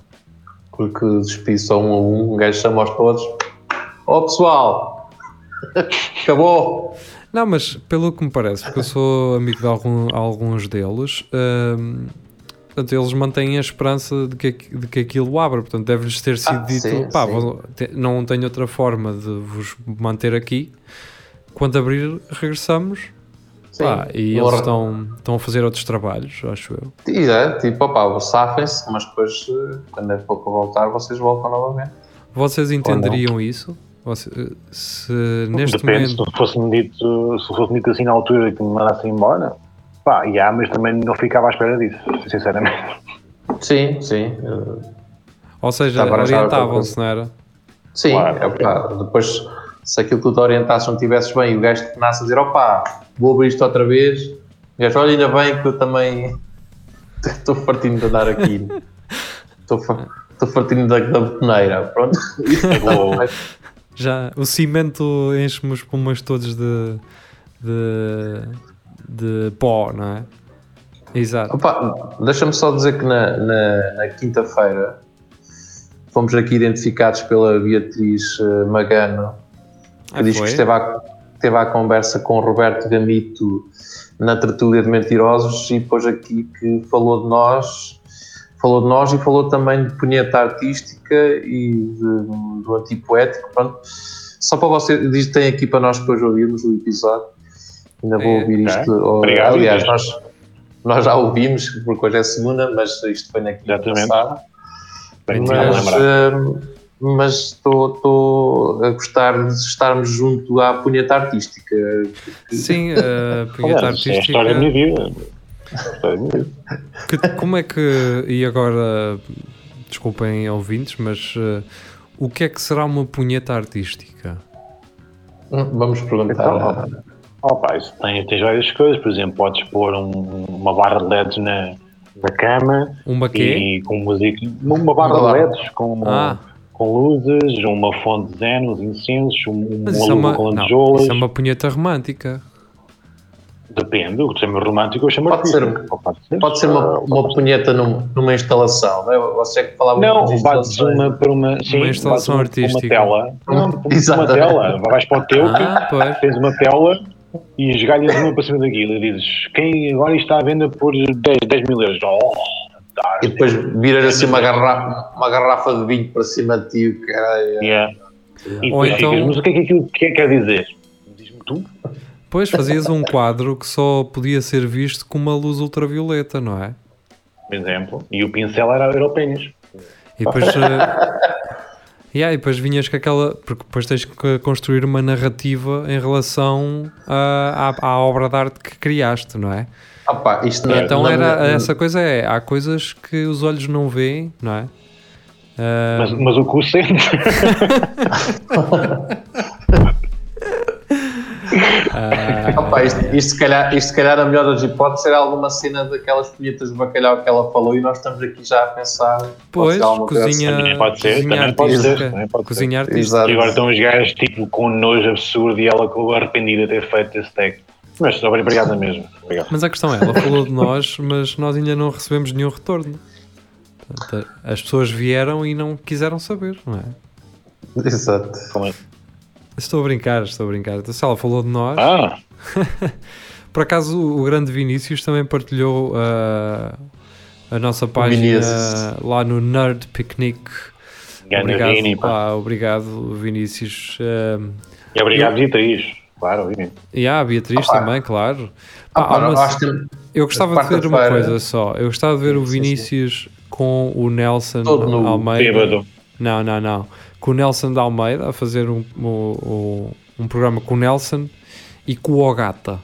Porque 0.72 1.04
despide 1.22 1.58
só 1.58 1.82
um 1.82 1.92
a 1.92 2.00
um, 2.00 2.34
um 2.34 2.38
gajo 2.38 2.62
chama 2.62 2.84
aos 2.84 2.96
todos: 2.96 3.24
Ó 4.06 4.20
oh, 4.20 4.22
pessoal, 4.22 5.10
acabou. 6.22 6.96
Não, 7.34 7.48
mas 7.48 7.78
pelo 7.90 8.12
que 8.12 8.24
me 8.24 8.30
parece, 8.30 8.64
porque 8.64 8.80
eu 8.80 8.84
sou 8.84 9.36
amigo 9.38 9.60
de 9.60 9.66
algum, 9.66 10.08
alguns 10.14 10.68
deles, 10.68 11.26
hum, 11.34 12.06
portanto, 12.84 12.94
eles 13.00 13.14
mantêm 13.14 13.58
a 13.58 13.62
esperança 13.62 14.28
de 14.28 14.36
que, 14.36 14.52
de 14.52 14.88
que 14.88 15.00
aquilo 15.00 15.40
abra. 15.40 15.62
Portanto, 15.62 15.86
deve-lhes 15.86 16.22
ter 16.22 16.38
sido 16.38 16.56
Ah, 16.58 16.66
dito: 16.68 16.82
sim, 16.82 17.10
pá, 17.12 17.26
sim. 17.28 17.88
não 17.94 18.26
tenho 18.26 18.44
outra 18.44 18.68
forma 18.68 19.14
de 19.14 19.28
vos 19.40 19.76
manter 19.86 20.34
aqui. 20.34 20.72
Quando 21.54 21.78
abrir, 21.78 22.20
regressamos. 22.30 23.00
Sim. 23.72 23.84
Pá, 23.84 24.08
e 24.14 24.38
eles 24.38 24.54
estão, 24.56 25.08
estão 25.18 25.36
a 25.36 25.40
fazer 25.40 25.64
outros 25.64 25.84
trabalhos, 25.84 26.42
acho 26.52 26.74
eu. 26.74 27.14
E 27.14 27.30
é, 27.30 27.58
tipo, 27.60 27.86
opá, 27.86 28.20
safem-se, 28.20 28.92
mas 28.92 29.06
depois, 29.06 29.46
eh, 29.50 29.78
quando 29.92 30.12
é 30.12 30.18
para 30.18 30.36
voltar, 30.36 30.88
vocês 30.90 31.18
voltam 31.20 31.50
novamente. 31.52 31.92
Vocês 32.34 32.72
entenderiam 32.72 33.40
isso? 33.40 33.78
Você- 34.04 34.30
se 34.72 35.12
neste 35.50 35.78
Depende, 35.78 36.14
momento. 36.16 36.32
se 36.32 36.38
fosse-me 36.38 36.70
dito, 36.82 37.40
se 37.40 37.48
fosse 37.48 37.74
dito 37.74 37.90
assim 37.92 38.04
na 38.04 38.12
altura 38.12 38.52
que 38.52 38.62
me 38.64 38.70
mandassem 38.74 39.12
embora, 39.12 39.56
pá, 40.10 40.28
já, 40.32 40.52
mas 40.52 40.70
também 40.70 40.94
não 40.96 41.14
ficava 41.16 41.48
à 41.48 41.50
espera 41.52 41.78
disso, 41.78 42.00
sinceramente. 42.28 42.96
Sim, 43.62 44.02
sim. 44.02 44.36
Ou 45.62 45.72
seja, 45.72 46.04
orientavam-se, 46.12 46.98
não 46.98 47.04
era? 47.04 47.30
Sim, 47.94 48.12
Claro. 48.12 48.38
é 48.44 48.50
pá, 48.64 48.88
depois, 48.88 49.48
se 49.84 50.02
aquilo 50.02 50.18
que 50.20 50.24
tu 50.24 50.34
te 50.34 50.40
orientasse 50.40 50.88
não 50.88 50.96
estivesses 50.96 51.34
bem 51.36 51.54
e 51.54 51.58
o 51.58 51.62
gajo 51.62 51.84
te 51.92 52.00
nasce 52.00 52.22
a 52.22 52.24
dizer, 52.24 52.40
opá, 52.40 52.84
vou 53.18 53.36
abrir 53.36 53.50
isto 53.50 53.64
outra 53.64 53.86
vez, 53.86 54.24
o 54.30 54.38
gajo, 54.80 54.98
olha, 55.00 55.12
ainda 55.12 55.28
bem 55.28 55.62
que 55.62 55.68
eu 55.68 55.78
também 55.78 56.36
estou 57.24 57.54
fartinho 57.56 58.00
de 58.00 58.06
andar 58.06 58.28
aqui. 58.28 58.68
Estou 59.70 59.80
fa- 59.84 60.08
estou 60.32 60.48
fartinho 60.48 60.88
da, 60.88 60.98
da 61.00 61.20
pronto. 61.94 62.18
É. 63.22 63.30
Já 63.96 64.32
o 64.36 64.44
cimento 64.44 65.32
enche-me 65.38 65.72
os 65.74 65.84
pulmões 65.84 66.24
todos 66.24 66.56
de, 66.56 66.96
de, 67.62 68.42
de 69.10 69.52
pó, 69.60 69.92
não 69.94 70.18
é? 70.18 70.24
Exato. 71.16 71.58
Deixa-me 72.24 72.54
só 72.54 72.72
dizer 72.72 72.98
que 73.00 73.06
na, 73.06 73.36
na, 73.38 73.94
na 73.96 74.08
quinta-feira 74.10 75.00
fomos 76.12 76.34
aqui 76.36 76.56
identificados 76.56 77.22
pela 77.24 77.60
Beatriz 77.60 78.40
eh, 78.40 78.66
Magano, 78.66 79.34
que 80.08 80.20
Ah, 80.20 80.22
diz 80.22 80.34
que 80.34 80.40
foi? 80.40 80.48
esteve 80.50 80.72
à, 80.72 81.02
esteve 81.36 81.56
à 81.58 81.66
conversa 81.66 82.20
com 82.20 82.38
o 82.38 82.42
Roberto 82.42 82.88
Gamito 82.90 83.68
na 84.20 84.36
tertúlia 84.36 84.84
de 84.84 84.90
mentirosos 84.90 85.70
e 85.72 85.80
depois 85.80 86.06
aqui 86.06 86.44
que 86.60 86.84
falou 86.92 87.24
de 87.24 87.30
nós, 87.30 88.00
falou 88.62 88.82
de 88.82 88.88
nós 88.90 89.12
e 89.14 89.18
falou 89.18 89.50
também 89.50 89.88
de 89.88 89.94
punheta 89.96 90.38
artística 90.40 91.16
e 91.16 91.72
de- 91.74 92.62
do 92.64 92.76
antipoético, 92.76 93.50
pronto. 93.54 93.80
Só 93.84 94.58
para 94.58 94.68
você, 94.68 95.10
diz 95.10 95.28
tem 95.28 95.48
aqui 95.48 95.66
para 95.66 95.80
nós 95.80 95.98
depois 96.00 96.22
ouvirmos 96.22 96.64
o 96.64 96.74
episódio. 96.76 97.28
Ainda 98.04 98.18
vou 98.18 98.28
É, 98.38 98.42
ouvir 98.42 98.60
isto. 98.66 98.92
ou- 98.92 99.18
Obrigado, 99.18 99.54
aliás, 99.56 99.86
nós, 99.86 100.04
nós 100.86 101.06
já 101.06 101.16
ouvimos, 101.16 101.70
porque 101.86 102.06
hoje 102.06 102.18
é 102.18 102.24
segunda, 102.24 102.72
mas 102.72 103.04
isto 103.04 103.32
foi 103.32 103.42
na 103.42 103.54
quinta 103.54 103.80
passada. 103.80 104.42
Mas, 105.28 105.86
mas 107.00 107.34
estou, 107.52 107.96
estou 107.96 108.84
a 108.84 108.90
gostar 108.92 109.48
de 109.48 109.54
estarmos 109.54 110.10
junto 110.10 110.60
à 110.60 110.74
punheta 110.76 111.16
artística. 111.16 111.76
Sim, 112.50 112.94
a 112.94 113.46
punheta 113.56 113.80
Aliás, 113.88 114.08
é 114.08 114.12
a 114.12 114.20
história 114.20 114.54
da 114.54 114.60
minha 114.60 114.70
artística. 114.88 115.10
vida. 115.10 115.30
A 115.72 115.76
história 115.76 116.18
da 116.18 116.24
minha 116.24 116.32
vida. 116.34 116.50
que- 117.08 117.30
como 117.38 117.58
é 117.58 117.64
que. 117.64 118.26
E 118.28 118.44
agora, 118.44 119.20
desculpem 119.88 120.50
ouvintes, 120.50 120.96
mas 120.98 121.36
eh, 121.38 121.62
o 122.18 122.28
que 122.28 122.46
é 122.46 122.50
que 122.50 122.60
será 122.60 122.86
uma 122.86 123.06
punheta 123.06 123.54
artística? 123.54 124.38
Vamos 125.52 126.02
perguntar. 126.02 126.34
Então, 126.34 127.04
Oh, 127.42 127.56
pá, 127.56 127.78
isso 127.78 127.94
tem, 128.02 128.26
tens 128.26 128.42
várias 128.42 128.72
coisas, 128.72 129.02
por 129.02 129.12
exemplo, 129.12 129.36
podes 129.38 129.64
pôr 129.70 129.94
um- 129.94 130.46
uma 130.50 130.74
barra 130.74 130.98
de 131.00 131.06
LEDs 131.06 131.38
na, 131.38 131.74
na 132.22 132.30
cama 132.38 132.92
Uma 133.06 133.30
quê? 133.30 133.58
e 133.58 133.82
com 133.84 134.00
música. 134.00 134.38
Uma 134.62 134.94
barra 134.94 135.18
Uma 135.18 135.34
de. 135.34 135.40
LEDs 135.46 135.70
com, 135.70 136.04
Ah. 136.06 136.38
com 136.74 136.92
luzes, 136.98 137.64
uma 137.64 137.94
fonte 138.02 138.34
de 138.34 138.40
zen, 138.40 138.70
uns 138.70 138.82
incensos, 138.82 139.48
um- 139.48 139.84
Mas 139.86 139.98
uma 140.02 140.12
é 140.12 140.14
uma, 140.14 140.34
com 140.34 140.52
não, 140.52 140.96
isso 140.98 141.10
é 141.12 141.14
uma 141.14 141.30
punheta 141.30 141.70
romântica. 141.70 142.42
Depende, 143.72 144.22
o 144.22 144.30
que 144.34 144.40
chama 144.40 144.60
romântico 144.60 145.06
eu 145.06 145.10
chamo 145.12 145.30
Pode 145.30 145.42
artístico. 145.56 145.80
ser- 145.80 145.88
pode 146.04 146.20
ser, 146.28 146.40
Pode 146.40 146.60
ser 146.60 146.68
uma, 146.68 146.82
ah, 146.96 147.00
uma 147.00 147.24
punheta 147.34 147.72
num- 147.72 148.10
numa 148.16 148.34
instalação, 148.34 149.06
não 149.06 149.14
é? 149.14 149.18
Você 149.36 149.64
que 149.64 149.78
falava 149.78 150.02
Não, 150.02 150.26
de 150.26 150.42
bates 150.42 150.78
uma 150.80 151.12
para 151.12 151.32
uma, 151.32 151.58
sim, 151.64 151.78
Uma 151.78 151.88
instalação 151.88 152.38
artística. 152.40 152.80
Uma 152.80 152.90
tela. 152.90 153.34
Não, 153.48 153.70
uma 154.16 154.28
tela. 154.28 154.78
Vais 154.90 155.06
para 155.06 155.20
o 155.20 155.22
teu, 155.28 155.46
Ah, 155.46 156.18
tens 156.20 156.36
uma 156.36 156.52
tela 156.58 157.00
e 157.58 157.72
esgalhas 157.72 158.16
uma 158.16 158.34
para 158.34 158.44
cima 158.44 158.60
daquilo 158.60 158.94
e 158.94 159.00
dizes 159.00 159.48
quem 159.54 159.94
agora 159.94 160.16
isto 160.16 160.24
está 160.24 160.40
à 160.40 160.44
venda 160.44 160.70
por 160.70 160.94
10, 160.94 161.16
10 161.48 161.64
mil 161.68 161.82
euros. 161.82 162.00
Oh. 162.04 162.34
E 163.24 163.28
depois 163.28 163.54
viras 163.80 164.06
assim 164.06 164.26
uma 164.26 164.42
garrafa, 164.42 165.16
uma 165.16 165.30
garrafa 165.30 165.74
de 165.76 165.86
vinho 165.86 166.10
para 166.10 166.24
cima 166.24 166.58
de 166.58 166.70
ti, 166.70 166.88
o 166.88 167.06
caralho. 167.06 167.64
Yeah. 167.64 167.94
E 168.62 168.72
Ou 168.72 168.86
então- 168.86 169.12
ficas, 169.12 169.28
mas 169.28 169.38
o 169.38 169.42
que 169.42 169.50
é 169.50 169.54
que 169.54 169.60
aquilo 169.60 169.88
que 169.88 170.06
é 170.06 170.10
que 170.10 170.16
quer 170.16 170.30
dizer? 170.30 170.68
Diz-me 171.16 171.40
tu. 171.46 171.64
Pois 172.30 172.50
fazias 172.50 172.88
um 172.90 173.04
quadro 173.04 173.56
que 173.56 173.68
só 173.68 174.04
podia 174.04 174.42
ser 174.42 174.66
visto 174.68 175.06
com 175.06 175.18
uma 175.18 175.36
luz 175.36 175.60
ultravioleta, 175.60 176.42
não 176.42 176.62
é? 176.62 176.74
Por 177.48 177.56
exemplo. 177.56 178.04
E 178.12 178.24
o 178.24 178.32
pincel 178.32 178.72
era, 178.74 178.86
era 178.86 179.06
o 179.06 179.10
pênis. 179.12 179.50
E 180.20 180.26
depois. 180.26 180.46
yeah, 182.14 182.34
e 182.34 182.38
depois 182.38 182.58
vinhas 182.58 182.88
com 182.88 182.96
aquela. 182.96 183.36
Porque 183.36 183.64
depois 183.64 183.86
tens 183.86 184.06
que 184.06 184.40
construir 184.40 184.84
uma 184.86 185.02
narrativa 185.02 185.86
em 185.88 186.00
relação 186.00 186.92
à, 187.08 187.74
à, 187.82 187.88
à 187.88 187.98
obra 188.00 188.28
de 188.30 188.36
arte 188.36 188.60
que 188.60 188.78
criaste, 188.78 189.38
não 189.38 189.52
é? 189.54 189.68
Isto 190.44 190.68
na- 190.68 190.82
então 190.82 191.04
na- 191.04 191.12
era 191.12 191.36
na- 191.36 191.48
essa 191.48 191.76
coisa 191.76 192.00
é. 192.00 192.26
Há 192.26 192.42
coisas 192.42 192.94
que 192.94 193.26
os 193.26 193.44
olhos 193.44 193.68
não 193.68 193.88
veem, 193.90 194.34
não 194.42 194.54
é? 194.54 194.66
Ah, 195.62 195.98
Mas, 196.00 196.12
mas 196.14 196.38
o 196.38 196.46
cu 196.46 196.64
sente. 196.64 196.94
Ah, 202.00 202.62
pá, 202.64 202.84
isto, 202.84 203.00
isto, 203.16 203.32
se 203.32 203.40
calhar, 203.40 203.76
isto 203.76 203.90
se 203.90 203.96
calhar 203.96 204.20
a 204.20 204.26
melhor 204.26 204.46
das 204.46 204.64
hipóteses 204.64 205.06
era 205.06 205.18
alguma 205.18 205.50
cena 205.50 205.84
daquelas 205.86 206.30
punhetas 206.30 206.72
de 206.72 206.76
bacalhau 206.76 207.22
que 207.22 207.30
ela 207.30 207.52
falou 207.52 207.76
e 207.76 207.82
nós 207.82 207.98
estamos 207.98 208.22
aqui 208.22 208.44
já 208.44 208.64
a 208.64 208.68
pensar. 208.68 209.18
pode 209.20 209.34
pois, 209.52 209.76
ser 209.78 209.82
cozinha, 209.82 210.58
Também 210.58 210.78
pode 210.78 211.02
ser, 211.02 211.16
cozinha 211.16 211.36
também 211.38 211.54
pode 211.54 211.72
ser, 211.72 211.88
artística. 211.88 212.10
também 212.12 212.28
pode 212.28 212.44
ser. 212.44 212.48
cozinha 212.48 212.82
assim. 212.82 212.92
artística. 212.92 213.18
Exato. 213.18 213.30
E 213.30 213.34
agora 213.34 213.50
estão 213.50 213.68
os 213.70 213.80
gajos 213.80 214.14
tipo 214.14 214.48
com 214.48 214.68
um 214.68 214.70
nojo 214.70 215.10
absurdo 215.10 215.60
e 215.60 215.68
ela 215.68 215.88
com 215.88 216.12
arrependida 216.14 216.62
de 216.68 216.68
ter 216.68 216.90
feito 216.90 217.18
esse 217.18 217.34
tag. 217.34 217.60
Mas 218.00 218.24
obrigado 218.24 218.76
mesmo. 218.78 219.06
Obrigado. 219.24 219.48
Mas 219.52 219.64
a 219.64 219.70
questão 219.70 219.94
é, 219.94 219.98
ela 220.02 220.14
falou 220.14 220.46
de 220.46 220.52
nós, 220.52 220.98
mas 221.00 221.38
nós 221.38 221.56
ainda 221.56 221.76
não 221.76 221.90
recebemos 221.90 222.32
nenhum 222.32 222.50
retorno. 222.50 222.98
Portanto, 223.86 224.28
as 224.44 224.62
pessoas 224.62 224.90
vieram 224.90 225.46
e 225.46 225.54
não 225.54 225.76
quiseram 225.76 226.18
saber, 226.20 226.58
não 226.66 226.76
é? 226.76 226.84
Exato. 227.86 228.32
Estou 229.60 229.82
a 229.82 229.84
brincar, 229.84 230.24
estou 230.24 230.46
a 230.46 230.50
brincar. 230.50 230.78
Então, 230.78 230.94
se 230.94 231.04
ela 231.04 231.16
falou 231.18 231.42
de 231.44 231.50
nós, 231.50 231.78
Ah, 231.78 232.18
por 233.54 233.64
acaso 233.64 234.00
o, 234.00 234.24
grande 234.24 234.52
Vinícius 234.52 235.04
também 235.04 235.24
partilhou 235.26 235.94
ah, 235.96 236.76
a 237.52 237.60
nossa 237.60 237.88
página 237.88 238.22
Vinícius. 238.22 238.94
lá 239.04 239.24
no 239.24 239.40
Nerd 239.42 239.88
Picnic. 239.88 240.40
Obrigado, 241.42 241.72
Vini, 241.74 241.96
pá. 241.96 242.08
pá, 242.08 242.32
obrigado 242.34 243.14
Vinícius. 243.16 243.98
Ah, 244.02 244.40
E 244.96 245.02
obrigado, 245.02 245.36
Beatriz. 245.36 245.86
Claro, 246.20 246.48
Vini. 246.50 246.70
e 246.94 247.08
há 247.08 247.20
a 247.22 247.24
Beatriz 247.24 247.66
Opa. 247.68 247.80
também, 247.80 248.02
claro. 248.02 248.50
Ah, 248.94 249.04
Pá, 249.04 249.18
uma- 249.20 249.28
eu 249.30 249.38
acho 249.40 249.60
que 249.60 249.66
Eu 250.14 250.26
gostava 250.26 250.62
de 250.64 250.70
ver 250.70 250.86
uma 250.88 251.08
coisa 251.08 251.40
só. 251.40 251.74
Eu 251.78 251.86
gostava 251.86 252.18
de 252.18 252.24
ver 252.24 252.36
o 252.36 252.44
Vinícius 252.44 253.30
com 253.50 253.92
o 253.96 254.10
Nelson 254.10 254.64
Todo. 254.64 254.94
Almeida. 255.08 255.54
Bêbado. 255.54 255.86
Não, 256.20 256.44
não, 256.44 256.60
não. 256.60 256.88
Com 257.20 257.32
o 257.32 257.34
Nelson 257.34 257.74
de 257.74 257.80
Almeida 257.80 258.30
a 258.30 258.34
fazer 258.34 258.70
um, 258.70 258.84
um, 258.98 259.90
um- 260.20 260.28
programa 260.28 260.62
com 260.62 260.74
o 260.76 260.78
Nelson 260.78 261.28
e 261.86 261.96
com 261.96 262.14
o 262.14 262.20
Ogata. 262.20 262.80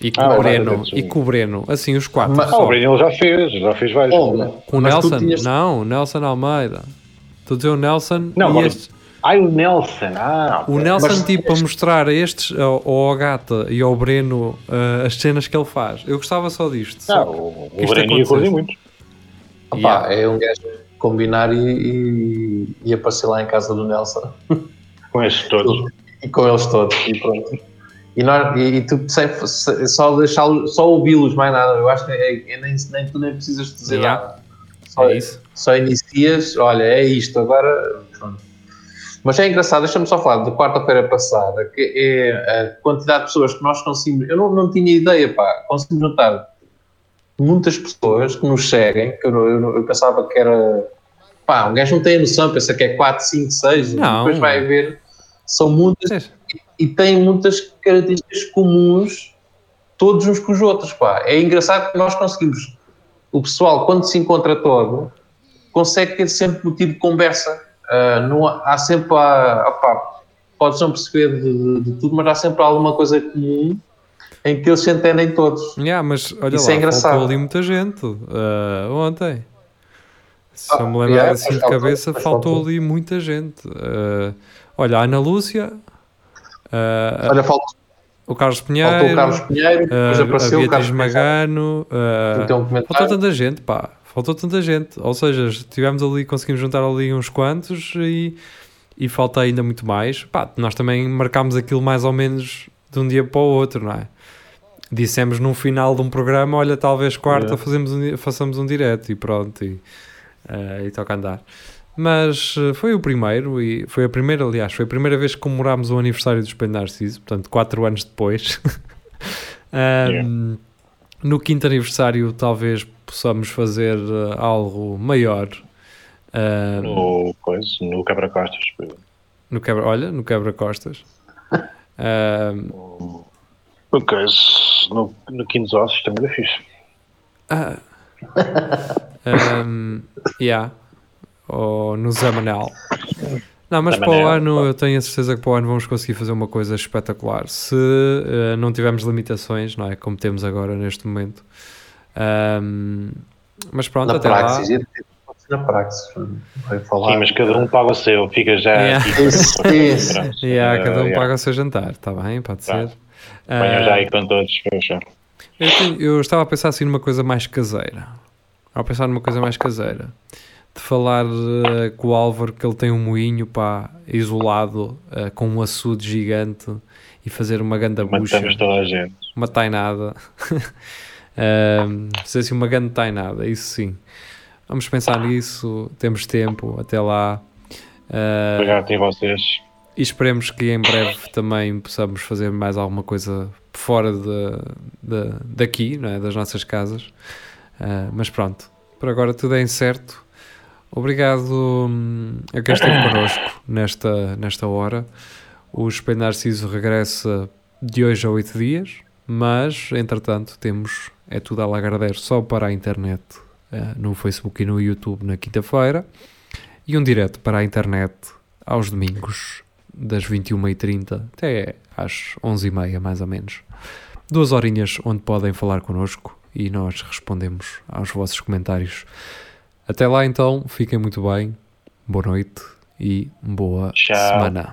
E 0.00 0.10
com 0.10 0.20
Ah, 0.20 0.34
o 0.36 0.38
Breno. 0.42 0.82
E 0.92 1.02
com 1.02 1.20
o 1.20 1.22
Breno. 1.22 1.64
Assim, 1.68 1.94
os 1.96 2.06
quatro. 2.08 2.36
Mas- 2.36 2.50
só. 2.50 2.64
o 2.64 2.66
Breno 2.68 2.92
ele 2.92 2.98
já 2.98 3.10
fez, 3.12 3.52
já 3.52 3.72
fez 3.74 3.92
vários. 3.92 4.14
Oh, 4.14 4.48
Com 4.66 4.78
o 4.78 4.80
mas 4.82 4.92
Nelson? 4.92 5.18
tinhas- 5.18 5.42
Não, 5.42 5.80
o 5.80 5.84
Nelson 5.84 6.24
Almeida. 6.24 6.82
Estou 7.40 7.54
a 7.54 7.56
dizer 7.58 7.68
o 7.70 7.76
Nelson 7.76 8.32
Não, 8.36 8.48
e 8.48 8.50
agora- 8.50 8.66
estes. 8.66 8.90
Ai, 9.22 9.38
o 9.40 9.48
Nelson. 9.50 10.12
Ah, 10.16 10.64
O. 10.68 10.78
Nelson, 10.78 11.06
Mas- 11.06 11.22
tipo, 11.22 11.50
a 11.52 11.56
mostrar 11.56 12.08
a 12.08 12.12
estes, 12.12 12.58
ao, 12.58 12.82
ao 12.86 13.12
Ogata 13.12 13.66
e 13.70 13.80
ao 13.80 13.96
Breno, 13.96 14.58
ah, 14.68 15.06
as 15.06 15.14
cenas 15.16 15.46
que 15.48 15.56
ele 15.56 15.64
faz. 15.64 16.02
Eu 16.06 16.18
gostava 16.18 16.50
só 16.50 16.68
disto. 16.68 17.00
Ah, 17.10 17.24
Só. 17.24 17.30
o, 17.30 17.70
que 17.74 17.84
o 17.84 17.88
Breno 17.88 18.18
ia 18.18 18.50
muito. 18.50 18.74
Opa, 19.70 19.78
Yeah. 19.78 20.14
é 20.14 20.28
um 20.28 20.38
gajo 20.38 20.60
combinar 20.98 21.52
e, 21.52 21.56
e, 21.58 22.43
e 22.84 22.92
aparecer 22.94 23.26
lá 23.26 23.42
em 23.42 23.46
casa 23.46 23.74
do 23.74 23.84
Nelson 23.86 24.32
Com 25.12 25.22
estes 25.22 25.48
todos. 25.48 25.92
e 26.22 26.28
com 26.28 26.48
eles 26.48 26.66
todos 26.66 26.96
e 27.06 27.18
pronto. 27.20 27.58
E, 28.16 28.22
nós, 28.22 28.56
e, 28.58 28.62
e 28.76 28.80
tu 28.86 29.00
sem, 29.08 29.28
se- 29.46 29.86
só 29.88 30.16
deixar 30.16 30.46
só 30.68 30.88
ouvi-los 30.88 31.34
mais 31.34 31.52
nada. 31.52 31.78
Eu 31.78 31.88
acho 31.88 32.04
que 32.06 32.12
é, 32.12 32.52
é 32.52 32.60
nem, 32.60 32.76
nem 32.90 33.06
tu 33.10 33.18
nem 33.18 33.32
precisas 33.32 33.74
dizer 33.74 33.96
Yeah. 33.98 34.20
nada. 34.22 34.42
Só, 34.88 35.10
É 35.10 35.16
isso. 35.16 35.40
só 35.54 35.76
inicias, 35.76 36.56
olha, 36.56 36.84
é 36.84 37.02
isto, 37.04 37.38
agora 37.40 38.02
pronto. 38.18 38.38
Mas 39.24 39.38
é 39.38 39.48
engraçado, 39.48 39.82
deixa-me 39.82 40.06
só 40.06 40.18
falar 40.22 40.44
de 40.44 40.50
quarta-feira 40.52 41.08
passada, 41.08 41.64
que 41.74 41.80
é 41.96 42.60
a 42.60 42.82
quantidade 42.82 43.20
de 43.20 43.26
pessoas 43.28 43.54
que 43.54 43.62
nós 43.62 43.80
conseguimos. 43.82 44.28
Eu 44.28 44.36
não, 44.36 44.52
não 44.54 44.70
tinha 44.70 44.92
ideia, 44.94 45.32
pá, 45.32 45.64
conseguimos 45.66 46.10
notar 46.10 46.46
muitas 47.40 47.76
pessoas 47.78 48.36
que 48.36 48.46
nos 48.46 48.68
seguem, 48.68 49.16
que 49.18 49.26
eu, 49.26 49.34
eu, 49.48 49.76
eu 49.76 49.82
pensava 49.84 50.28
que 50.28 50.38
era. 50.38 50.86
Pá, 51.46 51.66
um 51.66 51.74
gajo 51.74 51.96
não 51.96 52.02
tem 52.02 52.16
a 52.16 52.20
noção, 52.20 52.52
pensa 52.52 52.72
que 52.74 52.84
é 52.84 52.96
4, 52.96 53.24
5, 53.24 53.50
6, 53.50 53.94
não. 53.94 54.24
depois 54.24 54.38
vai 54.38 54.64
ver. 54.64 55.00
São 55.46 55.68
muitas 55.68 56.30
e, 56.52 56.84
e 56.84 56.86
têm 56.86 57.22
muitas 57.22 57.60
características 57.82 58.44
comuns, 58.44 59.34
todos 59.98 60.26
uns 60.26 60.38
com 60.38 60.52
os 60.52 60.62
outros, 60.62 60.92
pá. 60.92 61.22
É 61.24 61.38
engraçado 61.38 61.92
que 61.92 61.98
nós 61.98 62.14
conseguimos. 62.14 62.76
O 63.30 63.42
pessoal, 63.42 63.84
quando 63.84 64.04
se 64.04 64.16
encontra 64.16 64.56
todo, 64.56 65.12
consegue 65.72 66.16
ter 66.16 66.28
sempre 66.28 66.64
motivo 66.64 66.92
de 66.92 66.98
conversa 66.98 67.64
Uh, 67.84 68.26
não, 68.28 68.46
há 68.46 68.78
sempre, 68.78 69.14
há, 69.14 69.64
opa, 69.68 70.20
podes 70.58 70.80
não 70.80 70.90
perceber 70.90 71.40
de, 71.40 71.80
de, 71.80 71.92
tudo, 72.00 72.16
mas 72.16 72.26
há 72.26 72.34
sempre 72.34 72.62
alguma 72.62 72.94
coisa 72.94 73.20
comum 73.20 73.78
em 74.42 74.62
que 74.62 74.70
eles 74.70 74.80
se 74.80 74.90
entendem 74.90 75.32
todos. 75.32 75.76
Yeah, 75.76 76.02
mas 76.02 76.34
olha 76.40 76.56
Isso 76.56 76.66
lá, 76.66 76.72
é 76.72 76.76
engraçado. 76.76 77.24
ali 77.24 77.36
muita 77.36 77.62
gente 77.62 78.04
uh, 78.04 78.90
ontem. 78.90 79.44
Se 80.54 80.72
ah, 80.72 80.78
eu 80.80 80.88
me 80.88 80.98
lembro 80.98 81.14
yeah, 81.14 81.32
assim 81.32 81.54
de 81.54 81.60
cabeça, 81.60 82.12
faltou, 82.12 82.32
faltou, 82.32 82.62
ali 82.62 82.80
muita 82.80 83.20
gente. 83.20 83.66
Uh, 83.66 84.34
olha, 84.76 84.98
a 84.98 85.02
Ana 85.02 85.18
Lúcia. 85.18 85.72
Uh, 86.66 87.30
olha, 87.30 87.42
faltou. 87.42 87.74
O 88.26 88.34
Carlos 88.34 88.60
Pinheiro, 88.62 88.90
faltou 88.90 89.12
o 89.12 89.14
Carlos 89.16 89.40
Pinheiro, 89.40 89.80
depois 89.80 90.20
apareceu 90.20 90.58
a 90.58 90.62
Beatriz 90.62 90.66
o 90.66 90.70
Carlos 90.70 90.90
Magano, 90.90 91.86
uh, 91.90 92.86
faltou 92.86 93.06
tanta 93.08 93.30
gente, 93.32 93.60
pá 93.60 93.90
faltou 94.14 94.34
tanta 94.34 94.62
gente. 94.62 94.98
Ou 95.00 95.12
seja, 95.12 95.50
tivemos 95.68 96.02
ali, 96.02 96.24
conseguimos 96.24 96.60
juntar 96.60 96.82
ali 96.82 97.12
uns 97.12 97.28
quantos 97.28 97.92
e, 97.96 98.36
e 98.96 99.08
falta 99.08 99.40
ainda 99.40 99.62
muito 99.62 99.84
mais. 99.84 100.24
Pá, 100.24 100.48
nós 100.56 100.74
também 100.74 101.08
marcámos 101.08 101.56
aquilo 101.56 101.82
mais 101.82 102.04
ou 102.04 102.12
menos 102.12 102.70
de 102.90 102.98
um 103.00 103.08
dia 103.08 103.24
para 103.24 103.40
o 103.40 103.44
outro, 103.44 103.84
não 103.84 103.92
é? 103.92 104.06
Dissemos 104.92 105.40
no 105.40 105.52
final 105.52 105.94
de 105.96 106.02
um 106.02 106.08
programa: 106.08 106.56
olha, 106.56 106.76
talvez 106.76 107.16
quarta 107.16 107.54
é. 107.54 107.56
fazemos 107.56 107.90
um, 107.92 108.16
façamos 108.16 108.58
um 108.58 108.64
direto 108.64 109.10
e 109.10 109.16
pronto, 109.16 109.64
e, 109.64 109.80
uh, 110.48 110.86
e 110.86 110.90
toca 110.90 111.14
andar. 111.14 111.42
Mas 111.96 112.56
uh, 112.56 112.74
foi 112.74 112.92
o 112.94 113.00
primeiro, 113.00 113.62
e 113.62 113.86
foi 113.86 114.04
a 114.04 114.08
primeira, 114.08 114.44
aliás, 114.44 114.72
foi 114.72 114.84
a 114.84 114.88
primeira 114.88 115.16
vez 115.16 115.34
que 115.34 115.40
comemorámos 115.40 115.90
o 115.90 115.98
aniversário 115.98 116.40
do 116.40 116.46
Espelho 116.46 116.72
Narciso, 116.72 117.20
portanto, 117.20 117.48
quatro 117.48 117.84
anos 117.84 118.02
depois. 118.02 118.60
um, 119.72 119.78
yeah. 120.10 120.28
No 121.22 121.40
quinto 121.40 121.66
aniversário, 121.66 122.32
talvez 122.32 122.84
possamos 123.06 123.48
fazer 123.48 123.96
uh, 123.96 124.34
algo 124.36 124.98
maior. 124.98 125.48
Uh, 126.34 126.82
no, 126.82 127.34
coisa, 127.40 127.68
no 127.80 128.04
quebra-costas. 128.04 128.64
No 129.48 129.60
quebra, 129.60 129.86
olha, 129.86 130.10
no 130.10 130.24
quebra-costas. 130.24 131.04
uh, 131.52 133.24
no 133.92 134.04
no, 134.90 135.14
no 135.30 135.46
quinto 135.46 135.76
ossos 135.76 136.02
também 136.02 136.26
é 136.26 136.34
fixe. 136.34 136.60
Uh, 137.50 137.80
um, 139.26 140.02
yeah. 140.40 140.70
Ou 141.48 141.96
no 141.96 142.10
Zamanel. 142.12 142.70
Não, 143.70 143.82
mas 143.82 143.96
para 143.96 144.10
o 144.10 144.26
ano 144.26 144.64
eu 144.66 144.74
tenho 144.74 144.98
a 144.98 145.00
certeza 145.00 145.34
que 145.34 145.42
para 145.42 145.50
o 145.50 145.54
ano 145.54 145.66
vamos 145.66 145.86
conseguir 145.86 146.14
fazer 146.14 146.32
uma 146.32 146.46
coisa 146.46 146.74
espetacular. 146.74 147.48
Se 147.48 147.74
uh, 147.74 148.56
não 148.56 148.72
tivermos 148.72 149.02
limitações, 149.02 149.76
não 149.76 149.90
é? 149.90 149.96
Como 149.96 150.16
temos 150.16 150.44
agora 150.44 150.76
neste 150.76 151.06
momento. 151.06 151.44
Um, 152.16 153.10
mas 153.72 153.88
pronto, 153.88 154.08
na 154.08 154.16
até 154.16 154.28
praxis, 154.28 154.70
lá. 154.70 154.78
Na 155.50 155.58
praxis, 155.58 156.14
falar. 156.88 157.12
Sim, 157.12 157.18
mas 157.18 157.30
cada 157.32 157.58
um 157.58 157.66
paga 157.66 157.92
o 157.92 157.94
seu, 157.94 158.28
fica 158.28 158.56
já. 158.58 158.72
Yeah. 158.74 159.04
Aqui, 159.04 159.22
isso, 159.22 159.66
isso. 159.68 160.46
Yeah, 160.46 160.84
cada 160.84 161.00
um 161.00 161.06
yeah. 161.06 161.20
paga 161.20 161.34
o 161.34 161.38
seu 161.38 161.52
jantar, 161.52 161.90
está 161.90 162.12
bem? 162.12 162.40
Pode 162.40 162.64
tá. 162.64 162.72
ser. 162.72 162.86
Uh, 162.86 163.84
já 163.84 163.94
aí 163.94 164.08
com 164.08 164.26
todos, 164.26 164.62
eu, 165.60 165.70
tenho, 165.78 166.00
eu 166.00 166.20
estava 166.20 166.42
a 166.42 166.46
pensar 166.46 166.68
assim 166.68 166.84
numa 166.84 167.00
coisa 167.00 167.22
mais 167.22 167.46
caseira. 167.46 168.06
Estava 168.74 168.80
a 168.80 168.84
pensar 168.84 169.06
numa 169.06 169.20
coisa 169.20 169.40
mais 169.40 169.56
caseira. 169.56 170.12
De 170.74 170.82
falar 170.82 171.24
uh, 171.24 171.92
com 171.96 172.08
o 172.08 172.14
Álvaro 172.14 172.52
que 172.52 172.66
ele 172.66 172.74
tem 172.74 172.90
um 172.90 172.98
moinho 172.98 173.46
pá, 173.46 173.88
isolado 174.08 174.98
uh, 175.12 175.30
com 175.32 175.46
um 175.48 175.62
açude 175.62 176.08
gigante 176.08 176.66
e 177.24 177.30
fazer 177.30 177.62
uma 177.62 177.78
ganda 177.78 178.04
bucha. 178.04 178.34
Matamos 178.34 178.56
toda 178.56 178.80
a 178.80 178.84
gente. 178.84 179.14
Uma 179.36 179.46
tainada. 179.46 180.14
Uh, 181.34 182.08
se 182.24 182.38
assim 182.38 182.54
uma 182.54 182.68
grande 182.68 182.90
tainada, 182.90 183.44
isso 183.44 183.64
sim. 183.64 183.96
Vamos 184.68 184.88
pensar 184.88 185.18
nisso, 185.18 185.90
temos 185.98 186.26
tempo 186.26 186.80
até 186.80 187.00
lá. 187.00 187.42
Uh, 188.08 188.54
Obrigado 188.54 188.94
a 188.94 188.98
vocês. 188.98 189.42
E 189.96 190.02
esperemos 190.02 190.52
que 190.52 190.70
em 190.70 190.80
breve 190.80 191.28
também 191.32 191.80
possamos 191.80 192.22
fazer 192.22 192.52
mais 192.52 192.76
alguma 192.76 193.02
coisa 193.02 193.50
fora 193.72 194.12
de, 194.12 194.22
de, 195.02 195.32
daqui, 195.44 195.98
não 195.98 196.08
é? 196.08 196.20
das 196.20 196.36
nossas 196.36 196.62
casas. 196.62 197.12
Uh, 197.80 198.10
mas 198.12 198.30
pronto, 198.30 198.70
por 198.98 199.08
agora 199.08 199.34
tudo 199.34 199.54
é 199.54 199.62
incerto. 199.62 200.24
Obrigado 200.90 201.88
hum, 201.90 202.38
a 202.52 202.62
quem 202.62 202.74
esteve 202.74 203.08
connosco 203.08 203.62
nesta, 203.66 204.36
nesta 204.36 204.66
hora. 204.66 205.04
O 205.72 205.88
Espelho 205.88 206.20
Narciso 206.20 206.68
regressa 206.68 207.50
de 207.82 208.04
hoje 208.04 208.26
a 208.26 208.30
oito 208.30 208.56
dias, 208.56 208.98
mas 209.26 209.90
entretanto 209.92 210.56
temos 210.58 211.10
é 211.28 211.40
tudo 211.40 211.62
a 211.62 211.66
lagardeiro 211.66 212.18
só 212.18 212.40
para 212.40 212.66
a 212.66 212.72
internet 212.72 213.22
uh, 213.72 213.98
no 213.98 214.14
Facebook 214.14 214.62
e 214.62 214.66
no 214.66 214.80
YouTube 214.80 215.24
na 215.24 215.36
quinta-feira 215.36 216.06
e 216.86 216.96
um 216.96 217.02
direto 217.02 217.40
para 217.40 217.58
a 217.58 217.64
internet 217.64 218.14
aos 218.64 218.90
domingos 218.90 219.62
das 219.92 220.24
21h30 220.24 221.22
até 221.32 221.76
às 221.96 222.36
11h30 222.42 223.00
mais 223.00 223.20
ou 223.20 223.26
menos. 223.26 223.62
Duas 224.30 224.52
horinhas 224.52 224.98
onde 225.04 225.22
podem 225.22 225.52
falar 225.52 225.80
connosco 225.80 226.38
e 226.54 226.70
nós 226.70 227.02
respondemos 227.02 227.80
aos 227.88 228.10
vossos 228.10 228.40
comentários. 228.40 229.04
Até 229.86 230.06
lá 230.06 230.24
então, 230.24 230.64
fiquem 230.68 230.98
muito 230.98 231.22
bem, 231.22 231.56
boa 232.06 232.24
noite 232.26 232.62
e 232.98 233.28
boa 233.42 233.90
Tchau. 233.92 234.16
semana. 234.16 234.72